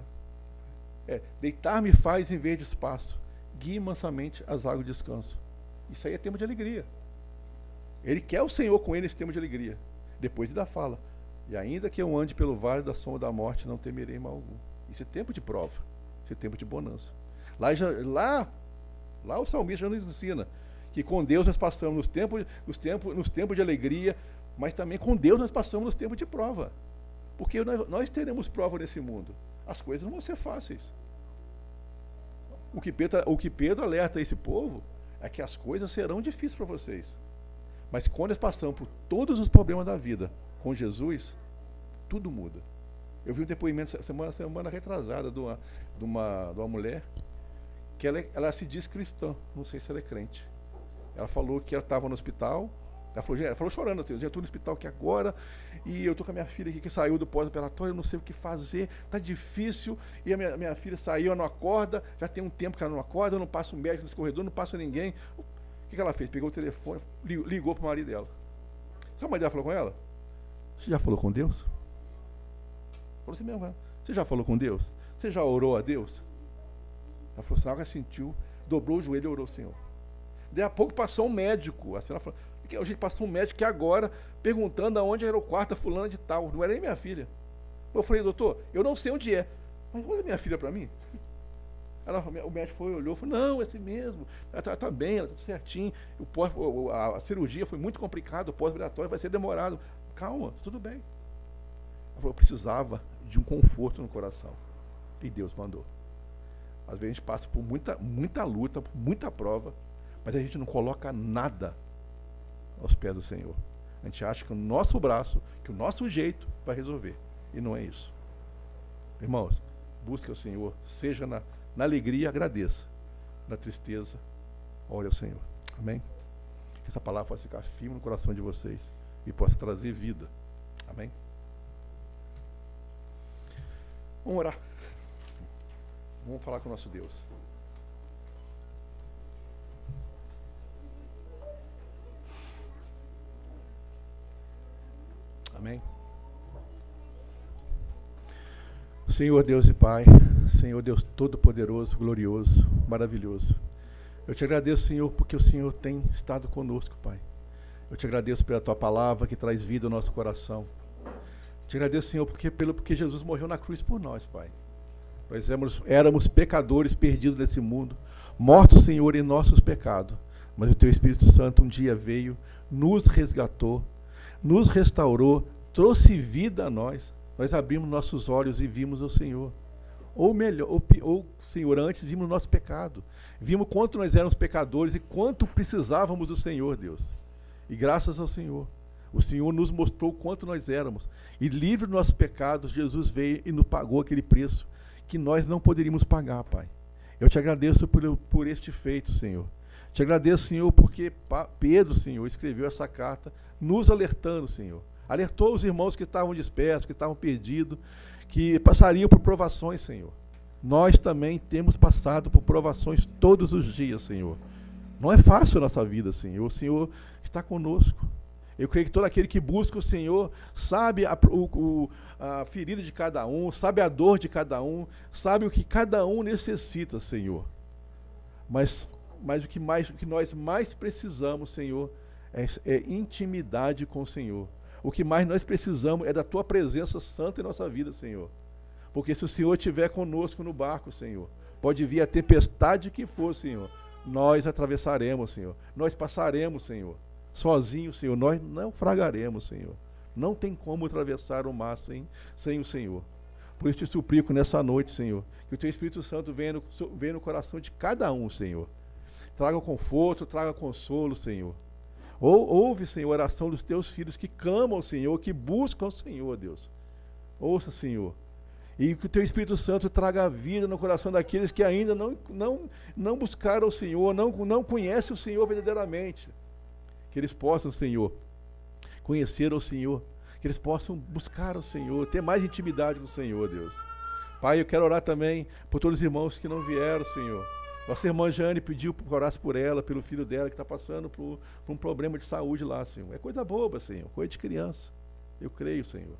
É, 1.06 1.22
deitar-me 1.40 1.90
faz 1.92 2.30
em 2.30 2.36
vez 2.36 2.58
de 2.58 2.64
espaço, 2.64 3.18
guie 3.58 3.80
mansamente 3.80 4.44
as 4.46 4.66
águas 4.66 4.84
de 4.84 4.92
descanso. 4.92 5.38
Isso 5.88 6.06
aí 6.06 6.12
é 6.12 6.18
tempo 6.18 6.36
de 6.36 6.44
alegria. 6.44 6.84
Ele 8.04 8.20
quer 8.20 8.42
o 8.42 8.48
Senhor 8.48 8.78
com 8.80 8.94
ele 8.94 9.06
esse 9.06 9.16
tempo 9.16 9.32
de 9.32 9.38
alegria. 9.38 9.78
Depois 10.20 10.52
dá 10.52 10.66
fala, 10.66 10.98
e 11.48 11.56
ainda 11.56 11.88
que 11.88 12.02
eu 12.02 12.16
ande 12.18 12.34
pelo 12.34 12.54
vale 12.54 12.82
da 12.82 12.92
sombra 12.92 13.20
da 13.20 13.32
morte, 13.32 13.66
não 13.66 13.78
temerei 13.78 14.18
mal 14.18 14.34
algum. 14.34 14.56
Isso 14.90 15.02
é 15.02 15.06
tempo 15.06 15.32
de 15.32 15.40
prova. 15.40 15.80
Isso 16.24 16.34
é 16.34 16.36
tempo 16.36 16.58
de 16.58 16.64
bonança. 16.66 17.10
Lá, 17.58 17.74
já, 17.74 17.88
lá, 18.04 18.46
lá 19.24 19.38
o 19.38 19.46
salmista 19.46 19.86
já 19.86 19.88
nos 19.88 20.04
ensina 20.04 20.46
que 20.92 21.02
com 21.02 21.24
Deus 21.24 21.46
nós 21.46 21.56
passamos 21.56 21.96
nos 21.96 22.08
tempos, 22.08 22.44
nos, 22.66 22.76
tempos, 22.76 23.16
nos 23.16 23.30
tempos 23.30 23.56
de 23.56 23.62
alegria, 23.62 24.16
mas 24.58 24.74
também 24.74 24.98
com 24.98 25.16
Deus 25.16 25.38
nós 25.38 25.50
passamos 25.50 25.86
nos 25.86 25.94
tempos 25.94 26.18
de 26.18 26.26
prova. 26.26 26.72
Porque 27.38 27.64
nós, 27.64 28.10
teremos 28.10 28.48
prova 28.48 28.78
nesse 28.78 29.00
mundo. 29.00 29.34
As 29.64 29.80
coisas 29.80 30.02
não 30.02 30.10
vão 30.10 30.20
ser 30.20 30.34
fáceis. 30.34 30.92
O 32.74 32.80
que 32.80 32.92
Pedro, 32.92 33.22
o 33.26 33.36
que 33.38 33.48
Pedro 33.48 33.84
alerta 33.84 34.20
esse 34.20 34.34
povo 34.34 34.82
é 35.20 35.28
que 35.28 35.40
as 35.40 35.56
coisas 35.56 35.90
serão 35.90 36.20
difíceis 36.20 36.56
para 36.56 36.66
vocês. 36.66 37.16
Mas 37.92 38.08
quando 38.08 38.32
eles 38.32 38.38
passam 38.38 38.72
por 38.72 38.88
todos 39.08 39.38
os 39.38 39.48
problemas 39.48 39.86
da 39.86 39.96
vida, 39.96 40.30
com 40.62 40.74
Jesus, 40.74 41.34
tudo 42.08 42.30
muda. 42.30 42.60
Eu 43.24 43.32
vi 43.32 43.42
um 43.42 43.46
depoimento 43.46 44.02
semana, 44.02 44.32
semana 44.32 44.68
retrasada 44.68 45.30
de 45.30 45.38
uma, 45.38 45.58
de 45.96 46.04
uma, 46.04 46.52
de 46.52 46.58
uma 46.58 46.68
mulher 46.68 47.04
que 47.98 48.06
ela, 48.06 48.24
ela 48.34 48.52
se 48.52 48.66
diz 48.66 48.86
cristã, 48.86 49.34
não 49.54 49.64
sei 49.64 49.78
se 49.78 49.90
ela 49.90 50.00
é 50.00 50.02
crente. 50.02 50.48
Ela 51.16 51.28
falou 51.28 51.60
que 51.60 51.74
ela 51.74 51.82
estava 51.82 52.08
no 52.08 52.14
hospital, 52.14 52.68
ela 53.14 53.22
falou, 53.22 53.42
ela 53.42 53.54
falou 53.54 53.70
chorando 53.70 54.00
assim, 54.00 54.14
eu 54.14 54.26
estou 54.26 54.40
no 54.40 54.46
hospital 54.46 54.74
aqui 54.74 54.86
agora 54.86 55.34
e 55.84 56.04
eu 56.04 56.12
estou 56.12 56.24
com 56.24 56.30
a 56.30 56.34
minha 56.34 56.46
filha 56.46 56.70
aqui 56.70 56.80
que 56.80 56.90
saiu 56.90 57.18
do 57.18 57.26
pós-operatório, 57.26 57.92
eu 57.92 57.96
não 57.96 58.02
sei 58.02 58.18
o 58.18 58.22
que 58.22 58.32
fazer, 58.32 58.88
tá 59.10 59.18
difícil. 59.18 59.98
E 60.24 60.32
a 60.32 60.36
minha, 60.36 60.56
minha 60.56 60.74
filha 60.74 60.96
saiu, 60.96 61.26
ela 61.26 61.36
não 61.36 61.44
acorda, 61.44 62.02
já 62.20 62.28
tem 62.28 62.42
um 62.42 62.50
tempo 62.50 62.76
que 62.76 62.82
ela 62.82 62.92
não 62.92 63.00
acorda, 63.00 63.38
não 63.38 63.46
passa 63.46 63.74
um 63.74 63.78
médico 63.78 64.04
nesse 64.04 64.16
corredor, 64.16 64.44
não 64.44 64.52
passa 64.52 64.76
ninguém. 64.76 65.14
O 65.36 65.44
que, 65.88 65.96
que 65.96 66.00
ela 66.00 66.12
fez? 66.12 66.28
Pegou 66.28 66.48
o 66.48 66.52
telefone, 66.52 67.00
ligou 67.24 67.74
para 67.74 67.82
o 67.82 67.86
marido 67.86 68.06
dela. 68.06 68.28
Sabe 69.16 69.26
o 69.26 69.30
marido 69.30 69.40
dela 69.40 69.50
falou 69.50 69.64
com 69.64 69.72
ela? 69.72 69.94
Você 70.78 70.90
já 70.90 70.98
falou 70.98 71.18
com 71.18 71.32
Deus? 71.32 71.60
Falou 73.24 73.34
assim 73.34 73.44
mesmo, 73.44 73.74
você 74.04 74.12
já 74.12 74.24
falou 74.24 74.44
com 74.44 74.56
Deus? 74.56 74.90
Você 75.18 75.30
já 75.30 75.42
orou 75.42 75.76
a 75.76 75.82
Deus? 75.82 76.22
Ela 77.34 77.42
falou 77.42 77.58
assim, 77.58 77.68
ela 77.68 77.84
sentiu, 77.84 78.34
dobrou 78.66 78.98
o 78.98 79.02
joelho 79.02 79.24
e 79.24 79.32
orou, 79.32 79.46
Senhor. 79.46 79.74
Daí 80.50 80.64
a 80.64 80.70
pouco 80.70 80.94
passou 80.94 81.26
um 81.26 81.28
médico, 81.28 81.96
assim, 81.96 82.12
ela 82.12 82.20
falou, 82.20 82.38
que 82.68 82.76
a 82.76 82.84
gente 82.84 82.98
passou 82.98 83.26
um 83.26 83.30
médico 83.30 83.64
agora 83.64 84.12
perguntando 84.42 84.98
aonde 84.98 85.24
era 85.24 85.36
o 85.36 85.42
quarto 85.42 85.70
da 85.70 85.76
fulana 85.76 86.08
de 86.08 86.18
tal, 86.18 86.50
não 86.52 86.62
era 86.62 86.72
nem 86.72 86.80
minha 86.80 86.96
filha. 86.96 87.26
Eu 87.94 88.02
falei, 88.02 88.22
doutor, 88.22 88.58
eu 88.72 88.84
não 88.84 88.94
sei 88.94 89.10
onde 89.10 89.34
é, 89.34 89.46
mas 89.92 90.06
olha 90.08 90.22
minha 90.22 90.38
filha 90.38 90.58
para 90.58 90.70
mim. 90.70 90.88
Ela, 92.06 92.20
o 92.20 92.50
médico 92.50 92.78
foi, 92.78 92.94
olhou, 92.94 93.14
falou, 93.14 93.38
não, 93.38 93.60
é 93.60 93.64
assim 93.64 93.78
mesmo, 93.78 94.26
ela 94.50 94.60
está 94.60 94.74
tá 94.74 94.90
bem, 94.90 95.18
ela 95.18 95.28
está 95.28 95.44
certinho, 95.44 95.92
o 96.18 96.24
pós, 96.24 96.50
a, 96.90 97.16
a 97.16 97.20
cirurgia 97.20 97.66
foi 97.66 97.78
muito 97.78 98.00
complicada, 98.00 98.50
o 98.50 98.52
pós-operatório 98.52 99.10
vai 99.10 99.18
ser 99.18 99.28
demorado 99.28 99.78
calma, 100.18 100.52
tudo 100.62 100.80
bem. 100.80 100.94
Ela 100.94 102.16
falou, 102.16 102.30
eu 102.30 102.34
precisava 102.34 103.00
de 103.24 103.38
um 103.38 103.42
conforto 103.42 104.02
no 104.02 104.08
coração. 104.08 104.50
E 105.22 105.30
Deus 105.30 105.54
mandou. 105.54 105.84
Às 106.86 106.98
vezes 106.98 107.04
a 107.04 107.08
gente 107.08 107.22
passa 107.22 107.46
por 107.46 107.62
muita, 107.62 107.96
muita 107.98 108.44
luta, 108.44 108.82
por 108.82 108.96
muita 108.96 109.30
prova, 109.30 109.72
mas 110.24 110.34
a 110.34 110.40
gente 110.40 110.58
não 110.58 110.66
coloca 110.66 111.12
nada 111.12 111.76
aos 112.80 112.94
pés 112.94 113.14
do 113.14 113.22
Senhor. 113.22 113.54
A 114.02 114.06
gente 114.06 114.24
acha 114.24 114.44
que 114.44 114.52
o 114.52 114.56
nosso 114.56 114.98
braço, 115.00 115.42
que 115.64 115.70
o 115.70 115.74
nosso 115.74 116.08
jeito 116.08 116.48
vai 116.64 116.74
resolver. 116.74 117.16
E 117.52 117.60
não 117.60 117.76
é 117.76 117.82
isso. 117.82 118.12
Irmãos, 119.20 119.62
busque 120.04 120.30
o 120.30 120.36
Senhor, 120.36 120.72
seja 120.86 121.26
na, 121.26 121.42
na 121.74 121.84
alegria, 121.84 122.28
agradeça. 122.28 122.84
Na 123.48 123.56
tristeza, 123.56 124.18
ore 124.88 125.06
ao 125.06 125.12
Senhor. 125.12 125.40
Amém? 125.78 126.02
Que 126.82 126.88
essa 126.88 127.00
palavra 127.00 127.28
possa 127.28 127.42
ficar 127.42 127.62
firme 127.62 127.94
no 127.94 128.00
coração 128.00 128.32
de 128.32 128.40
vocês 128.40 128.92
e 129.26 129.32
possa 129.32 129.56
trazer 129.56 129.92
vida. 129.92 130.28
Amém? 130.86 131.10
Vamos 134.24 134.40
orar. 134.40 134.58
Vamos 136.26 136.42
falar 136.42 136.60
com 136.60 136.68
o 136.68 136.72
nosso 136.72 136.88
Deus. 136.88 137.24
Amém. 145.58 145.82
Senhor 149.08 149.42
Deus 149.42 149.66
e 149.66 149.74
Pai, 149.74 150.04
Senhor 150.48 150.80
Deus 150.80 151.02
Todo-Poderoso, 151.02 151.98
glorioso, 151.98 152.68
maravilhoso. 152.86 153.58
Eu 154.28 154.34
te 154.34 154.44
agradeço, 154.44 154.86
Senhor, 154.86 155.10
porque 155.10 155.34
o 155.34 155.40
Senhor 155.40 155.72
tem 155.72 156.04
estado 156.12 156.46
conosco, 156.46 156.96
Pai. 157.02 157.18
Eu 157.90 157.96
te 157.96 158.06
agradeço 158.06 158.44
pela 158.44 158.60
tua 158.60 158.76
palavra 158.76 159.26
que 159.26 159.34
traz 159.34 159.64
vida 159.64 159.86
ao 159.86 159.90
nosso 159.90 160.12
coração. 160.12 160.64
Te 161.66 161.76
agradeço, 161.76 162.10
Senhor, 162.10 162.26
porque, 162.26 162.50
pelo, 162.50 162.72
porque 162.72 162.94
Jesus 162.94 163.24
morreu 163.24 163.48
na 163.48 163.58
cruz 163.58 163.82
por 163.82 163.98
nós, 163.98 164.24
Pai. 164.26 164.50
Nós 165.28 165.50
éramos, 165.50 165.82
éramos 165.86 166.28
pecadores 166.28 166.94
perdidos 166.94 167.38
nesse 167.38 167.60
mundo, 167.60 167.96
mortos, 168.38 168.84
Senhor, 168.84 169.16
em 169.16 169.22
nossos 169.22 169.58
pecados. 169.58 170.16
Mas 170.56 170.70
o 170.70 170.74
Teu 170.74 170.88
Espírito 170.88 171.24
Santo 171.24 171.64
um 171.64 171.68
dia 171.68 171.94
veio, 171.96 172.36
nos 172.70 173.06
resgatou, 173.06 173.82
nos 174.42 174.68
restaurou, 174.68 175.46
trouxe 175.72 176.18
vida 176.18 176.66
a 176.66 176.70
nós. 176.70 177.14
Nós 177.36 177.54
abrimos 177.54 177.88
nossos 177.88 178.28
olhos 178.28 178.60
e 178.60 178.66
vimos 178.66 179.00
o 179.00 179.08
Senhor. 179.08 179.52
Ou 180.14 180.34
melhor, 180.34 180.68
ou, 180.68 180.82
ou 181.02 181.26
Senhor, 181.40 181.78
antes 181.78 182.02
vimos 182.02 182.26
o 182.26 182.28
nosso 182.28 182.48
pecado. 182.48 183.04
Vimos 183.40 183.68
quanto 183.70 183.98
nós 183.98 184.16
éramos 184.16 184.34
pecadores 184.34 184.94
e 184.94 184.98
quanto 184.98 185.46
precisávamos 185.46 186.28
do 186.28 186.36
Senhor, 186.36 186.76
Deus. 186.76 187.00
E 187.70 187.76
graças 187.76 188.18
ao 188.18 188.26
Senhor, 188.26 188.66
o 189.12 189.22
Senhor 189.22 189.52
nos 189.52 189.70
mostrou 189.70 190.12
quanto 190.12 190.46
nós 190.46 190.68
éramos. 190.68 191.08
E 191.40 191.48
livre 191.48 191.86
dos 191.86 191.94
nossos 191.94 192.12
pecados, 192.12 192.72
Jesus 192.72 193.10
veio 193.10 193.40
e 193.44 193.52
nos 193.52 193.66
pagou 193.66 194.00
aquele 194.00 194.22
preço 194.22 194.66
que 195.06 195.18
nós 195.18 195.46
não 195.46 195.60
poderíamos 195.60 196.02
pagar, 196.02 196.42
Pai. 196.44 196.68
Eu 197.20 197.28
te 197.28 197.38
agradeço 197.38 197.86
por, 197.86 198.16
por 198.16 198.46
este 198.46 198.70
feito, 198.72 199.10
Senhor. 199.10 199.46
Te 199.92 200.02
agradeço, 200.02 200.44
Senhor, 200.44 200.70
porque 200.72 201.12
Pedro, 201.58 201.94
Senhor, 201.94 202.26
escreveu 202.26 202.66
essa 202.66 202.86
carta 202.86 203.32
nos 203.60 203.90
alertando, 203.90 204.46
Senhor. 204.46 204.82
Alertou 205.08 205.54
os 205.54 205.64
irmãos 205.64 205.96
que 205.96 206.04
estavam 206.04 206.34
dispersos, 206.34 206.84
que 206.84 206.92
estavam 206.92 207.14
perdidos, 207.14 207.78
que 208.28 208.58
passariam 208.60 209.08
por 209.08 209.20
provações, 209.20 209.80
Senhor. 209.80 210.12
Nós 210.62 210.98
também 210.98 211.38
temos 211.38 211.76
passado 211.76 212.30
por 212.30 212.42
provações 212.42 213.08
todos 213.18 213.52
os 213.52 213.74
dias, 213.74 214.02
Senhor. 214.02 214.36
Não 215.00 215.12
é 215.12 215.18
fácil 215.18 215.58
a 215.58 215.60
nossa 215.62 215.84
vida, 215.84 216.12
Senhor. 216.12 216.44
O 216.44 216.50
Senhor 216.50 216.90
está 217.22 217.42
conosco. 217.42 218.06
Eu 218.58 218.68
creio 218.68 218.86
que 218.86 218.92
todo 218.92 219.04
aquele 219.04 219.28
que 219.28 219.38
busca 219.38 219.78
o 219.78 219.82
Senhor 219.82 220.32
sabe 220.52 221.06
a, 221.06 221.16
o, 221.30 221.88
a 222.18 222.44
ferida 222.44 222.82
de 222.82 222.90
cada 222.90 223.24
um, 223.24 223.52
sabe 223.52 223.80
a 223.80 223.88
dor 223.88 224.18
de 224.18 224.28
cada 224.28 224.60
um, 224.60 224.84
sabe 225.12 225.46
o 225.46 225.50
que 225.50 225.62
cada 225.62 226.04
um 226.04 226.24
necessita, 226.24 226.98
Senhor. 226.98 227.44
Mas, 228.50 228.88
mas 229.22 229.44
o, 229.44 229.48
que 229.48 229.60
mais, 229.60 229.88
o 229.88 229.94
que 229.94 230.06
nós 230.06 230.32
mais 230.32 230.74
precisamos, 230.74 231.50
Senhor, 231.50 231.90
é, 232.32 232.46
é 232.64 232.76
intimidade 232.86 233.86
com 233.86 234.02
o 234.02 234.06
Senhor. 234.06 234.48
O 234.82 234.90
que 234.90 235.02
mais 235.02 235.26
nós 235.26 235.42
precisamos 235.42 236.06
é 236.06 236.12
da 236.12 236.22
tua 236.22 236.44
presença 236.44 237.00
santa 237.00 237.40
em 237.40 237.44
nossa 237.44 237.68
vida, 237.68 237.92
Senhor. 237.92 238.30
Porque 238.92 239.14
se 239.14 239.24
o 239.24 239.28
Senhor 239.28 239.54
estiver 239.54 239.88
conosco 239.88 240.42
no 240.42 240.52
barco, 240.52 240.90
Senhor, 240.90 241.28
pode 241.60 241.84
vir 241.84 242.00
a 242.00 242.06
tempestade 242.06 242.90
que 242.90 243.06
for, 243.06 243.34
Senhor, 243.34 243.70
nós 244.06 244.46
atravessaremos, 244.46 245.32
Senhor. 245.32 245.54
Nós 245.76 245.94
passaremos, 245.94 246.64
Senhor. 246.64 246.96
Sozinhos, 247.32 247.98
Senhor, 247.98 248.16
nós 248.16 248.40
não 248.40 248.72
fragaremos, 248.72 249.46
Senhor. 249.46 249.74
Não 250.14 250.34
tem 250.34 250.54
como 250.54 250.86
atravessar 250.86 251.46
o 251.46 251.52
mar 251.52 251.76
sem, 251.76 252.08
sem 252.34 252.58
o 252.58 252.64
Senhor. 252.64 253.04
Por 253.58 253.68
isso 253.68 253.78
te 253.78 253.86
suplico 253.86 254.32
nessa 254.32 254.62
noite, 254.62 254.90
Senhor, 254.90 255.24
que 255.48 255.54
o 255.54 255.58
teu 255.58 255.68
Espírito 255.68 256.02
Santo 256.02 256.32
venha 256.32 256.54
no, 256.54 256.62
venha 256.96 257.12
no 257.12 257.20
coração 257.20 257.60
de 257.60 257.70
cada 257.70 258.12
um, 258.12 258.28
Senhor. 258.28 258.68
Traga 259.38 259.60
conforto, 259.60 260.26
traga 260.26 260.52
consolo, 260.52 261.14
Senhor. 261.14 261.54
Ou, 262.20 262.44
ouve, 262.48 262.84
Senhor, 262.84 263.08
a 263.08 263.12
oração 263.12 263.48
dos 263.48 263.62
teus 263.62 263.88
filhos 263.88 264.16
que 264.16 264.26
clamam 264.26 264.78
ao 264.78 264.82
Senhor, 264.82 265.16
que 265.20 265.32
buscam 265.32 265.86
o 265.86 265.92
Senhor, 265.92 266.36
Deus. 266.36 266.68
Ouça, 267.38 267.70
Senhor. 267.70 268.12
E 268.76 268.96
que 268.96 269.06
o 269.06 269.08
teu 269.08 269.22
Espírito 269.22 269.56
Santo 269.56 269.88
traga 269.88 270.28
vida 270.28 270.66
no 270.66 270.76
coração 270.76 271.12
daqueles 271.12 271.52
que 271.52 271.62
ainda 271.62 271.94
não, 271.94 272.18
não, 272.28 272.68
não 272.96 273.16
buscaram 273.16 273.68
o 273.68 273.72
Senhor, 273.72 274.12
não, 274.12 274.32
não 274.44 274.64
conhecem 274.64 275.14
o 275.14 275.16
Senhor 275.16 275.46
verdadeiramente. 275.46 276.28
Que 277.12 277.20
eles 277.20 277.32
possam, 277.32 277.70
Senhor, 277.70 278.12
conhecer 279.04 279.54
o 279.54 279.60
Senhor. 279.60 280.02
Que 280.40 280.48
eles 280.48 280.58
possam 280.58 280.96
buscar 280.96 281.56
o 281.56 281.62
Senhor, 281.62 282.06
ter 282.06 282.20
mais 282.20 282.42
intimidade 282.42 282.98
com 282.98 283.04
o 283.04 283.08
Senhor, 283.08 283.48
Deus. 283.48 283.72
Pai, 284.40 284.60
eu 284.60 284.64
quero 284.64 284.84
orar 284.84 285.02
também 285.02 285.46
por 285.70 285.78
todos 285.78 285.98
os 285.98 286.02
irmãos 286.02 286.38
que 286.38 286.48
não 286.48 286.60
vieram, 286.60 287.04
Senhor. 287.04 287.44
Nossa 287.88 288.06
irmã 288.06 288.30
Jane 288.30 288.60
pediu 288.60 288.94
que 288.94 289.02
orasse 289.12 289.38
por 289.38 289.56
ela, 289.56 289.82
pelo 289.82 290.02
filho 290.02 290.24
dela 290.24 290.48
que 290.48 290.54
está 290.54 290.64
passando 290.64 291.10
por, 291.10 291.40
por 291.66 291.72
um 291.72 291.76
problema 291.76 292.18
de 292.18 292.24
saúde 292.24 292.62
lá, 292.62 292.84
Senhor. 292.84 293.12
É 293.14 293.18
coisa 293.18 293.42
boba, 293.44 293.80
Senhor, 293.80 294.08
coisa 294.10 294.30
de 294.30 294.38
criança. 294.38 294.92
Eu 295.40 295.50
creio, 295.50 295.84
Senhor 295.84 296.16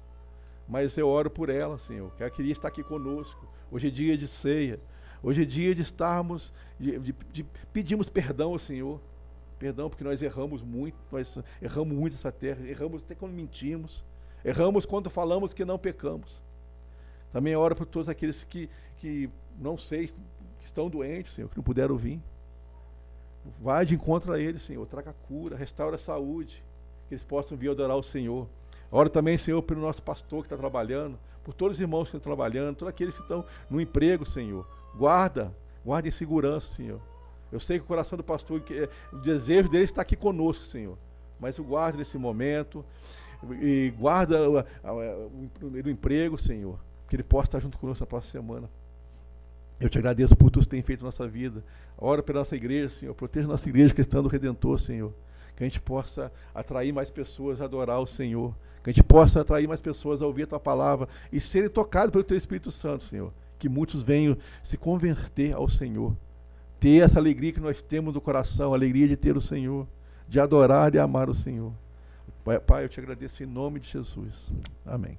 mas 0.69 0.97
eu 0.99 1.09
oro 1.09 1.31
por 1.31 1.49
ela, 1.49 1.79
Senhor, 1.79 2.15
que 2.15 2.23
ela 2.23 2.31
queria 2.31 2.53
estar 2.53 2.69
aqui 2.69 2.83
conosco. 2.83 3.49
Hoje 3.71 3.89
é 3.89 3.91
dia 3.91 4.19
de 4.19 4.29
ceia. 4.29 4.79
Hoje 5.23 5.43
é 5.43 5.45
dia 5.45 5.75
de 5.75 5.81
estarmos, 5.81 6.53
de, 6.79 6.99
de, 6.99 7.15
de 7.33 7.47
pedimos 7.73 8.11
perdão 8.11 8.53
ao 8.53 8.59
Senhor. 8.59 9.01
Perdão 9.59 9.89
porque 9.89 10.05
nós 10.05 10.23
erramos 10.23 10.63
muito, 10.63 10.97
nós 11.11 11.37
erramos 11.61 11.97
muito 11.97 12.15
essa 12.15 12.31
terra, 12.31 12.65
erramos 12.65 13.03
até 13.03 13.17
quando 13.17 13.33
mentimos, 13.33 14.05
erramos 14.45 14.87
quando 14.87 15.11
falamos 15.11 15.53
que 15.53 15.65
não 15.65 15.77
pecamos. 15.77 16.41
Também 17.33 17.57
oro 17.57 17.75
por 17.75 17.85
todos 17.85 18.09
aqueles 18.09 18.45
que, 18.45 18.71
que 18.99 19.29
não 19.59 19.77
sei, 19.77 20.13
estão 20.69 20.89
doentes, 20.89 21.33
Senhor, 21.33 21.49
que 21.49 21.57
não 21.57 21.65
puderam 21.65 21.97
vir. 21.97 22.21
Vai 23.61 23.85
de 23.85 23.95
encontro 23.95 24.33
a 24.33 24.39
eles, 24.39 24.63
Senhor, 24.63 24.87
traga 24.87 25.15
cura, 25.27 25.57
restaura 25.57 25.97
a 25.97 25.99
saúde, 25.99 26.65
que 27.09 27.15
eles 27.15 27.25
possam 27.25 27.57
vir 27.57 27.71
adorar 27.71 27.97
o 27.97 28.03
Senhor. 28.03 28.49
Oro 28.91 29.11
também, 29.11 29.37
Senhor, 29.37 29.63
pelo 29.63 29.81
nosso 29.81 30.03
pastor 30.03 30.41
que 30.41 30.47
está 30.47 30.57
trabalhando, 30.57 31.19
por 31.45 31.55
todos 31.55 31.77
os 31.77 31.81
irmãos 31.81 32.05
que 32.05 32.17
estão 32.17 32.21
trabalhando, 32.21 32.77
todos 32.77 32.93
aqueles 32.93 33.15
que 33.15 33.23
estão 33.23 33.45
no 33.69 33.81
emprego, 33.81 34.25
Senhor. 34.25 34.67
Guarda, 34.95 35.55
guarda 35.85 36.09
em 36.09 36.11
segurança, 36.11 36.67
Senhor. 36.67 37.01
Eu 37.51 37.61
sei 37.61 37.79
que 37.79 37.85
o 37.85 37.89
coração 37.89 38.17
do 38.17 38.25
pastor, 38.25 38.61
que, 38.61 38.89
o 39.13 39.19
desejo 39.19 39.69
dele 39.69 39.85
está 39.85 40.03
aqui 40.03 40.17
conosco, 40.17 40.65
Senhor. 40.65 40.99
Mas 41.41 41.59
o 41.59 41.65
guarda 41.65 41.99
nesse 41.99 42.19
momento 42.19 42.85
e 43.61 43.93
guarda 43.99 44.49
o, 44.49 44.59
o, 44.59 45.67
o 45.85 45.89
emprego, 45.89 46.37
Senhor, 46.37 46.79
que 47.09 47.17
ele 47.17 47.23
possa 47.23 47.49
estar 47.49 47.61
junto 47.61 47.79
conosco 47.79 48.03
na 48.03 48.07
próxima 48.07 48.43
semana. 48.43 48.71
Eu 49.81 49.89
te 49.89 49.99
agradeço 49.99 50.37
por 50.37 50.51
tudo 50.51 50.65
que 50.65 50.71
tem 50.71 50.83
feito 50.83 51.01
na 51.01 51.07
nossa 51.07 51.27
vida. 51.27 51.65
Ora 51.97 52.23
pela 52.23 52.41
nossa 52.41 52.57
igreja, 52.57 52.89
Senhor. 52.89 53.15
Proteja 53.15 53.47
a 53.47 53.51
nossa 53.51 53.69
igreja 53.69 53.95
cristã 53.95 54.23
do 54.23 54.29
Redentor, 54.29 54.79
Senhor. 54.79 55.15
Que 55.55 55.63
a 55.63 55.67
gente 55.67 55.81
possa 55.81 56.33
atrair 56.55 56.93
mais 56.93 57.11
pessoas 57.11 57.61
a 57.61 57.65
adorar 57.65 58.01
o 58.01 58.07
Senhor. 58.07 58.55
Que 58.83 58.91
a 58.91 58.93
gente 58.93 59.05
possa 59.05 59.41
atrair 59.41 59.69
mais 59.69 59.81
pessoas 59.81 60.21
a 60.21 60.27
ouvir 60.27 60.45
a 60.45 60.47
tua 60.49 60.61
palavra 60.61 61.09
e 61.33 61.41
serem 61.41 61.69
tocados 61.69 62.11
pelo 62.11 62.25
teu 62.25 62.37
Espírito 62.37 62.71
Santo, 62.71 63.05
Senhor. 63.05 63.33
Que 63.59 63.69
muitos 63.69 64.03
venham 64.03 64.37
se 64.63 64.77
converter 64.77 65.53
ao 65.53 65.69
Senhor. 65.69 66.17
Ter 66.81 67.03
essa 67.03 67.19
alegria 67.19 67.53
que 67.53 67.61
nós 67.61 67.83
temos 67.83 68.15
no 68.15 68.21
coração, 68.21 68.73
a 68.73 68.77
alegria 68.77 69.09
de 69.09 69.17
ter 69.17 69.37
o 69.37 69.41
Senhor, 69.41 69.87
de 70.29 70.39
adorar 70.41 70.95
e 70.95 70.99
amar 70.99 71.29
o 71.29 71.35
Senhor. 71.35 71.73
Pai, 72.67 72.85
eu 72.85 72.89
te 72.89 72.99
agradeço 72.99 73.43
em 73.43 73.47
nome 73.47 73.79
de 73.81 73.89
Jesus. 73.89 74.53
Amém. 74.87 75.19